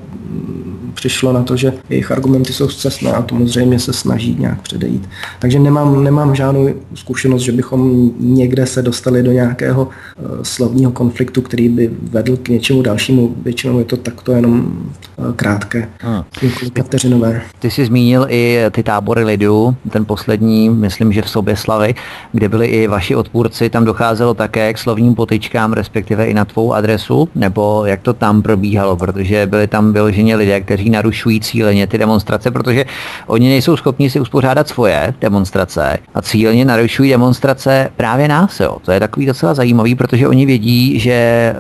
přišlo 1.03 1.33
na 1.33 1.43
to, 1.43 1.57
že 1.57 1.73
jejich 1.91 2.11
argumenty 2.13 2.53
jsou 2.53 2.69
zcestné 2.69 3.13
a 3.13 3.23
tomu 3.23 3.47
zřejmě 3.47 3.79
se 3.79 3.93
snaží 3.93 4.37
nějak 4.39 4.63
předejít. 4.63 5.09
Takže 5.39 5.59
nemám, 5.59 6.05
nemám 6.05 6.35
žádnou 6.35 6.69
zkušenost, 6.95 7.43
že 7.43 7.53
bychom 7.53 8.11
někde 8.21 8.67
se 8.67 8.83
dostali 8.83 9.23
do 9.23 9.33
nějakého 9.33 9.83
uh, 9.83 10.43
slovního 10.43 10.93
konfliktu, 10.93 11.43
který 11.43 11.69
by 11.69 11.91
vedl 12.03 12.37
k 12.37 12.49
něčemu 12.49 12.83
dalšímu. 12.83 13.35
Většinou 13.43 13.79
je 13.79 13.85
to 13.85 13.97
takto 13.97 14.33
jenom 14.33 14.73
uh, 15.17 15.33
krátké, 15.33 15.89
několika 16.43 16.83
vteřinové. 16.83 17.43
Ty 17.59 17.71
jsi 17.71 17.87
zmínil 17.87 18.27
i 18.29 18.59
ty 18.71 18.83
tábory 18.83 19.25
lidu, 19.25 19.75
ten 19.91 20.05
poslední, 20.05 20.71
myslím, 20.71 21.13
že 21.13 21.23
v 21.23 21.31
Soběslavi, 21.31 21.95
kde 22.33 22.49
byli 22.49 22.67
i 22.67 22.87
vaši 22.87 23.17
odpůrci, 23.17 23.71
tam 23.71 23.85
docházelo 23.85 24.35
také 24.35 24.73
k 24.73 24.79
slovním 24.79 25.15
potyčkám, 25.15 25.73
respektive 25.73 26.27
i 26.27 26.35
na 26.35 26.45
tvou 26.45 26.73
adresu, 26.73 27.29
nebo 27.35 27.85
jak 27.87 28.03
to 28.03 28.13
tam 28.13 28.43
probíhalo, 28.43 28.97
protože 28.97 29.47
byli 29.47 29.67
tam 29.67 29.93
vyloženě 29.93 30.37
lidé, 30.37 30.61
kteří 30.61 30.92
narušují 30.93 31.41
cíleně 31.41 31.87
ty 31.87 31.99
demonstrace, 31.99 32.51
protože 32.51 32.85
oni 33.27 33.49
nejsou 33.49 33.77
schopni 33.77 34.11
si 34.11 34.21
uspořádat 34.21 34.69
svoje 34.69 35.15
demonstrace 35.21 35.99
a 36.15 36.23
cíleně 36.23 36.65
narušují 36.65 37.11
demonstrace 37.11 37.91
právě 37.97 38.29
nás. 38.29 38.61
Jo. 38.61 38.77
To 38.85 38.93
je 38.93 39.01
takový 39.01 39.27
docela 39.27 39.55
zajímavý, 39.55 39.95
protože 39.95 40.29
oni 40.29 40.47
vědí, 40.47 40.99
že 40.99 41.13
eh, 41.13 41.55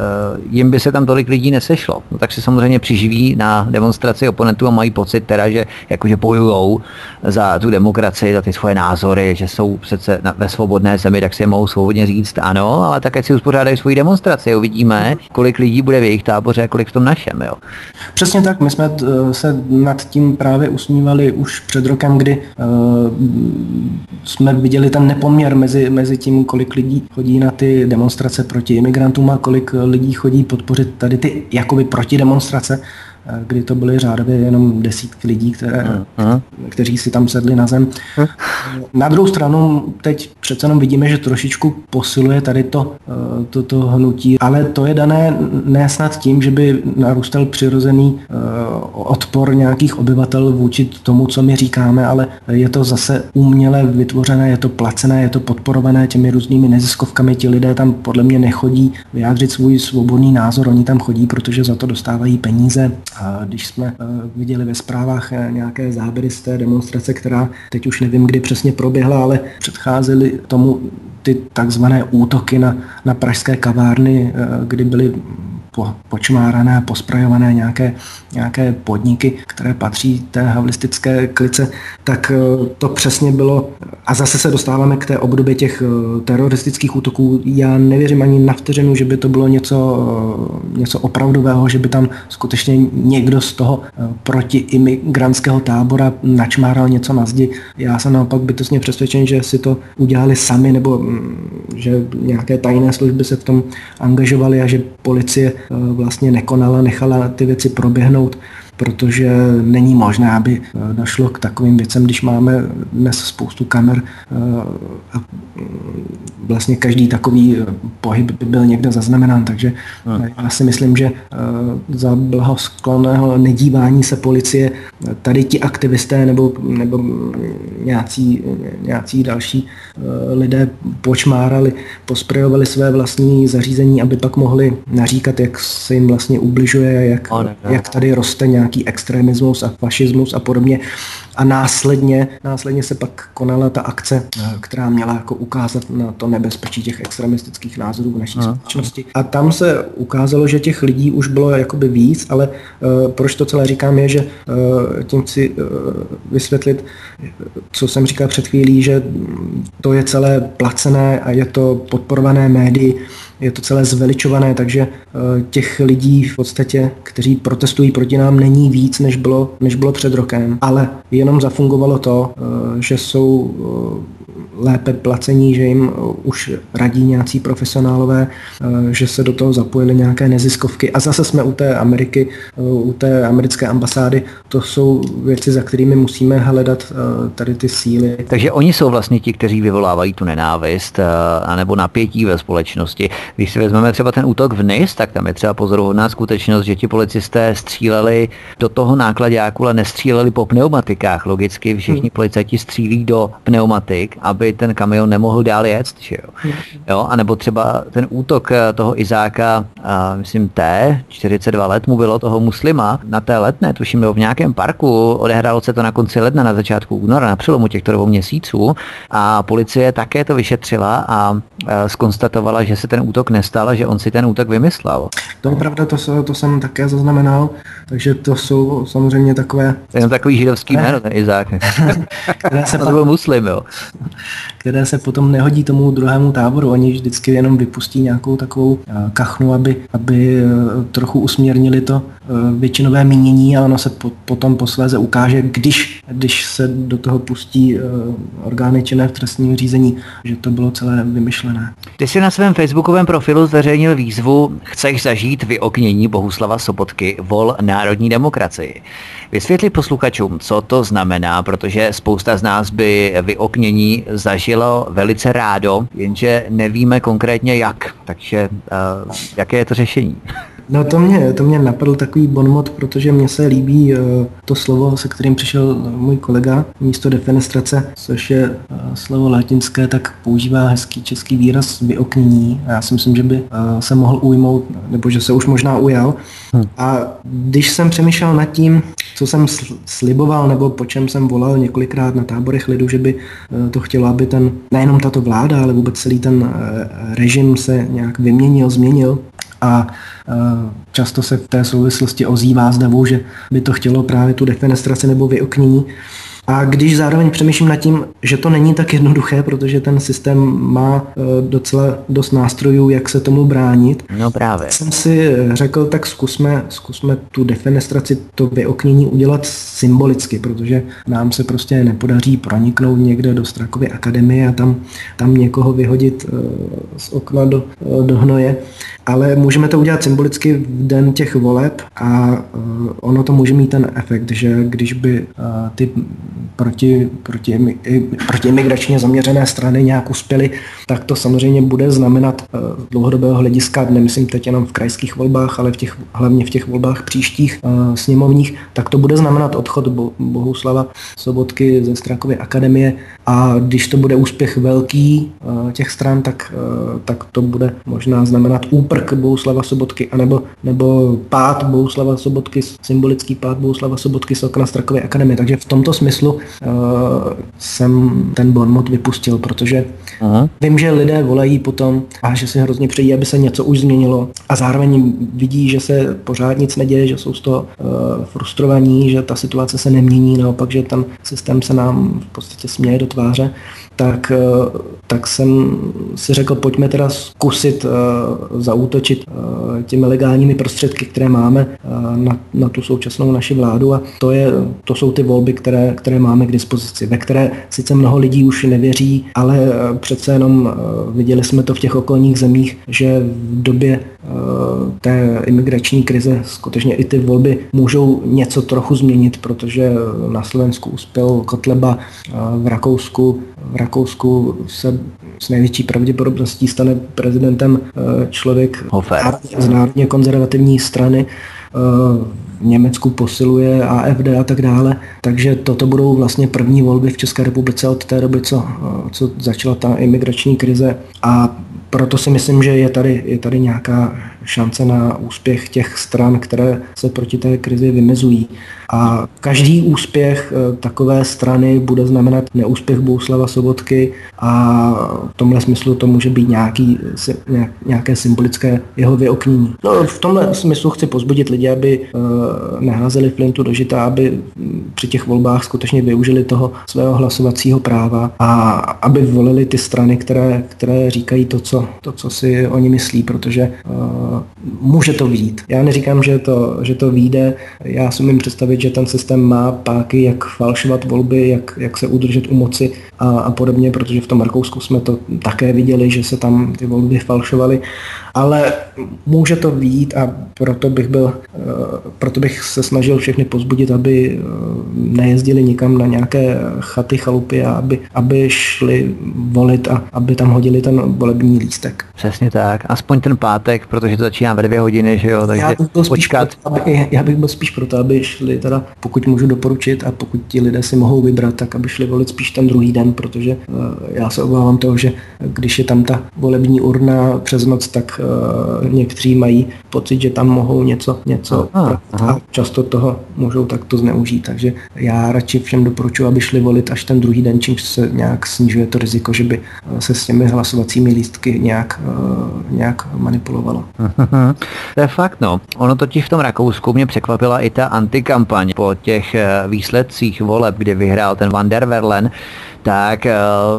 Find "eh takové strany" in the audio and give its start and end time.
440.53-441.78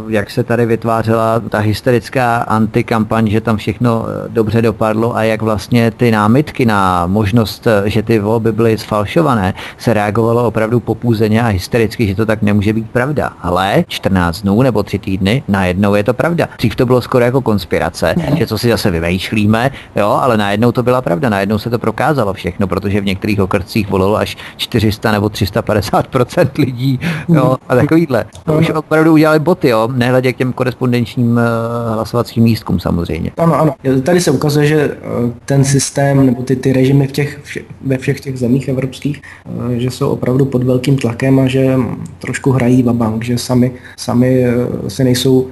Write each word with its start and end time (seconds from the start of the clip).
jak 0.08 0.30
se 0.30 0.44
tady 0.44 0.66
vytvářela 0.66 1.40
ta 1.40 1.60
hysterická 1.60 2.38
antikampaň, 2.38 3.28
že 3.28 3.42
tam 3.42 3.58
všechno 3.58 4.06
eh, 4.08 4.30
dobře 4.30 4.62
dopadlo 4.62 5.16
a 5.16 5.24
jak 5.24 5.42
vlastně 5.42 5.92
ty 5.92 6.12
námitky 6.12 6.66
na 6.66 7.08
možnost, 7.08 7.68
eh, 7.68 7.90
že 7.90 8.02
ty 8.02 8.20
volby 8.20 8.52
byly 8.52 8.78
sfalšované, 8.78 9.54
se 9.78 9.94
reagovalo 9.94 10.48
opravdu 10.48 10.80
popůzeně 10.80 11.42
a 11.42 11.48
hystericky, 11.48 12.08
že 12.08 12.16
to 12.16 12.26
tak 12.26 12.42
nemůže 12.42 12.74
být 12.74 12.90
pravda. 12.90 13.34
Ale 13.42 13.86
14 13.88 14.42
dnů 14.42 14.62
nebo 14.62 14.84
3 14.84 15.00
týdny, 15.00 15.44
najednou 15.48 15.96
je 15.96 16.04
to 16.04 16.14
pravda. 16.14 16.50
Dřív 16.58 16.76
to 16.76 16.86
bylo 16.86 17.02
skoro 17.02 17.26
jako 17.26 17.42
konspirace, 17.42 18.16
že 18.38 18.48
co 18.48 18.58
si 18.58 18.70
zase 18.70 18.92
vymýšlíme, 18.92 19.72
jo, 19.96 20.20
ale 20.22 20.38
najednou 20.38 20.72
to 20.72 20.84
byla 20.84 21.02
pravda, 21.02 21.30
najednou 21.30 21.58
se 21.58 21.70
to 21.70 21.80
prokázalo 21.80 22.34
všechno, 22.34 22.68
protože 22.68 23.02
v 23.02 23.06
některých 23.06 23.40
okrscích 23.40 23.90
volilo 23.90 24.18
až 24.18 24.38
400 24.58 25.12
nebo 25.12 25.28
350% 25.28 26.50
lidí, 26.58 27.00
jo, 27.30 27.56
a 27.70 27.76
takovýhle. 27.76 28.26
To 28.46 28.54
už 28.54 28.70
opravdu 28.94 29.14
udělali 29.14 29.40
boty, 29.40 29.68
jo, 29.70 29.90
nehledě 29.96 30.34
k 30.34 30.38
těm 30.38 30.54
korespondenčním 30.54 31.32
uh, 31.32 31.94
hlasovacím 31.94 32.44
místkům 32.44 32.80
samozřejmě. 32.80 33.32
Ano, 33.38 33.60
ano. 33.60 33.76
Tady 34.04 34.22
se 34.22 34.32
ukazuje, 34.32 34.68
že 34.68 34.88
uh, 34.88 35.30
ten 35.46 35.64
systém 35.64 36.26
nebo 36.26 36.44
ty, 36.44 36.56
ty 36.56 36.74
režimy 36.74 37.08
v 37.08 37.12
těch, 37.12 37.40
ve 37.82 37.98
všech 37.98 38.20
těch 38.20 38.40
zemích 38.40 38.68
evropských, 38.68 39.22
uh, 39.46 39.72
že 39.72 39.92
jsou 39.92 40.10
opravdu 40.10 40.46
pod 40.46 40.64
velkým 40.64 40.98
tlakem 40.98 41.40
a 41.40 41.48
že 41.48 41.76
trošku 42.20 42.52
hrají 42.52 42.84
vabank, 42.84 43.24
že 43.24 43.38
sami, 43.38 43.72
sami 43.98 44.46
se 44.88 45.04
nejsou 45.04 45.48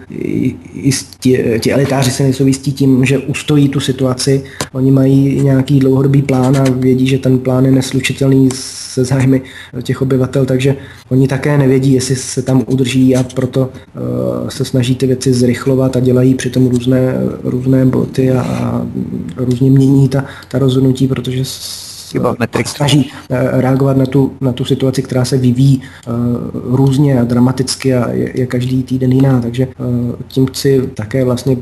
jistí, 0.74 1.38
ti 1.60 1.74
elitáři 1.74 2.12
se 2.12 2.24
nejsou 2.24 2.46
jistí 2.46 2.74
tím, 2.74 3.06
že 3.06 3.18
ustojí 3.18 3.70
tu 3.70 3.80
situaci. 3.80 4.44
Oni 4.72 4.92
mají 4.92 5.42
nějaký 5.44 5.80
dlouhodobý 5.80 6.22
plán 6.22 6.58
a 6.58 6.64
vědí, 6.70 7.08
že 7.08 7.18
ten 7.18 7.39
plán 7.39 7.66
je 7.66 7.72
neslučitelný 7.72 8.50
se 8.94 9.04
zájmy 9.06 9.42
těch 9.82 10.02
obyvatel, 10.02 10.46
takže 10.46 10.76
oni 11.10 11.28
také 11.28 11.58
nevědí, 11.58 11.94
jestli 11.94 12.16
se 12.16 12.42
tam 12.42 12.64
udrží 12.68 13.16
a 13.16 13.24
proto 13.34 13.62
uh, 13.62 14.50
se 14.50 14.66
snaží 14.66 14.96
ty 14.96 15.08
věci 15.08 15.34
zrychlovat 15.34 15.96
a 15.96 16.00
dělají 16.00 16.36
přitom 16.36 16.68
různé, 16.68 17.14
různé 17.44 17.86
boty 17.86 18.32
a, 18.32 18.42
a 18.42 18.86
různě 19.38 19.72
mění 19.72 20.10
ta, 20.10 20.26
ta 20.48 20.60
rozhodnutí, 20.60 21.08
protože 21.08 21.44
snaží 22.66 23.12
reagovat 23.30 23.98
na 23.98 24.06
tu, 24.06 24.34
na 24.42 24.52
tu 24.52 24.66
situaci, 24.66 25.02
která 25.02 25.26
se 25.26 25.38
vyvíjí 25.38 25.82
různě 26.54 27.20
a 27.20 27.24
dramaticky 27.24 27.94
a 27.94 28.12
je, 28.12 28.40
je 28.40 28.46
každý 28.46 28.84
týden 28.84 29.12
jiná, 29.12 29.42
takže 29.42 29.68
tím 30.28 30.46
chci 30.46 30.90
také 30.94 31.26
vlastně 31.26 31.58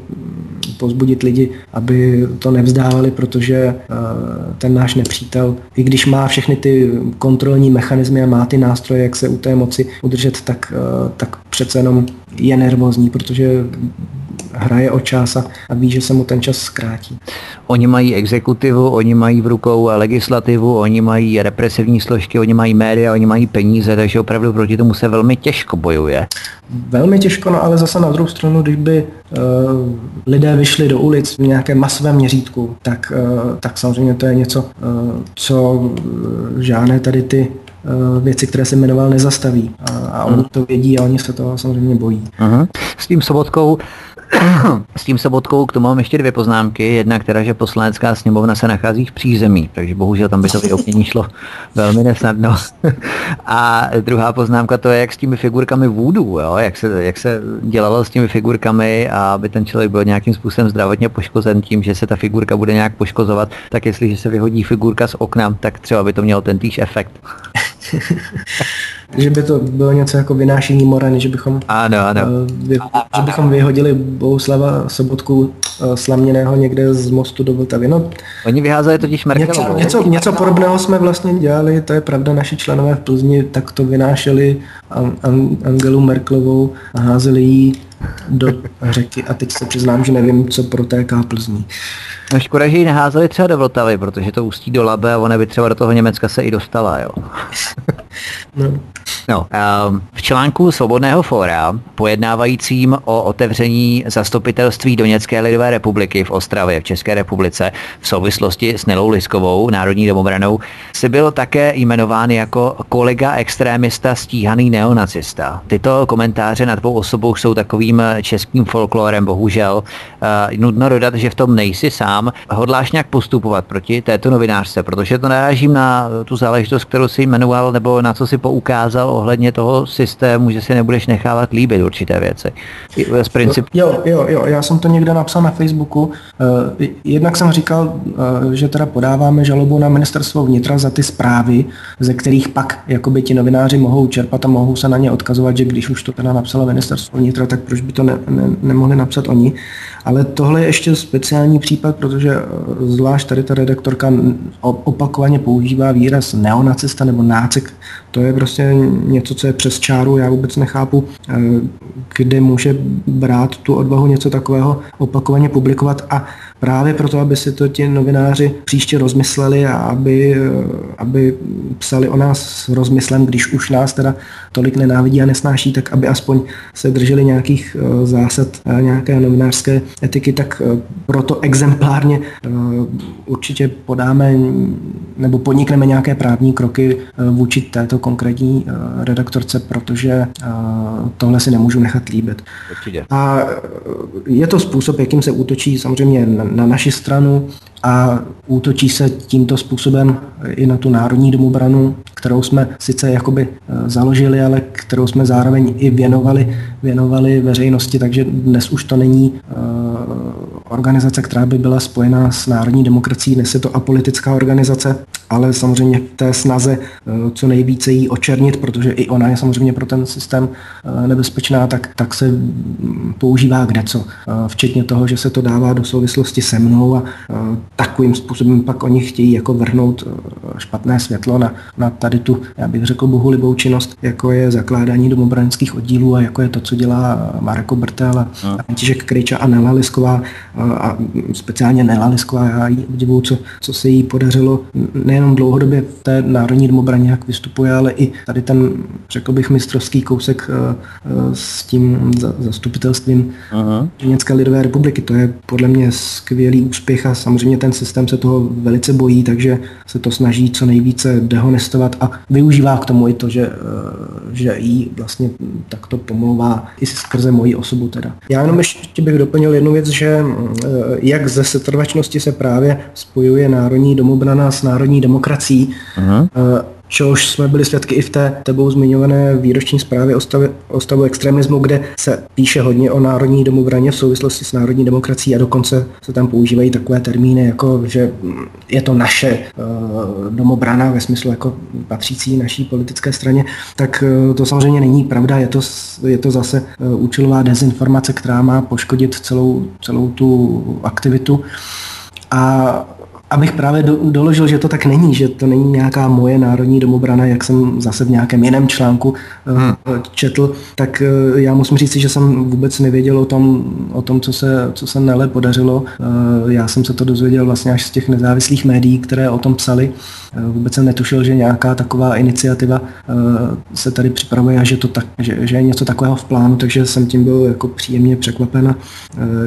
pozbudit 0.80 1.24
lidi, 1.24 1.50
aby 1.74 2.28
to 2.40 2.52
nevzdávali, 2.52 3.12
protože 3.12 3.76
ten 4.58 4.74
náš 4.74 4.96
nepřítel, 4.96 5.56
i 5.76 5.84
když 5.84 6.06
má 6.06 6.28
všechny 6.28 6.56
ty 6.56 6.92
kontrolní 7.18 7.70
mechanismy 7.70 8.24
a 8.24 8.26
má 8.26 8.46
ty 8.46 8.58
nástroje, 8.58 9.04
jak 9.04 9.16
se 9.16 9.30
u 9.30 9.38
té 9.38 9.56
moci 9.56 9.88
udržet, 10.02 10.42
tak, 10.42 10.74
tak 11.18 11.38
přece 11.50 11.80
jenom 11.80 12.06
je 12.40 12.58
nervózní, 12.58 13.10
protože 13.10 13.66
hraje 14.54 14.92
o 14.92 15.00
čas 15.00 15.36
a, 15.36 15.44
a 15.70 15.74
ví, 15.74 15.92
že 15.92 16.02
se 16.02 16.14
mu 16.14 16.24
ten 16.24 16.42
čas 16.42 16.58
zkrátí. 16.58 17.18
Oni 17.68 17.88
mají 17.88 18.16
exekutivu, 18.16 18.90
oni 18.90 19.14
mají 19.14 19.42
v 19.42 19.48
rukou 19.48 19.90
legislativu, 19.96 20.78
oni 20.78 21.02
mají 21.02 21.42
represivní 21.42 22.02
složky, 22.02 22.40
oni 22.40 22.54
mají 22.54 22.74
média, 22.74 23.14
oni 23.14 23.26
mají 23.26 23.48
peníze, 23.48 23.96
takže 23.96 24.20
opravdu 24.20 24.54
proti 24.54 24.78
tomu 24.78 24.94
se 24.94 25.08
velmi 25.08 25.36
těžko 25.36 25.78
bojuje. 25.78 26.28
Velmi 26.90 27.20
těžko, 27.20 27.50
no 27.50 27.64
ale 27.64 27.78
zase 27.78 28.00
na 28.00 28.12
druhou 28.12 28.28
stranu, 28.28 28.62
když 28.62 28.76
by 28.76 29.04
uh, 29.04 29.40
lidé 30.26 30.56
vyšli 30.56 30.88
do 30.88 31.00
ulic 31.00 31.38
v 31.38 31.42
nějakém 31.42 31.78
masovém 31.78 32.16
měřítku, 32.16 32.76
tak, 32.82 33.14
uh, 33.16 33.56
tak 33.60 33.78
samozřejmě 33.78 34.14
to 34.14 34.26
je 34.26 34.36
něco, 34.36 34.60
uh, 34.62 34.68
co 35.36 35.90
žádné 36.58 37.00
tady 37.00 37.22
ty 37.22 37.48
věci, 38.24 38.48
které 38.48 38.66
se 38.66 38.76
jmenoval, 38.76 39.10
nezastaví. 39.10 39.72
A, 39.80 40.08
a 40.08 40.26
oni 40.26 40.44
to 40.52 40.66
vědí 40.66 41.00
a 41.00 41.04
oni 41.04 41.20
se 41.20 41.34
toho 41.34 41.58
samozřejmě 41.58 41.96
bojí. 41.96 42.24
Uh-huh. 42.40 42.68
S 42.98 43.08
tím 43.08 43.22
sobotkou 43.22 43.78
s 44.98 45.04
tím 45.04 45.18
sobotkou 45.18 45.66
k 45.66 45.72
tomu 45.72 45.88
mám 45.88 45.98
ještě 45.98 46.18
dvě 46.18 46.32
poznámky. 46.32 46.94
Jedna, 46.94 47.20
která, 47.20 47.44
že 47.44 47.54
poslanecká 47.54 48.16
sněmovna 48.16 48.56
se 48.56 48.68
nachází 48.68 49.06
v 49.06 49.12
přízemí, 49.12 49.70
takže 49.74 49.96
bohužel 49.96 50.30
tam 50.30 50.42
by 50.42 50.50
to 50.50 50.60
vyopnění 50.60 51.04
šlo 51.04 51.26
velmi 51.76 52.04
nesnadno. 52.04 52.56
A 53.46 53.90
druhá 54.02 54.34
poznámka 54.34 54.78
to 54.78 54.90
je, 54.90 55.00
jak 55.00 55.14
s 55.14 55.18
těmi 55.18 55.38
figurkami 55.38 55.88
vůdu, 55.88 56.40
jo? 56.40 56.58
Jak, 56.58 56.78
se, 56.78 57.04
jak 57.04 57.18
se 57.18 57.42
dělalo 57.62 58.06
s 58.06 58.10
těmi 58.10 58.28
figurkami 58.28 59.10
a 59.10 59.34
aby 59.34 59.50
ten 59.50 59.66
člověk 59.66 59.92
byl 59.92 60.06
nějakým 60.06 60.34
způsobem 60.34 60.70
zdravotně 60.70 61.10
poškozen 61.10 61.62
tím, 61.62 61.84
že 61.84 61.96
se 61.96 62.08
ta 62.08 62.16
figurka 62.16 62.58
bude 62.58 62.74
nějak 62.74 62.96
poškozovat, 62.96 63.52
tak 63.70 63.86
jestliže 63.86 64.18
se 64.18 64.30
vyhodí 64.30 64.64
figurka 64.64 65.08
z 65.08 65.16
okna, 65.20 65.58
tak 65.60 65.80
třeba 65.80 66.04
by 66.04 66.14
to 66.14 66.22
mělo 66.22 66.42
ten 66.42 66.60
týž 66.60 66.78
efekt. 66.78 67.12
že 69.18 69.30
by 69.30 69.44
to 69.44 69.60
bylo 69.60 69.92
něco 69.92 70.18
jako 70.18 70.34
vynášení 70.34 70.86
morany, 70.86 71.20
že 71.20 71.30
bychom, 71.30 71.60
ano, 71.68 71.98
ano. 72.00 72.22
Uh, 72.22 72.68
vy, 72.68 72.78
že 73.16 73.22
bychom 73.22 73.50
vyhodili 73.50 73.94
Bohuslava 73.94 74.90
Sobotku 74.90 75.40
uh, 75.40 75.96
slaměného 75.96 76.56
někde 76.56 76.94
z 76.94 77.12
mostu 77.12 77.44
do 77.44 77.54
Vltavy. 77.54 77.88
No, 77.88 78.10
Oni 78.46 78.62
vyházeli 78.62 78.98
totiž 78.98 79.26
Merkelovou. 79.26 79.78
Něco, 79.78 79.98
něco, 79.98 80.10
něco 80.10 80.34
podobného 80.34 80.80
jsme 80.80 80.98
vlastně 80.98 81.34
dělali, 81.34 81.82
to 81.82 81.94
je 81.94 82.02
pravda, 82.02 82.34
naši 82.34 82.58
členové 82.58 82.96
v 82.96 83.00
Plzni 83.00 83.44
tak 83.44 83.72
to 83.72 83.84
vynášeli 83.84 84.58
An- 84.92 85.16
An- 85.24 85.58
Angelu 85.66 86.02
Merklovou 86.02 86.74
a 86.94 87.00
házeli 87.00 87.42
jí 87.42 87.74
do 88.30 88.48
řeky 88.90 89.24
a 89.24 89.34
teď 89.34 89.52
se 89.52 89.66
přiznám, 89.66 90.04
že 90.04 90.12
nevím, 90.12 90.50
co 90.50 90.64
protéká 90.64 91.24
Plzní. 91.24 91.66
No 92.34 92.40
škoda, 92.40 92.68
že 92.68 92.78
ji 92.78 92.86
neházeli 92.86 93.28
třeba 93.28 93.48
do 93.48 93.58
Vltavy, 93.58 93.98
protože 93.98 94.32
to 94.32 94.46
ústí 94.46 94.72
do 94.72 94.84
Labe 94.84 95.14
a 95.14 95.18
ona 95.18 95.38
by 95.38 95.46
třeba 95.46 95.70
do 95.70 95.76
toho 95.76 95.92
Německa 95.92 96.30
se 96.30 96.44
i 96.44 96.52
dostala, 96.52 97.00
jo. 97.00 97.10
no. 98.56 98.72
No, 99.28 99.48
ehm, 99.52 100.02
v 100.14 100.22
článku 100.22 100.72
Svobodného 100.72 101.22
fóra, 101.22 101.80
pojednávajícím 101.96 102.98
o 103.06 103.24
otevření 103.24 104.04
zastupitelství 104.08 104.96
Doněcké 104.96 105.42
lidové 105.42 105.70
republiky 105.70 106.24
v 106.24 106.32
Ostravě 106.32 106.82
v 106.82 106.84
České 106.84 107.16
republice 107.16 107.72
v 108.00 108.08
souvislosti 108.08 108.74
s 108.78 108.86
Nelou 108.86 109.10
Liskovou, 109.10 109.70
národní 109.70 110.08
domobranou, 110.08 110.60
si 110.94 111.10
byl 111.10 111.32
také 111.32 111.74
jmenován 111.76 112.32
jako 112.32 112.76
kolega 112.90 113.36
extrémista 113.36 114.16
stíhaný 114.16 114.70
neonacista. 114.70 115.62
Tyto 115.68 116.06
komentáře 116.06 116.66
na 116.66 116.76
dvou 116.76 116.94
osobou 116.94 117.36
jsou 117.36 117.54
takovým 117.54 118.02
českým 118.22 118.66
folklorem, 118.66 119.26
bohužel. 119.26 119.84
E, 120.54 120.58
nutno 120.58 120.90
dodat, 120.90 121.16
že 121.16 121.30
v 121.30 121.36
tom 121.36 121.56
nejsi 121.56 121.92
sám. 121.92 122.34
Hodláš 122.52 122.92
nějak 122.92 123.08
postupovat 123.08 123.66
proti 123.66 124.02
této 124.02 124.30
novinářce, 124.30 124.84
protože 124.84 125.18
to 125.18 125.28
narážím 125.28 125.74
na 125.74 126.10
tu 126.26 126.36
záležitost, 126.36 126.86
kterou 126.86 127.08
si 127.08 127.22
jmenoval, 127.22 127.72
nebo 127.72 128.02
na 128.02 128.14
co 128.14 128.28
si 128.28 128.38
poukázal 128.38 129.10
ohledně 129.20 129.52
toho 129.52 129.86
systému, 129.86 130.52
že 130.52 130.62
si 130.62 130.74
nebudeš 130.74 131.08
nechávat 131.08 131.54
líbit 131.54 131.82
určité 131.82 132.20
věci. 132.20 132.52
Z 133.22 133.30
princip... 133.30 133.66
Jo, 133.74 134.02
jo, 134.06 134.26
jo, 134.30 134.46
já 134.46 134.62
jsem 134.62 134.80
to 134.80 134.88
někde 134.88 135.14
napsal 135.14 135.42
na 135.42 135.52
Facebooku. 135.52 136.02
Uh, 136.02 136.86
jednak 137.04 137.38
jsem 137.38 137.52
říkal, 137.52 137.94
uh, 138.46 138.52
že 138.52 138.68
teda 138.68 138.86
podáváme 138.86 139.46
žalobu 139.46 139.80
na 139.80 139.90
ministerstvo 139.90 140.46
vnitra 140.46 140.78
za 140.78 140.90
ty 140.90 141.04
zprávy, 141.04 141.66
ze 142.00 142.14
kterých 142.14 142.50
pak 142.50 142.80
jakoby 142.88 143.22
ti 143.22 143.34
novináři 143.34 143.78
mohou 143.78 144.08
čerpat 144.08 144.46
a 144.46 144.48
mohou 144.48 144.76
se 144.76 144.90
na 144.90 144.98
ně 144.98 145.12
odkazovat, 145.12 145.58
že 145.58 145.66
když 145.66 145.90
už 145.90 146.04
to 146.04 146.12
teda 146.12 146.34
napsalo 146.34 146.66
ministerstvo 146.66 147.20
vnitra, 147.20 147.46
tak 147.46 147.60
proč 147.60 147.82
by 147.82 147.92
to 147.92 148.04
ne, 148.04 148.18
ne, 148.30 148.44
nemohli 148.62 148.96
napsat 148.96 149.28
oni. 149.28 149.54
Ale 150.06 150.24
tohle 150.24 150.62
je 150.62 150.68
ještě 150.68 150.96
speciální 150.96 151.60
případ, 151.60 151.96
protože 151.96 152.36
eh, 152.36 152.46
zvlášť 152.80 153.28
tady 153.28 153.44
ta 153.44 153.54
redaktorka 153.54 154.14
opakovaně 154.62 155.40
používá 155.40 155.92
výraz 155.92 156.34
neonacista 156.34 157.06
nebo 157.06 157.24
nácek. 157.24 157.74
To 158.12 158.22
je 158.22 158.34
prostě 158.34 158.76
něco, 159.00 159.36
co 159.36 159.48
je 159.48 159.54
přes 159.54 159.80
čáru, 159.80 160.18
já 160.18 160.30
vůbec 160.30 160.56
nechápu, 160.56 161.04
eh, 161.30 161.34
kde 162.18 162.42
může 162.42 162.76
brát 163.08 163.58
tu 163.58 163.76
odvahu 163.76 164.08
něco 164.08 164.30
takového 164.30 164.80
opakovaně 164.98 165.50
publikovat. 165.50 166.06
A 166.10 166.26
právě 166.60 166.94
proto, 166.94 167.20
aby 167.20 167.36
si 167.36 167.52
to 167.52 167.68
ti 167.68 167.88
novináři 167.88 168.52
příště 168.66 168.98
rozmysleli 168.98 169.66
a 169.66 169.74
aby, 169.74 170.34
eh, 170.34 170.50
aby 170.98 171.36
psali 171.78 172.10
o 172.10 172.18
nás 172.18 172.50
s 172.50 172.70
rozmyslem, 172.70 173.26
když 173.26 173.54
už 173.54 173.70
nás 173.70 173.94
teda 173.94 174.16
tolik 174.52 174.78
nenávidí 174.78 175.22
a 175.22 175.26
nesnáší, 175.26 175.74
tak 175.74 175.94
aby 175.94 176.08
aspoň 176.08 176.42
se 176.74 176.92
drželi 176.92 177.26
nějakých 177.26 177.78
eh, 177.80 178.06
zásad 178.06 178.48
nějaké 178.82 179.20
novinářské 179.20 179.82
etiky, 180.04 180.34
tak 180.34 180.62
proto 181.06 181.40
exemplárně 181.42 182.20
určitě 183.26 183.68
podáme 183.68 184.36
nebo 185.18 185.40
podnikneme 185.40 185.86
nějaké 185.86 186.16
právní 186.16 186.54
kroky 186.54 186.98
vůči 187.32 187.62
této 187.62 188.00
konkrétní 188.00 188.66
redaktorce, 189.00 189.60
protože 189.60 190.26
tohle 191.18 191.40
si 191.40 191.52
nemůžu 191.52 191.80
nechat 191.80 192.10
líbit. 192.10 192.44
Určitě. 192.72 193.06
A 193.10 193.40
je 194.28 194.48
to 194.48 194.60
způsob, 194.60 195.00
jakým 195.00 195.22
se 195.22 195.32
útočí 195.32 195.80
samozřejmě 195.80 196.26
na, 196.26 196.49
na 196.52 196.66
naši 196.66 196.92
stranu 196.92 197.48
a 197.84 198.20
útočí 198.48 198.90
se 198.90 199.10
tímto 199.10 199.58
způsobem 199.58 200.18
i 200.50 200.68
na 200.68 200.78
tu 200.78 200.90
národní 200.90 201.32
domobranu, 201.32 201.96
kterou 202.14 202.44
jsme 202.44 202.70
sice 202.80 203.12
jakoby 203.12 203.42
e, 203.42 203.90
založili, 203.90 204.42
ale 204.42 204.62
kterou 204.72 205.08
jsme 205.08 205.26
zároveň 205.26 205.74
i 205.78 205.90
věnovali, 205.90 206.58
věnovali 206.84 207.42
veřejnosti, 207.42 208.00
takže 208.00 208.24
dnes 208.24 208.70
už 208.70 208.84
to 208.84 208.98
není 208.98 209.30
uh, 209.30 209.60
organizace, 210.70 211.22
která 211.22 211.46
by 211.46 211.58
byla 211.58 211.80
spojená 211.80 212.32
s 212.32 212.48
národní 212.48 212.84
demokracií, 212.84 213.36
dnes 213.36 213.54
je 213.54 213.60
to 213.60 213.76
apolitická 213.76 214.34
organizace, 214.34 214.96
ale 215.30 215.54
samozřejmě 215.54 216.00
v 216.00 216.04
té 216.16 216.34
snaze 216.34 216.78
uh, 216.78 217.30
co 217.30 217.48
nejvíce 217.48 217.92
jí 217.92 218.10
očernit, 218.10 218.58
protože 218.58 218.92
i 218.92 219.10
ona 219.10 219.28
je 219.28 219.38
samozřejmě 219.38 219.74
pro 219.74 219.86
ten 219.86 220.06
systém 220.06 220.44
uh, 220.44 221.08
nebezpečná, 221.08 221.68
tak, 221.68 221.90
tak 221.96 222.14
se 222.14 222.32
používá 223.18 223.66
kdeco. 223.66 224.06
Včetně 224.48 224.84
toho, 224.84 225.08
že 225.08 225.18
se 225.18 225.30
to 225.30 225.42
dává 225.42 225.74
do 225.74 225.84
souvislosti 225.84 226.42
se 226.42 226.60
mnou 226.60 226.96
a 226.96 227.04
takovým 227.76 228.16
způsobem 228.16 228.62
pak 228.62 228.84
oni 228.84 229.00
chtějí 229.00 229.32
jako 229.32 229.54
vrhnout 229.54 230.08
špatné 230.58 231.00
světlo 231.00 231.38
na, 231.38 231.54
na 231.78 231.90
tady 231.90 232.20
tu, 232.20 232.42
já 232.58 232.68
bych 232.68 232.86
řekl, 232.86 233.08
bohulibou 233.08 233.54
činnost, 233.54 233.98
jako 234.02 234.32
je 234.32 234.52
zakládání 234.52 235.10
domobranických 235.10 235.76
oddílů 235.76 236.16
a 236.16 236.22
jako 236.22 236.42
je 236.42 236.50
to, 236.50 236.60
co 236.60 236.76
dělá 236.76 237.36
Mareko 237.40 237.76
Brtel 237.76 238.20
a 238.20 238.28
František 238.66 239.04
Kryča 239.04 239.38
a 239.38 239.48
Nela 239.48 239.72
Lisková 239.72 240.22
a 240.58 240.98
speciálně 241.34 241.84
Nela 241.84 242.08
Lisková, 242.08 242.50
já 242.50 242.68
jí 242.68 242.86
obdivuju, 242.90 243.22
co, 243.22 243.38
co 243.62 243.74
se 243.74 243.90
jí 243.90 244.04
podařilo 244.04 244.62
nejenom 245.20 245.36
dlouhodobě 245.36 245.82
v 245.82 246.04
té 246.04 246.22
národní 246.22 246.68
domobraně, 246.68 247.12
jak 247.12 247.28
vystupuje, 247.28 247.74
ale 247.74 247.92
i 247.92 248.12
tady 248.26 248.42
ten, 248.42 248.74
řekl 249.10 249.32
bych, 249.32 249.50
mistrovský 249.50 250.02
kousek 250.02 250.50
s 251.34 251.64
tím 251.64 252.12
zastupitelstvím 252.40 253.32
Německé 254.04 254.34
lidové 254.34 254.64
republiky. 254.64 255.02
To 255.02 255.14
je 255.14 255.34
podle 255.46 255.68
mě 255.68 255.92
skvělý 255.92 256.62
úspěch 256.62 257.06
a 257.06 257.16
samozřejmě 257.16 257.58
ten 257.58 257.72
systém 257.72 258.08
se 258.08 258.18
toho 258.18 258.50
velice 258.52 258.94
bojí, 258.94 259.24
takže 259.24 259.60
se 259.88 260.00
to 260.00 260.12
snaží 260.12 260.52
co 260.52 260.66
nejvíce 260.66 261.20
dehonestovat 261.22 261.96
a 262.02 262.12
využívá 262.30 262.78
k 262.78 262.86
tomu 262.86 263.08
i 263.08 263.14
to, 263.14 263.30
že, 263.30 263.50
že 264.34 264.56
jí 264.58 264.92
vlastně 264.98 265.30
takto 265.70 265.98
pomlouvá 265.98 266.68
i 266.82 266.86
skrze 266.86 267.32
moji 267.32 267.56
osobu 267.56 267.88
teda. 267.88 268.16
Já 268.30 268.42
jenom 268.42 268.58
ještě 268.58 269.02
bych 269.02 269.18
doplnil 269.18 269.54
jednu 269.54 269.74
věc, 269.74 269.88
že 269.88 270.08
eh, 270.08 270.68
jak 271.02 271.28
ze 271.28 271.44
setrvačnosti 271.44 272.20
se 272.20 272.32
právě 272.32 272.78
spojuje 272.94 273.50
národní 273.50 273.96
domobrana 273.96 274.52
s 274.52 274.64
národní 274.64 275.02
demokracií, 275.02 275.76
uh-huh. 275.98 276.30
Čehož 276.90 277.28
jsme 277.28 277.48
byli 277.48 277.66
svědky 277.66 277.96
i 277.96 278.02
v 278.02 278.10
té 278.10 278.36
tebou 278.44 278.72
zmiňované 278.72 279.36
výroční 279.36 279.80
zprávě 279.80 280.16
o, 280.16 280.20
stavu, 280.20 280.46
o 280.68 280.80
stavu 280.80 281.04
extremismu, 281.04 281.60
kde 281.60 281.84
se 282.00 282.24
píše 282.36 282.62
hodně 282.62 282.92
o 282.92 283.00
národní 283.00 283.44
domobraně 283.44 283.92
v 283.92 283.96
souvislosti 283.96 284.46
s 284.46 284.54
národní 284.54 284.86
demokracií 284.86 285.36
a 285.36 285.38
dokonce 285.38 285.86
se 286.02 286.14
tam 286.14 286.28
používají 286.28 286.72
takové 286.72 287.00
termíny, 287.00 287.46
jako 287.46 287.82
že 287.86 288.12
je 288.70 288.82
to 288.82 288.94
naše 288.94 289.40
uh, 289.40 290.34
domobrana 290.34 290.92
ve 290.92 291.02
smyslu 291.02 291.32
jako 291.32 291.54
patřící 291.88 292.38
naší 292.38 292.66
politické 292.66 293.14
straně, 293.14 293.46
tak 293.76 294.04
uh, 294.30 294.36
to 294.36 294.46
samozřejmě 294.46 294.80
není 294.80 295.04
pravda, 295.04 295.38
je 295.38 295.48
to, 295.48 295.60
je 296.08 296.18
to 296.18 296.32
zase 296.32 296.64
uh, 296.80 297.04
účelová 297.04 297.44
dezinformace, 297.44 298.14
která 298.14 298.42
má 298.42 298.62
poškodit 298.62 299.16
celou, 299.16 299.66
celou 299.82 300.10
tu 300.10 300.80
aktivitu. 300.84 301.42
A 302.32 302.99
abych 303.30 303.52
právě 303.52 303.84
do, 303.84 303.98
doložil, 304.04 304.48
že 304.48 304.58
to 304.58 304.68
tak 304.68 304.86
není, 304.86 305.14
že 305.14 305.28
to 305.28 305.48
není 305.48 305.72
nějaká 305.72 306.08
moje 306.08 306.38
národní 306.38 306.80
domobrana, 306.80 307.26
jak 307.26 307.44
jsem 307.44 307.82
zase 307.82 308.06
v 308.06 308.10
nějakém 308.10 308.44
jiném 308.44 308.68
článku 308.68 309.14
eh, 309.48 309.52
hmm. 309.52 310.02
četl, 310.12 310.54
tak 310.76 311.02
eh, 311.02 311.42
já 311.42 311.54
musím 311.54 311.78
říct, 311.78 311.96
že 311.96 312.10
jsem 312.10 312.50
vůbec 312.50 312.80
nevěděl 312.80 313.18
o 313.18 313.26
tom, 313.26 313.74
o 313.92 314.02
tom 314.02 314.22
co, 314.22 314.34
se, 314.34 314.72
co 314.74 314.88
se 314.88 315.00
Nele 315.00 315.28
podařilo. 315.28 315.84
Eh, 315.88 316.54
já 316.54 316.68
jsem 316.68 316.86
se 316.86 316.94
to 316.94 317.06
dozvěděl 317.06 317.46
vlastně 317.46 317.72
až 317.72 317.86
z 317.86 317.92
těch 317.92 318.10
nezávislých 318.10 318.66
médií, 318.66 319.00
které 319.00 319.30
o 319.30 319.38
tom 319.38 319.56
psali. 319.56 319.92
Vůbec 320.48 320.74
jsem 320.74 320.86
netušil, 320.86 321.24
že 321.24 321.36
nějaká 321.36 321.76
taková 321.76 322.16
iniciativa 322.16 322.82
se 323.74 323.92
tady 323.92 324.10
připravuje 324.10 324.60
a 324.60 324.64
že, 324.64 324.78
to 324.78 324.88
tak, 324.88 325.06
že, 325.20 325.48
že 325.48 325.56
je 325.56 325.62
něco 325.62 325.86
takového 325.86 326.16
v 326.16 326.24
plánu, 326.24 326.56
takže 326.56 326.86
jsem 326.86 327.08
tím 327.08 327.24
byl 327.24 327.46
jako 327.48 327.68
příjemně 327.68 328.16
překvapen. 328.16 328.76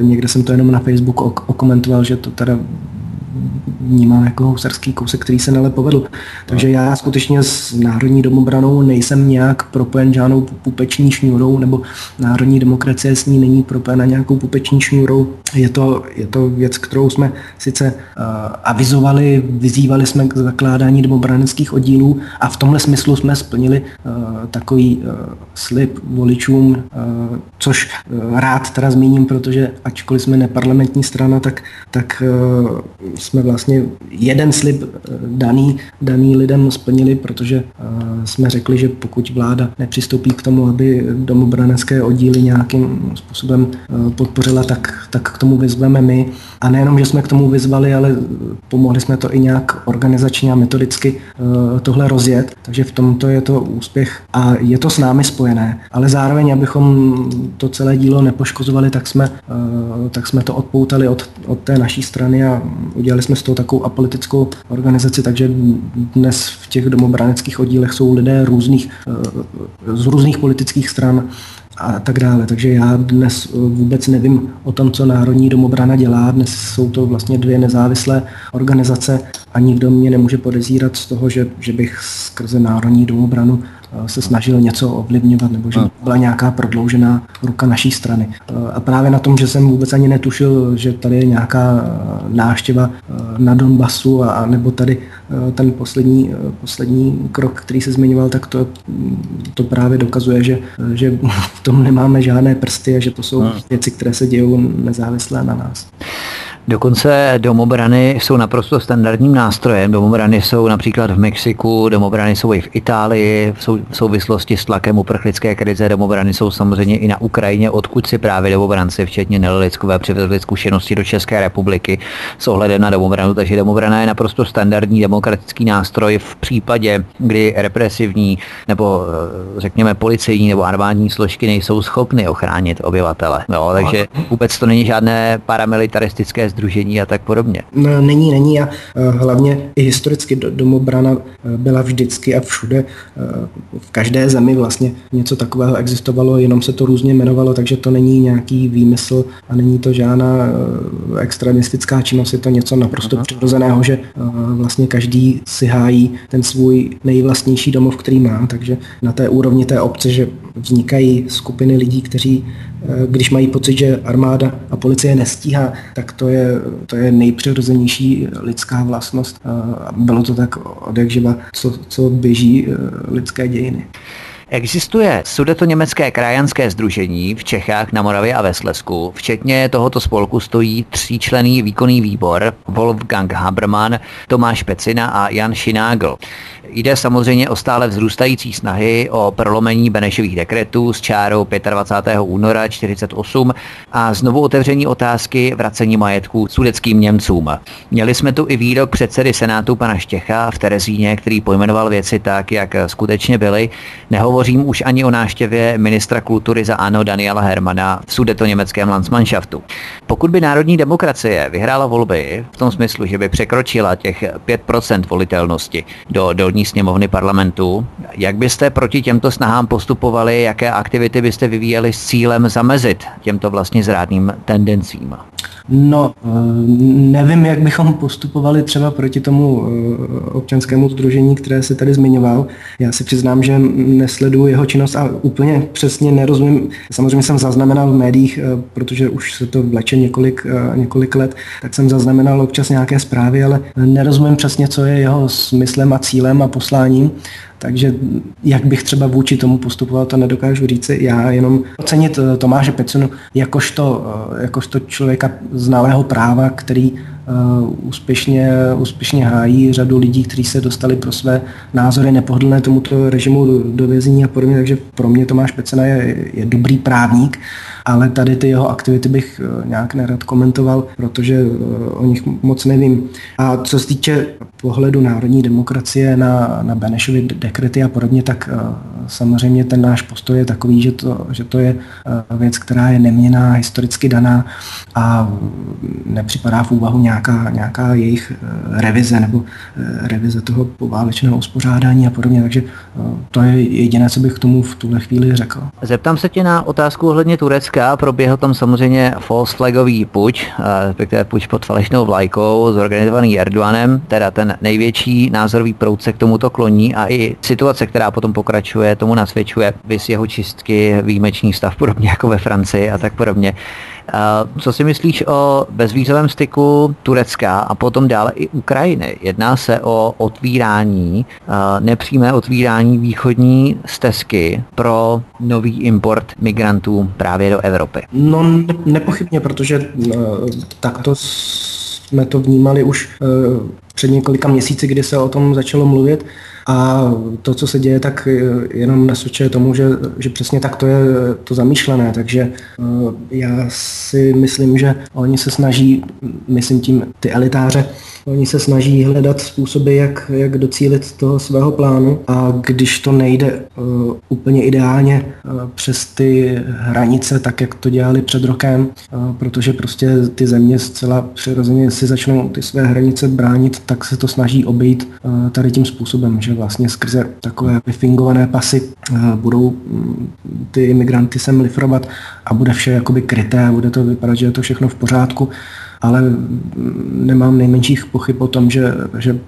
Někde 0.01 0.29
jsem 0.29 0.43
to 0.43 0.53
jenom 0.53 0.71
na 0.71 0.79
Facebooku 0.79 1.35
okomentoval, 1.47 2.05
že 2.05 2.17
to 2.17 2.31
teda 2.31 2.59
vnímám 3.81 4.25
jako 4.25 4.45
housarský 4.45 4.93
kousek, 4.93 5.21
který 5.21 5.39
se 5.39 5.53
nele 5.53 5.71
povedl. 5.71 6.05
Takže 6.47 6.71
já 6.71 6.97
skutečně 6.97 7.43
s 7.43 7.73
Národní 7.73 8.23
domobranou 8.23 8.83
nejsem 8.83 9.29
nějak 9.29 9.71
propojen 9.71 10.15
žádnou 10.15 10.41
pupeční 10.41 11.11
šňůrou, 11.11 11.59
nebo 11.59 11.83
Národní 12.19 12.61
demokracie 12.61 13.17
s 13.17 13.27
ní 13.27 13.39
není 13.39 13.63
propojena 13.63 14.05
nějakou 14.05 14.37
pupeční 14.37 14.81
šňůrou. 14.81 15.29
Je 15.55 15.69
to, 15.69 16.03
je 16.17 16.27
to 16.27 16.49
věc, 16.49 16.79
kterou 16.79 17.11
jsme 17.11 17.33
sice 17.59 17.95
uh, 17.95 18.23
avizovali, 18.65 19.43
vyzývali 19.51 20.07
jsme 20.07 20.29
k 20.29 20.37
zakládání 20.37 21.03
domobranických 21.03 21.73
oddílů 21.73 22.21
a 22.41 22.49
v 22.49 22.57
tomhle 22.57 22.81
smyslu 22.81 23.17
jsme 23.17 23.37
splnili 23.37 23.83
uh, 23.83 24.47
takový 24.51 24.97
uh, 24.97 25.05
slib 25.55 25.99
voličům, 26.05 26.71
uh, 26.71 27.39
což 27.59 27.91
uh, 28.11 28.41
rád 28.41 28.71
teda 28.71 28.91
zmíním, 28.91 29.27
protože 29.27 29.71
ačkoliv 29.85 30.23
jsme 30.23 30.37
neparlamentní 30.37 31.03
strana, 31.03 31.41
tak, 31.41 31.63
tak 31.91 32.23
uh, 32.63 32.81
jsme 33.23 33.43
vlastně 33.43 33.83
jeden 34.11 34.53
slib 34.53 34.83
eh, 34.83 34.99
daný, 35.27 35.77
daný 36.03 36.37
lidem 36.37 36.71
splnili, 36.71 37.15
protože 37.15 37.57
eh, 37.57 38.27
jsme 38.27 38.51
řekli, 38.51 38.79
že 38.79 38.89
pokud 38.89 39.31
vláda 39.31 39.71
nepřistoupí 39.79 40.31
k 40.31 40.43
tomu, 40.43 40.69
aby 40.69 41.07
domobranecké 41.15 42.03
oddíly 42.03 42.43
nějakým 42.43 43.13
způsobem 43.15 43.67
eh, 43.73 44.11
podpořila, 44.11 44.65
tak, 44.65 45.07
tak 45.11 45.33
k 45.33 45.39
tomu 45.39 45.57
vyzveme 45.57 46.01
my. 46.01 46.27
A 46.63 46.69
nejenom, 46.71 46.99
že 46.99 47.05
jsme 47.05 47.23
k 47.23 47.29
tomu 47.29 47.51
vyzvali, 47.51 47.95
ale 47.95 48.17
pomohli 48.69 49.01
jsme 49.01 49.17
to 49.17 49.35
i 49.35 49.39
nějak 49.39 49.83
organizačně 49.85 50.53
a 50.53 50.55
metodicky 50.55 51.21
tohle 51.83 52.09
rozjet. 52.09 52.55
Takže 52.63 52.85
v 52.85 52.93
tomto 52.93 53.29
je 53.29 53.41
to 53.41 53.61
úspěch 53.61 54.23
a 54.33 54.55
je 54.61 54.79
to 54.79 54.91
s 54.91 54.99
námi 54.99 55.25
spojené. 55.25 55.81
Ale 55.91 56.09
zároveň, 56.09 56.53
abychom 56.53 57.15
to 57.57 57.69
celé 57.69 57.97
dílo 57.97 58.23
nepoškozovali, 58.23 58.91
tak 58.91 59.07
jsme, 59.07 59.31
tak 60.11 60.27
jsme 60.27 60.43
to 60.43 60.55
odpoutali 60.55 61.09
od, 61.09 61.31
od 61.47 61.59
té 61.59 61.79
naší 61.79 62.03
strany 62.03 62.45
a 62.45 62.63
udělali 62.95 63.23
jsme 63.23 63.37
z 63.37 63.43
toho 63.43 63.55
takovou 63.55 63.85
apolitickou 63.85 64.49
organizaci, 64.69 65.23
takže 65.23 65.51
dnes 66.15 66.49
v 66.49 66.69
těch 66.69 66.85
domobraneckých 66.85 67.61
oddílech 67.61 67.93
jsou 67.93 68.15
lidé 68.15 68.45
různých, 68.45 68.91
eh, 69.09 69.97
z 69.97 70.07
různých 70.07 70.39
politických 70.39 70.89
stran 70.89 71.29
a 71.77 72.01
tak 72.01 72.19
dále. 72.19 72.47
Takže 72.47 72.69
já 72.69 72.97
dnes 72.97 73.47
eh, 73.47 73.57
vůbec 73.57 74.09
nevím 74.09 74.49
o 74.65 74.73
tom, 74.73 74.93
co 74.93 75.07
Národní 75.07 75.49
domobrana 75.49 75.97
dělá. 75.97 76.31
Dnes 76.31 76.51
jsou 76.55 76.91
to 76.91 77.07
vlastně 77.07 77.39
dvě 77.39 77.59
nezávislé 77.59 78.23
organizace 78.53 79.21
a 79.55 79.61
nikdo 79.61 79.91
mě 79.91 80.11
nemůže 80.11 80.39
podezírat 80.39 80.97
z 80.97 81.07
toho, 81.07 81.29
že, 81.29 81.47
že 81.61 81.73
bych 81.73 81.99
skrze 82.03 82.61
Národní 82.61 83.07
domobranu 83.07 83.63
se 84.07 84.23
snažil 84.23 84.61
něco 84.61 84.89
ovlivňovat, 84.89 85.53
nebo 85.53 85.71
že 85.71 85.81
byla 86.03 86.17
nějaká 86.17 86.51
prodloužená 86.51 87.23
ruka 87.43 87.67
naší 87.67 87.91
strany. 87.91 88.29
Eh, 88.49 88.73
a 88.75 88.81
právě 88.81 89.11
na 89.11 89.19
tom, 89.19 89.37
že 89.37 89.47
jsem 89.47 89.69
vůbec 89.69 89.93
ani 89.93 90.09
netušil, 90.09 90.77
že 90.77 90.93
tady 90.93 91.17
je 91.17 91.27
nějaká 91.27 91.85
eh, 91.85 91.89
návštěva 92.29 92.91
na 93.39 93.55
Donbasu 93.55 94.23
a 94.25 94.47
nebo 94.47 94.71
tady 94.71 94.99
ten 95.55 95.73
poslední, 95.73 96.31
poslední 96.61 97.29
krok, 97.33 97.61
který 97.61 97.81
se 97.81 97.93
zmiňoval, 97.93 98.29
tak 98.29 98.47
to, 98.47 98.67
to 99.55 99.65
právě 99.65 99.99
dokazuje, 99.99 100.45
že, 100.45 100.59
že 100.95 101.19
v 101.55 101.61
tom 101.63 101.85
nemáme 101.85 102.23
žádné 102.23 102.55
prsty 102.55 102.97
a 102.97 103.01
že 103.01 103.11
to 103.11 103.23
jsou 103.23 103.45
věci, 103.71 103.91
které 103.91 104.15
se 104.15 104.27
dějou 104.27 104.61
nezávislé 104.85 105.45
na 105.45 105.55
nás. 105.55 105.87
Dokonce 106.69 107.35
domobrany 107.39 108.19
jsou 108.23 108.37
naprosto 108.37 108.81
standardním 108.81 109.35
nástrojem. 109.35 109.93
Domobrany 109.93 110.43
jsou 110.43 110.69
například 110.69 111.11
v 111.11 111.19
Mexiku, 111.19 111.89
domobrany 111.89 112.37
jsou 112.37 112.53
i 112.53 112.61
v 112.61 112.69
Itálii, 112.73 113.55
v 113.91 113.97
souvislosti 113.97 114.57
s 114.57 114.65
tlakem 114.65 114.99
uprchlické 114.99 115.55
krize. 115.55 115.89
Domobrany 115.89 116.35
jsou 116.35 116.51
samozřejmě 116.51 116.99
i 116.99 117.09
na 117.09 117.21
Ukrajině, 117.21 117.71
odkud 117.71 118.07
si 118.07 118.19
právě 118.19 118.53
domobranci, 118.53 119.07
včetně 119.07 119.39
Nelilickové, 119.39 119.99
přivezli 119.99 120.41
zkušenosti 120.41 120.95
do 120.95 121.05
České 121.05 121.41
republiky 121.41 121.99
s 122.39 122.49
ohledem 122.49 122.81
na 122.81 122.91
domobranu. 122.91 123.35
Takže 123.35 123.57
domobrana 123.57 124.01
je 124.01 124.07
naprosto 124.07 124.45
standardní 124.45 125.01
demokratický 125.01 125.65
nástroj 125.65 126.19
v 126.19 126.37
případě, 126.37 127.05
kdy 127.19 127.55
represivní 127.57 128.39
nebo 128.69 129.05
eh, 129.57 129.61
řekněme 129.61 129.95
policejní 129.95 130.49
nebo 130.49 130.65
armádní 130.65 131.11
složky 131.11 131.47
nejsou 131.47 131.83
schopny 131.83 132.29
ochránit 132.29 132.81
obyvatele. 132.85 133.45
No, 133.49 133.73
takže 133.73 134.07
vůbec 134.31 134.59
to 134.59 134.67
není 134.67 134.87
žádné 134.87 135.41
paramilitaristické 135.47 136.52
združení 136.53 137.01
a 137.01 137.07
tak 137.07 137.23
podobně. 137.23 137.63
No, 137.75 138.01
není, 138.01 138.31
není 138.31 138.61
a 138.61 138.69
eh, 138.69 139.11
hlavně 139.11 139.71
i 139.77 139.83
historicky 139.83 140.37
domobrana 140.37 141.13
eh, 141.13 141.57
byla 141.57 141.83
vždycky 141.83 142.35
a 142.35 142.41
všude 142.41 142.85
eh, 142.85 143.49
v 143.79 143.91
každé 143.91 144.29
zemi 144.29 144.55
vlastně 144.55 144.93
něco 145.13 145.37
takového 145.37 145.77
existovalo, 145.77 146.39
jenom 146.39 146.63
se 146.63 146.73
to 146.73 146.87
různě 146.87 147.15
jmenovalo, 147.15 147.55
takže 147.55 147.77
to 147.77 147.91
není 147.91 148.21
nějaký 148.21 148.69
výmysl 148.69 149.25
a 149.49 149.57
není 149.57 149.79
to 149.79 149.93
žádná 149.93 150.49
extremistická 151.21 152.03
činnost, 152.03 152.33
je 152.33 152.39
to 152.39 152.51
něco 152.51 152.77
naprosto 152.77 153.17
Aha. 153.17 153.25
přirozeného, 153.25 153.83
že 153.83 153.99
vlastně 154.57 154.87
každý 154.87 155.41
si 155.47 155.67
hájí 155.67 156.11
ten 156.29 156.43
svůj 156.43 156.91
nejvlastnější 157.05 157.71
domov, 157.71 157.97
který 157.97 158.21
má, 158.21 158.47
takže 158.47 158.77
na 159.03 159.13
té 159.13 159.29
úrovni 159.29 159.65
té 159.65 159.81
obce, 159.81 160.11
že 160.11 160.29
vznikají 160.57 161.25
skupiny 161.29 161.77
lidí, 161.77 162.03
kteří 162.03 162.45
když 163.07 163.31
mají 163.31 163.47
pocit, 163.47 163.79
že 163.79 164.01
armáda 164.05 164.53
a 164.71 164.77
policie 164.77 165.15
nestíhá, 165.15 165.73
tak 165.95 166.13
to 166.13 166.29
je, 166.29 166.47
to 166.87 166.97
je 166.97 167.13
nejpřirozenější 167.13 168.29
lidská 168.41 168.85
vlastnost. 168.85 169.41
A 169.45 169.89
bylo 169.97 170.23
to 170.23 170.35
tak 170.35 170.57
od 170.89 170.99
jak 170.99 171.11
živa, 171.11 171.37
co, 171.53 171.79
co 171.89 172.11
běží 172.11 172.67
e, 172.67 172.75
lidské 173.11 173.49
dějiny. 173.49 173.87
Existuje 174.53 175.23
německé 175.65 176.11
krajanské 176.11 176.71
združení 176.71 177.35
v 177.35 177.45
Čechách, 177.45 177.93
na 177.93 178.03
Moravě 178.03 178.35
a 178.35 178.43
ve 178.43 178.55
Slesku. 178.55 179.13
Včetně 179.15 179.69
tohoto 179.69 180.01
spolku 180.01 180.41
stojí 180.41 180.87
tříčlený 180.91 181.63
výkonný 181.63 182.01
výbor 182.01 182.55
Wolfgang 182.69 183.33
Habermann, 183.33 184.01
Tomáš 184.29 184.63
Pecina 184.63 185.07
a 185.07 185.29
Jan 185.29 185.55
Šinágl. 185.55 186.17
Jde 186.69 186.97
samozřejmě 186.97 187.49
o 187.49 187.57
stále 187.57 187.89
vzrůstající 187.89 188.53
snahy 188.53 189.09
o 189.11 189.33
prolomení 189.37 189.91
Benešových 189.91 190.37
dekretů 190.37 190.93
s 190.93 191.01
čárou 191.01 191.47
25. 191.71 192.21
února 192.21 192.69
48 192.69 193.53
a 193.93 194.15
znovu 194.15 194.41
otevření 194.41 194.87
otázky 194.87 195.55
vracení 195.57 195.97
majetků 195.97 196.47
sudeckým 196.51 197.01
Němcům. 197.01 197.51
Měli 197.91 198.15
jsme 198.15 198.33
tu 198.33 198.47
i 198.49 198.57
výrok 198.57 198.91
předsedy 198.91 199.33
Senátu 199.33 199.77
pana 199.77 199.99
Štěcha 199.99 200.51
v 200.51 200.59
Terezíně, 200.59 201.17
který 201.17 201.41
pojmenoval 201.41 201.89
věci 201.89 202.19
tak, 202.19 202.53
jak 202.53 202.75
skutečně 202.87 203.39
byly. 203.39 203.71
Nehovořím 204.11 204.69
už 204.69 204.83
ani 204.87 205.05
o 205.05 205.11
návštěvě 205.11 205.79
ministra 205.79 206.21
kultury 206.21 206.65
za 206.65 206.75
ANO 206.75 207.05
Daniela 207.05 207.41
Hermana 207.41 208.01
v 208.07 208.13
sudeto 208.13 208.47
německém 208.47 208.89
Landsmannschaftu. 208.89 209.63
Pokud 210.07 210.31
by 210.31 210.41
národní 210.41 210.77
demokracie 210.77 211.49
vyhrála 211.53 211.87
volby 211.87 212.47
v 212.53 212.57
tom 212.57 212.73
smyslu, 212.73 213.07
že 213.07 213.19
by 213.19 213.29
překročila 213.29 213.95
těch 213.95 214.23
5% 214.23 215.03
volitelnosti 215.09 215.85
do 216.11 216.33
dolní 216.33 216.52
Národní 216.53 216.65
sněmovny 216.65 217.09
parlamentu. 217.09 217.87
Jak 218.17 218.37
byste 218.37 218.71
proti 218.71 219.03
těmto 219.03 219.31
snahám 219.31 219.67
postupovali, 219.67 220.43
jaké 220.43 220.71
aktivity 220.71 221.23
byste 221.23 221.49
vyvíjeli 221.49 221.93
s 221.93 222.07
cílem 222.07 222.49
zamezit 222.49 223.05
těmto 223.21 223.51
vlastně 223.51 223.85
zrádným 223.85 224.33
tendencím? 224.45 225.15
No, 225.69 226.15
eh, 226.25 226.29
nevím, 226.97 227.45
jak 227.45 227.61
bychom 227.61 227.95
postupovali 227.95 228.63
třeba 228.63 228.91
proti 228.91 229.21
tomu 229.21 229.67
eh, 229.67 230.31
občanskému 230.31 230.89
združení, 230.89 231.35
které 231.35 231.63
se 231.63 231.75
tady 231.75 231.95
zmiňoval. 231.95 232.47
Já 232.79 232.93
si 232.93 233.05
přiznám, 233.05 233.43
že 233.43 233.61
sleduju 234.07 234.47
jeho 234.47 234.67
činnost 234.67 234.97
a 234.97 235.11
úplně 235.23 235.63
přesně 235.73 236.13
nerozumím. 236.13 236.69
Samozřejmě 236.93 237.23
jsem 237.23 237.39
zaznamenal 237.39 237.91
v 237.91 237.97
médiích, 237.97 238.39
protože 238.73 239.09
už 239.09 239.35
se 239.35 239.47
to 239.47 239.63
vleče 239.63 239.97
několik, 239.97 240.47
několik 240.75 241.15
let, 241.15 241.35
tak 241.63 241.75
jsem 241.75 241.89
zaznamenal 241.89 242.41
občas 242.41 242.69
nějaké 242.69 243.01
zprávy, 243.01 243.45
ale 243.45 243.61
nerozumím 243.77 244.37
přesně, 244.37 244.69
co 244.69 244.85
je 244.85 244.99
jeho 244.99 245.29
smyslem 245.29 245.93
a 245.93 245.99
cílem 245.99 246.42
a 246.43 246.49
posláním. 246.49 247.11
Takže 247.59 247.95
jak 248.45 248.65
bych 248.65 248.83
třeba 248.83 249.07
vůči 249.07 249.37
tomu 249.37 249.59
postupoval, 249.59 250.07
to 250.07 250.17
nedokážu 250.17 250.67
říct. 250.67 250.91
Já 250.91 251.31
jenom 251.31 251.63
ocenit 251.77 252.19
eh, 252.19 252.37
Tomáše 252.37 252.73
Pecunu 252.73 253.11
jakožto, 253.35 254.07
eh, 254.39 254.43
jakožto 254.43 254.81
člověka 254.81 255.31
znalého 255.53 256.03
práva, 256.03 256.51
který 256.51 256.93
uh, 256.93 257.89
úspěšně, 257.89 258.51
úspěšně 258.79 259.27
hájí 259.27 259.73
řadu 259.73 259.99
lidí, 259.99 260.23
kteří 260.23 260.45
se 260.45 260.61
dostali 260.61 260.97
pro 260.97 261.13
své 261.13 261.41
názory 261.75 262.13
nepohodlné 262.13 262.61
tomuto 262.61 263.11
režimu 263.11 263.47
do, 263.47 263.63
do 263.63 263.87
vězení 263.87 264.25
a 264.25 264.29
podobně, 264.29 264.57
takže 264.57 264.79
pro 264.95 265.09
mě 265.09 265.27
Tomáš 265.27 265.51
Pecena 265.53 265.85
je, 265.85 266.17
je 266.35 266.47
dobrý 266.47 266.79
právník, 266.79 267.39
ale 267.85 268.09
tady 268.09 268.37
ty 268.37 268.49
jeho 268.49 268.71
aktivity 268.71 269.09
bych 269.09 269.41
uh, 269.45 269.67
nějak 269.67 269.95
nerad 269.95 270.23
komentoval, 270.23 270.85
protože 270.97 271.45
uh, 271.45 272.03
o 272.03 272.07
nich 272.07 272.23
moc 272.43 272.65
nevím. 272.65 273.09
A 273.39 273.57
co 273.57 273.79
se 273.79 273.87
týče 273.87 274.27
pohledu 274.63 275.01
národní 275.01 275.43
demokracie 275.43 276.17
na, 276.17 276.59
na 276.63 276.75
Benešovy 276.75 277.23
dekrety 277.23 277.83
a 277.83 277.89
podobně, 277.89 278.23
tak 278.23 278.49
samozřejmě 279.07 279.65
ten 279.65 279.81
náš 279.81 280.03
postoj 280.03 280.39
je 280.39 280.45
takový, 280.45 280.83
že 280.83 280.93
to, 280.93 281.27
že 281.31 281.45
to 281.45 281.59
je 281.59 281.77
věc, 282.31 282.59
která 282.59 282.89
je 282.89 282.99
neměná, 282.99 283.53
historicky 283.53 284.09
daná 284.09 284.47
a 284.95 285.33
nepřipadá 286.07 286.63
v 286.63 286.71
úvahu 286.71 286.99
nějaká, 286.99 287.51
nějaká 287.51 287.95
jejich 287.95 288.33
eh, 288.33 288.81
revize 288.81 289.21
nebo 289.21 289.43
eh, 289.77 290.09
revize 290.09 290.41
toho 290.41 290.65
poválečného 290.65 291.37
uspořádání 291.37 292.07
a 292.07 292.11
podobně, 292.11 292.43
takže 292.43 292.63
eh, 292.63 293.01
to 293.31 293.43
je 293.43 293.61
jediné, 293.61 294.11
co 294.11 294.21
bych 294.21 294.33
k 294.33 294.39
tomu 294.39 294.63
v 294.63 294.75
tuhle 294.75 295.01
chvíli 295.01 295.37
řekl. 295.37 295.63
Zeptám 295.83 296.17
se 296.17 296.29
tě 296.29 296.43
na 296.43 296.67
otázku 296.67 297.09
ohledně 297.09 297.37
Turecka. 297.37 297.72
Proběhl 297.97 298.37
tam 298.37 298.55
samozřejmě 298.55 299.15
false 299.19 299.57
flagový 299.57 300.05
puč, 300.05 300.47
respektive 300.89 301.25
puč 301.25 301.47
pod 301.47 301.67
falešnou 301.67 302.05
vlajkou, 302.05 302.73
zorganizovaný 302.73 303.41
Erdoganem, 303.41 304.03
teda 304.09 304.31
ten 304.31 304.59
největší 304.63 305.31
názorový 305.31 305.73
proud 305.73 306.03
se 306.03 306.13
k 306.13 306.17
tomuto 306.17 306.51
kloní 306.51 306.95
a 306.95 307.13
i 307.13 307.37
situace, 307.41 307.87
která 307.87 308.11
potom 308.11 308.33
pokračuje, 308.33 308.97
tomu 308.97 309.15
nasvědčuje, 309.15 309.75
vys 309.85 310.09
jeho 310.09 310.27
čistky, 310.27 310.97
výjimečný 311.03 311.53
stav, 311.53 311.77
podobně 311.77 312.09
jako 312.09 312.29
ve 312.29 312.39
Francii 312.39 312.91
a 312.91 312.99
tak 312.99 313.13
podobně. 313.13 313.55
Co 314.61 314.73
si 314.73 314.85
myslíš 314.85 315.25
o 315.27 315.67
bezvízovém 315.71 316.29
styku 316.29 316.97
Turecka 317.03 317.59
a 317.59 317.75
potom 317.75 318.09
dále 318.09 318.33
i 318.35 318.49
Ukrajiny? 318.49 319.17
Jedná 319.21 319.57
se 319.57 319.81
o 319.81 320.15
otvírání, 320.19 321.27
nepřímé 321.81 322.33
otvírání 322.33 322.99
východní 322.99 323.81
stezky 323.87 324.65
pro 324.75 325.23
nový 325.41 325.81
import 325.83 326.33
migrantů 326.41 327.11
právě 327.17 327.51
do 327.51 327.61
Evropy. 327.61 328.03
No 328.13 328.45
nepochybně, 328.87 329.41
protože 329.41 329.77
e, 329.77 329.89
takto 330.81 331.15
jsme 331.15 332.27
to 332.27 332.41
vnímali 332.41 332.83
už 332.83 333.09
před 333.95 334.09
několika 334.09 334.49
měsíci, 334.49 334.87
kdy 334.87 335.03
se 335.03 335.19
o 335.19 335.29
tom 335.29 335.55
začalo 335.55 335.87
mluvit. 335.87 336.27
A 336.67 337.11
to, 337.43 337.55
co 337.55 337.67
se 337.67 337.79
děje, 337.79 338.01
tak 338.01 338.29
jenom 338.75 339.07
nasvědčuje 339.07 339.49
tomu, 339.49 339.75
že, 339.75 339.89
že 340.19 340.31
přesně 340.31 340.61
tak 340.61 340.77
to 340.77 340.87
je 340.87 340.97
to 341.45 341.55
zamýšlené. 341.55 342.13
Takže 342.15 342.41
eh, 342.41 342.85
já 343.31 343.67
si 343.69 344.35
myslím, 344.37 344.79
že 344.79 344.95
oni 345.15 345.39
se 345.39 345.51
snaží, 345.51 346.05
myslím 346.49 346.81
tím 346.81 347.05
ty 347.21 347.31
elitáře, 347.31 347.85
Oni 348.25 348.47
se 348.47 348.59
snaží 348.59 349.05
hledat 349.05 349.41
způsoby, 349.41 349.97
jak, 349.97 350.31
jak 350.35 350.59
docílit 350.59 351.13
toho 351.13 351.39
svého 351.39 351.73
plánu 351.73 352.19
a 352.27 352.53
když 352.67 352.99
to 352.99 353.13
nejde 353.13 353.63
uh, 353.77 354.17
úplně 354.29 354.65
ideálně 354.65 355.25
uh, 355.45 355.71
přes 355.75 356.07
ty 356.07 356.59
hranice, 356.69 357.41
tak 357.41 357.61
jak 357.61 357.75
to 357.75 357.91
dělali 357.91 358.23
před 358.23 358.45
rokem, 358.45 358.89
uh, 359.13 359.37
protože 359.37 359.73
prostě 359.73 360.11
ty 360.35 360.47
země 360.47 360.79
zcela 360.79 361.23
přirozeně 361.23 361.91
si 361.91 362.07
začnou 362.07 362.49
ty 362.49 362.63
své 362.63 362.83
hranice 362.83 363.29
bránit, 363.29 363.83
tak 363.87 364.05
se 364.05 364.17
to 364.17 364.29
snaží 364.29 364.65
obejít 364.65 365.09
uh, 365.23 365.51
tady 365.51 365.71
tím 365.71 365.85
způsobem, 365.85 366.41
že 366.41 366.52
vlastně 366.53 366.89
skrze 366.89 367.29
takové 367.41 367.81
vyfingované 367.87 368.47
pasy 368.47 368.83
uh, 369.11 369.35
budou 369.35 369.69
um, 369.69 370.33
ty 370.71 370.85
imigranty 370.85 371.39
sem 371.39 371.61
lifrovat 371.61 372.09
a 372.47 372.55
bude 372.55 372.73
vše 372.73 372.91
jakoby 372.91 373.23
kryté, 373.23 373.71
bude 373.71 373.91
to 373.91 374.05
vypadat, 374.05 374.35
že 374.35 374.47
je 374.47 374.51
to 374.51 374.63
všechno 374.63 374.89
v 374.89 374.95
pořádku 374.95 375.49
ale 376.03 376.23
nemám 377.13 377.59
nejmenších 377.59 378.07
pochyb 378.07 378.43
o 378.43 378.49
tom, 378.49 378.71
že, 378.71 378.95
že 379.19 379.39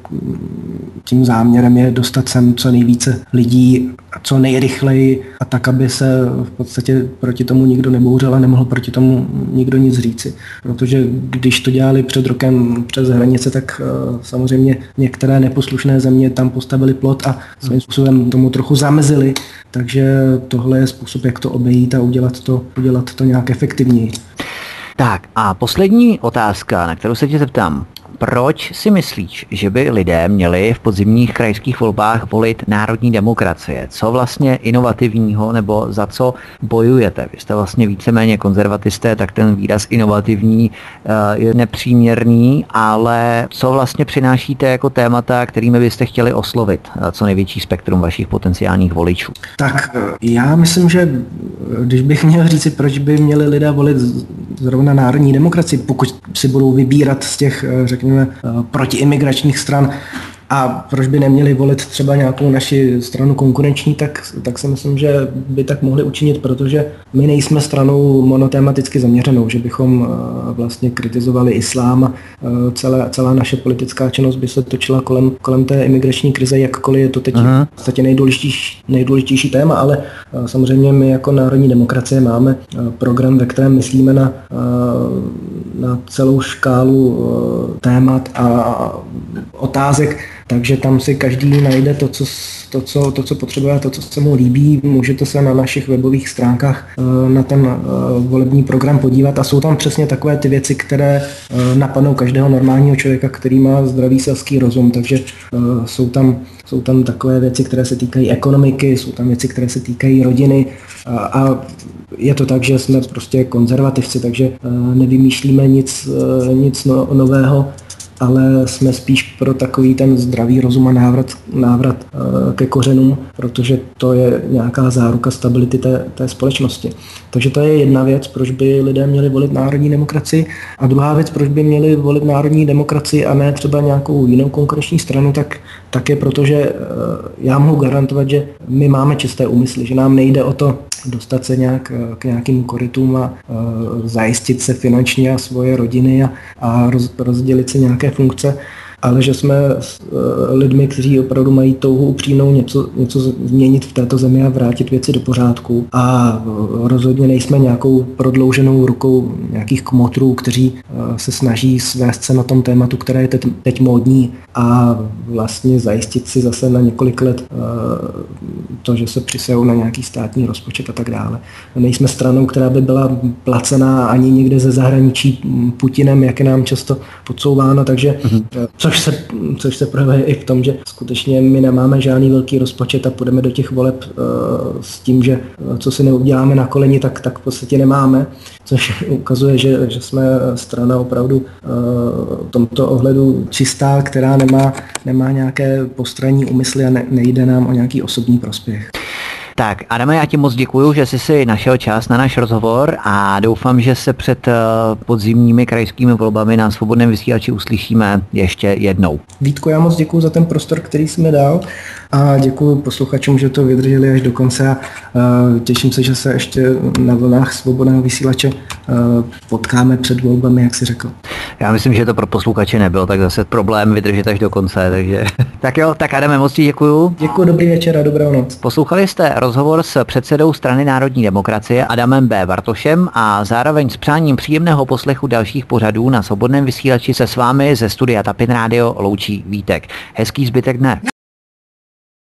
tím 1.05 1.24
záměrem 1.24 1.76
je 1.76 1.90
dostat 1.90 2.28
sem 2.28 2.55
co 2.55 2.70
nejvíce 2.70 3.20
lidí 3.32 3.90
a 4.12 4.20
co 4.22 4.39
nejrychleji 4.39 5.22
a 5.40 5.44
tak, 5.44 5.68
aby 5.68 5.89
se 5.89 6.20
v 6.44 6.51
podstatě 6.51 7.06
proti 7.20 7.44
tomu 7.44 7.66
nikdo 7.66 7.90
nebouřil 7.90 8.35
a 8.35 8.39
nemohl 8.39 8.64
proti 8.64 8.90
tomu 8.90 9.26
nikdo 9.52 9.78
nic 9.78 9.98
říci. 9.98 10.35
Protože 10.62 11.05
když 11.10 11.60
to 11.60 11.70
dělali 11.70 12.02
před 12.02 12.26
rokem 12.26 12.85
přes 12.86 13.09
hranice, 13.09 13.51
tak 13.51 13.81
uh, 14.10 14.18
samozřejmě 14.22 14.76
některé 14.98 15.40
neposlušné 15.40 16.01
země 16.01 16.31
tam 16.31 16.51
postavili 16.51 16.94
plot 16.94 17.26
a 17.26 17.39
svým 17.60 17.81
způsobem 17.81 18.31
tomu 18.31 18.51
trochu 18.51 18.74
zamezili, 18.76 19.35
takže 19.70 20.14
tohle 20.48 20.78
je 20.78 20.86
způsob, 20.86 21.24
jak 21.24 21.39
to 21.39 21.51
obejít 21.51 21.94
a 21.94 22.01
udělat 22.01 22.40
to, 22.40 22.64
udělat 22.78 23.14
to 23.14 23.24
nějak 23.24 23.51
efektivněji. 23.51 24.10
Tak 24.97 25.29
a 25.37 25.55
poslední 25.55 26.21
otázka, 26.21 26.87
na 26.87 26.97
kterou 26.97 27.15
se 27.15 27.29
tě 27.29 27.39
zeptám. 27.39 27.87
Proč 28.19 28.73
si 28.74 28.91
myslíš, 28.91 29.47
že 29.51 29.70
by 29.70 29.91
lidé 29.91 30.28
měli 30.28 30.74
v 30.74 30.78
podzimních 30.78 31.35
krajských 31.35 31.81
volbách 31.81 32.32
volit 32.32 32.62
národní 32.69 33.11
demokracie? 33.11 33.86
Co 33.91 34.12
vlastně 34.12 34.57
inovativního 34.57 35.53
nebo 35.53 35.86
za 35.89 36.07
co 36.07 36.35
bojujete? 36.62 37.28
Vy 37.32 37.41
jste 37.41 37.55
vlastně 37.55 37.86
víceméně 37.86 38.39
konzervatisté, 38.39 39.16
tak 39.16 39.32
ten 39.32 39.55
výraz 39.55 39.86
inovativní 39.91 40.70
eh, 41.05 41.11
je 41.35 41.55
nepříměrný, 41.55 42.65
ale 42.70 43.47
co 43.51 43.73
vlastně 43.73 44.05
přinášíte 44.05 44.66
jako 44.66 44.91
témata, 44.91 45.47
kterými 45.47 45.81
byste 45.81 46.07
chtěli 46.07 46.32
oslovit 46.32 46.81
eh, 46.97 47.12
co 47.12 47.24
největší 47.24 47.61
spektrum 47.61 48.01
vašich 48.01 48.28
potenciálních 48.28 48.93
voličů? 48.93 49.32
Tak 49.57 49.91
eh, 49.95 50.01
já 50.23 50.57
myslím, 50.57 50.89
že 50.89 51.09
když 51.81 52.03
bych 52.03 52.24
měl 52.24 52.49
říci, 52.49 52.70
proč 52.70 52.99
by 52.99 53.16
měli 53.16 53.49
lidé 53.49 53.70
volit 53.70 53.97
zrovna 54.61 54.95
národní 54.95 55.32
demokracii, 55.32 55.78
pokud 55.78 56.20
si 56.35 56.49
budou 56.49 56.73
vybírat 56.73 57.24
z 57.24 57.36
těch, 57.36 57.65
řekněme, 57.85 58.03
řekněme, 58.05 58.28
eh, 58.31 58.62
protiimigračních 58.70 59.59
stran 59.59 59.90
a 60.55 60.86
proč 60.90 61.06
by 61.06 61.20
neměli 61.20 61.55
volit 61.55 61.86
třeba 61.86 62.16
nějakou 62.16 62.51
naši 62.51 63.02
stranu 63.02 63.35
konkurenční, 63.35 63.94
tak, 63.94 64.22
tak 64.43 64.59
si 64.59 64.68
myslím, 64.68 64.98
že 64.98 65.28
by 65.48 65.64
tak 65.64 65.82
mohli 65.82 66.02
učinit, 66.02 66.39
protože 66.43 66.86
my 67.12 67.26
nejsme 67.26 67.60
stranou 67.60 68.22
monotematicky 68.22 69.01
zaměřenou, 69.01 69.48
že 69.48 69.59
bychom 69.59 70.09
eh, 70.09 70.52
vlastně 70.52 70.90
kritizovali 70.90 71.52
islám 71.52 72.05
a 72.05 72.12
eh, 72.12 72.70
celá, 72.74 73.09
celá 73.09 73.35
naše 73.35 73.56
politická 73.56 74.10
činnost 74.10 74.36
by 74.36 74.48
se 74.48 74.62
točila 74.62 75.01
kolem, 75.01 75.31
kolem 75.43 75.64
té 75.64 75.85
imigrační 75.85 76.32
krize, 76.32 76.59
jakkoliv 76.59 77.02
je 77.02 77.09
to 77.09 77.20
teď 77.20 77.35
Aha. 77.36 77.64
v 77.64 77.74
podstatě 77.74 78.02
nejdůležitější, 78.02 78.82
nejdůležitější 78.89 79.51
téma, 79.51 79.74
ale 79.74 79.98
samozřejmě 80.47 80.93
my 80.93 81.10
jako 81.10 81.32
národní 81.32 81.68
demokracie 81.68 82.20
máme 82.20 82.56
program, 82.98 83.39
ve 83.39 83.47
kterém 83.47 83.74
myslíme 83.74 84.12
na, 84.12 84.32
na 85.81 85.98
celou 86.06 86.40
škálu 86.40 87.18
témat 87.81 88.28
a 88.35 88.98
otázek, 89.52 90.18
takže 90.47 90.77
tam 90.77 91.01
si 91.01 91.15
každý 91.15 91.61
najde 91.61 91.95
to, 91.95 92.09
co, 92.09 92.25
to, 92.71 92.81
co, 92.81 93.11
to, 93.11 93.23
co 93.23 93.35
potřebuje, 93.35 93.79
to, 93.79 93.91
co 93.91 94.03
se 94.03 94.21
mu 94.21 94.35
líbí. 94.35 94.81
Můžete 94.83 95.27
se 95.27 95.43
na 95.43 95.55
našich 95.55 95.89
webových 95.89 96.29
stránkách 96.29 96.89
eh, 96.99 97.31
na 97.31 97.43
ten 97.43 97.66
eh, 97.66 97.79
volební 98.19 98.62
program 98.62 98.99
podívat 98.99 99.39
a 99.39 99.45
jsou 99.45 99.61
tam 99.61 99.77
přesně 99.77 100.07
takové 100.07 100.37
ty 100.37 100.49
věci, 100.49 100.75
které 100.75 101.23
eh, 101.23 101.75
napadnou 101.75 102.15
každého 102.15 102.49
normálního 102.49 102.97
člověka, 102.97 103.29
který 103.29 103.59
má 103.59 103.87
zdravý 103.87 104.21
selský 104.21 104.59
rozum. 104.59 104.91
Takže 104.91 105.21
jsou 105.85 106.09
tam, 106.09 106.41
jsou 106.66 106.81
tam 106.81 107.03
takové 107.03 107.41
věci, 107.41 107.65
které 107.65 107.85
se 107.85 107.97
týkají 107.97 108.31
ekonomiky, 108.31 108.97
jsou 108.97 109.12
tam 109.12 109.29
věci, 109.29 109.49
které 109.49 109.69
se 109.69 109.81
týkají 109.81 110.23
rodiny 110.23 110.66
a 111.07 111.66
je 112.19 112.35
to 112.35 112.47
tak, 112.47 112.62
že 112.65 112.79
jsme 112.79 113.01
prostě 113.01 113.45
konzervativci, 113.45 114.21
takže 114.21 114.53
nevymýšlíme 114.95 115.66
nic, 115.66 116.09
nic 116.53 116.85
no, 116.85 117.09
nového 117.12 117.73
ale 118.24 118.68
jsme 118.68 118.92
spíš 118.92 119.22
pro 119.38 119.55
takový 119.55 119.94
ten 119.94 120.18
zdravý 120.18 120.60
rozum 120.60 120.88
a 120.88 120.92
návrat, 120.92 121.26
návrat 121.52 121.96
eh, 122.05 122.55
ke 122.55 122.66
kořenům, 122.66 123.18
protože 123.36 123.78
to 123.98 124.12
je 124.12 124.42
nějaká 124.48 124.90
záruka 124.90 125.30
stability 125.30 125.78
té, 125.78 126.05
té 126.14 126.28
společnosti. 126.28 126.90
Takže 127.30 127.51
to 127.51 127.60
je 127.60 127.78
jedna 127.78 128.02
věc, 128.02 128.28
proč 128.28 128.51
by 128.51 128.80
lidé 128.80 129.06
měli 129.06 129.28
volit 129.28 129.52
národní 129.52 129.90
demokracii. 129.90 130.46
A 130.78 130.86
druhá 130.86 131.14
věc, 131.14 131.30
proč 131.30 131.48
by 131.48 131.62
měli 131.62 131.96
volit 131.96 132.24
národní 132.24 132.66
demokracii 132.66 133.26
a 133.26 133.34
ne 133.34 133.52
třeba 133.52 133.80
nějakou 133.80 134.26
jinou 134.26 134.48
konkurenční 134.48 134.98
stranu, 134.98 135.32
tak, 135.32 135.56
tak 135.95 136.09
je 136.09 136.16
proto, 136.16 136.45
že 136.45 136.55
eh, 136.55 136.73
já 137.39 137.59
mohu 137.59 137.77
garantovat, 137.77 138.31
že 138.31 138.49
my 138.69 138.89
máme 138.89 139.16
čisté 139.16 139.47
úmysly, 139.47 139.87
že 139.87 139.95
nám 139.95 140.16
nejde 140.16 140.45
o 140.45 140.53
to 140.53 140.79
dostat 141.07 141.45
se 141.45 141.57
nějak 141.57 141.93
eh, 141.95 142.15
k 142.19 142.25
nějakým 142.25 142.65
korytům 142.65 143.16
a 143.16 143.35
zajistit 144.05 144.62
se 144.62 144.75
finančně 144.75 145.35
a 145.35 145.39
svoje 145.39 145.77
rodiny 145.77 146.25
a, 146.25 146.33
a 146.59 146.91
roz, 146.91 147.15
rozdělit 147.19 147.71
se 147.71 147.79
nějaké 147.79 148.11
funkce, 148.11 148.59
ale 149.05 149.22
že 149.22 149.35
jsme 149.35 149.55
s 149.81 150.01
lidmi, 150.51 150.89
kteří 150.89 151.20
opravdu 151.20 151.51
mají 151.51 151.74
touhu 151.74 152.06
upřímnou 152.06 152.52
něco, 152.52 152.89
něco 152.97 153.20
změnit 153.20 153.85
v 153.85 153.93
této 153.93 154.18
zemi 154.18 154.43
a 154.43 154.48
vrátit 154.48 154.90
věci 154.90 155.12
do 155.12 155.20
pořádku. 155.20 155.86
A 155.93 156.43
rozhodně 156.72 157.28
nejsme 157.28 157.59
nějakou 157.59 158.02
prodlouženou 158.02 158.86
rukou 158.86 159.32
nějakých 159.51 159.82
kmotrů, 159.82 160.35
kteří 160.35 160.72
se 161.16 161.32
snaží 161.32 161.81
svést 161.81 162.24
se 162.24 162.35
na 162.35 162.43
tom 162.43 162.62
tématu, 162.62 162.97
které 162.97 163.22
je 163.22 163.28
teď, 163.28 163.47
teď 163.62 163.81
módní 163.81 164.32
a 164.55 164.98
vlastně 165.26 165.81
zajistit 165.81 166.28
si 166.28 166.40
zase 166.40 166.70
na 166.70 166.81
několik 166.81 167.22
let 167.22 167.44
to, 168.82 168.97
že 168.97 169.06
se 169.06 169.20
přisejou 169.20 169.64
na 169.64 169.74
nějaký 169.74 170.02
státní 170.02 170.47
rozpočet 170.47 170.90
a 170.90 170.93
tak 170.93 171.10
dále. 171.10 171.40
Nejsme 171.76 172.09
stranou, 172.09 172.47
která 172.47 172.70
by 172.70 172.81
byla 172.81 173.16
placená 173.44 174.06
ani 174.06 174.31
někde 174.31 174.60
ze 174.60 174.72
zahraničí 174.72 175.43
Putinem, 175.76 176.24
jak 176.24 176.40
je 176.40 176.47
nám 176.47 176.64
často 176.64 176.97
podsouváno, 177.26 177.85
takže 177.85 178.18
mm-hmm. 178.22 178.44
což, 178.76 178.94
se, 178.97 179.25
což 179.59 179.77
se 179.77 179.87
projevuje 179.87 180.23
i 180.23 180.35
v 180.35 180.45
tom, 180.45 180.65
že 180.65 180.77
skutečně 180.89 181.41
my 181.41 181.61
nemáme 181.61 182.01
žádný 182.01 182.31
velký 182.31 182.59
rozpočet 182.59 183.07
a 183.07 183.11
půjdeme 183.11 183.43
do 183.43 183.51
těch 183.51 183.73
voleb 183.73 184.05
uh, 184.05 184.81
s 184.81 185.01
tím, 185.01 185.23
že 185.23 185.41
uh, 185.59 185.79
co 185.79 185.91
si 185.91 186.03
neuděláme 186.03 186.55
na 186.55 186.66
koleni, 186.66 187.01
tak, 187.01 187.21
tak 187.21 187.39
v 187.39 187.43
podstatě 187.43 187.79
nemáme, 187.79 188.27
což 188.65 189.05
ukazuje, 189.09 189.59
že, 189.59 189.91
že 189.91 190.01
jsme 190.01 190.23
strana 190.55 190.99
opravdu 190.99 191.43
v 191.62 192.51
tomto 192.51 192.89
ohledu 192.89 193.47
čistá, 193.51 194.03
která 194.03 194.37
nemá, 194.37 194.73
nemá 195.05 195.31
nějaké 195.31 195.87
postranní 195.87 196.47
úmysly 196.47 196.85
a 196.85 196.91
ne, 196.91 197.07
nejde 197.11 197.47
nám 197.47 197.66
o 197.66 197.73
nějaký 197.73 198.03
osobní 198.03 198.39
prospěch. 198.39 198.91
Tak, 199.56 199.82
Adame, 199.90 200.16
já 200.16 200.26
ti 200.26 200.36
moc 200.36 200.55
děkuji, 200.55 200.93
že 200.93 201.06
jsi 201.06 201.18
si 201.18 201.47
našel 201.47 201.76
čas 201.76 202.09
na 202.09 202.16
náš 202.16 202.36
rozhovor 202.36 202.97
a 203.05 203.40
doufám, 203.40 203.81
že 203.81 203.94
se 203.94 204.12
před 204.12 204.48
eh, 204.48 204.52
podzimními 205.06 205.66
krajskými 205.66 206.12
volbami 206.12 206.56
na 206.56 206.70
svobodném 206.70 207.10
vysílači 207.10 207.52
uslyšíme 207.52 208.22
ještě 208.32 208.66
jednou. 208.66 209.20
Vítko, 209.40 209.70
já 209.70 209.81
moc 209.81 209.97
děkuji 209.97 210.20
za 210.20 210.31
ten 210.31 210.47
prostor, 210.47 210.81
který 210.81 211.09
jsi 211.09 211.20
mi 211.20 211.32
dal 211.32 211.60
a 212.15 212.39
děkuji 212.39 212.77
posluchačům, 212.77 213.39
že 213.39 213.49
to 213.49 213.65
vydrželi 213.65 214.11
až 214.11 214.20
do 214.20 214.32
konce 214.32 214.69
a 214.69 214.77
uh, 214.77 215.61
těším 215.61 215.93
se, 215.93 216.03
že 216.03 216.15
se 216.15 216.32
ještě 216.32 216.66
na 216.99 217.15
vlnách 217.15 217.53
svobodného 217.53 218.03
vysílače 218.03 218.49
uh, 218.49 218.55
potkáme 219.49 219.97
před 219.97 220.20
volbami, 220.20 220.62
jak 220.62 220.74
si 220.74 220.85
řekl. 220.85 221.11
Já 221.61 221.73
myslím, 221.73 221.95
že 221.95 222.07
to 222.07 222.15
pro 222.15 222.27
posluchače 222.27 222.78
nebylo 222.78 223.07
tak 223.07 223.20
zase 223.20 223.45
problém 223.45 223.95
vydržet 223.95 224.27
až 224.27 224.39
do 224.39 224.51
konce, 224.51 224.91
takže 224.91 225.24
tak 225.61 225.78
jo, 225.78 225.95
tak 225.95 226.15
Adame, 226.15 226.39
moc 226.39 226.53
ti 226.53 226.65
děkuju. 226.65 227.16
Děkuji, 227.19 227.45
dobrý 227.45 227.69
večer 227.69 227.97
a 227.99 228.03
dobrou 228.03 228.32
noc. 228.32 228.57
Poslouchali 228.57 229.09
jste 229.09 229.32
rozhovor 229.36 229.82
s 229.82 230.05
předsedou 230.05 230.53
strany 230.53 230.85
národní 230.85 231.23
demokracie 231.23 231.86
Adamem 231.86 232.28
B. 232.28 232.47
Bartošem 232.47 233.09
a 233.15 233.45
zároveň 233.45 233.91
s 233.91 233.97
přáním 233.97 234.36
příjemného 234.36 234.86
poslechu 234.86 235.27
dalších 235.27 235.66
pořadů 235.66 236.11
na 236.11 236.23
svobodném 236.23 236.65
vysílači 236.65 237.15
se 237.15 237.27
s 237.27 237.36
vámi 237.36 237.77
ze 237.77 237.89
studia 237.89 238.23
Tapin 238.23 238.51
Radio 238.51 238.95
loučí 238.99 239.45
Vítek. 239.47 239.89
Hezký 240.15 240.47
zbytek 240.47 240.78
dne. 240.78 241.01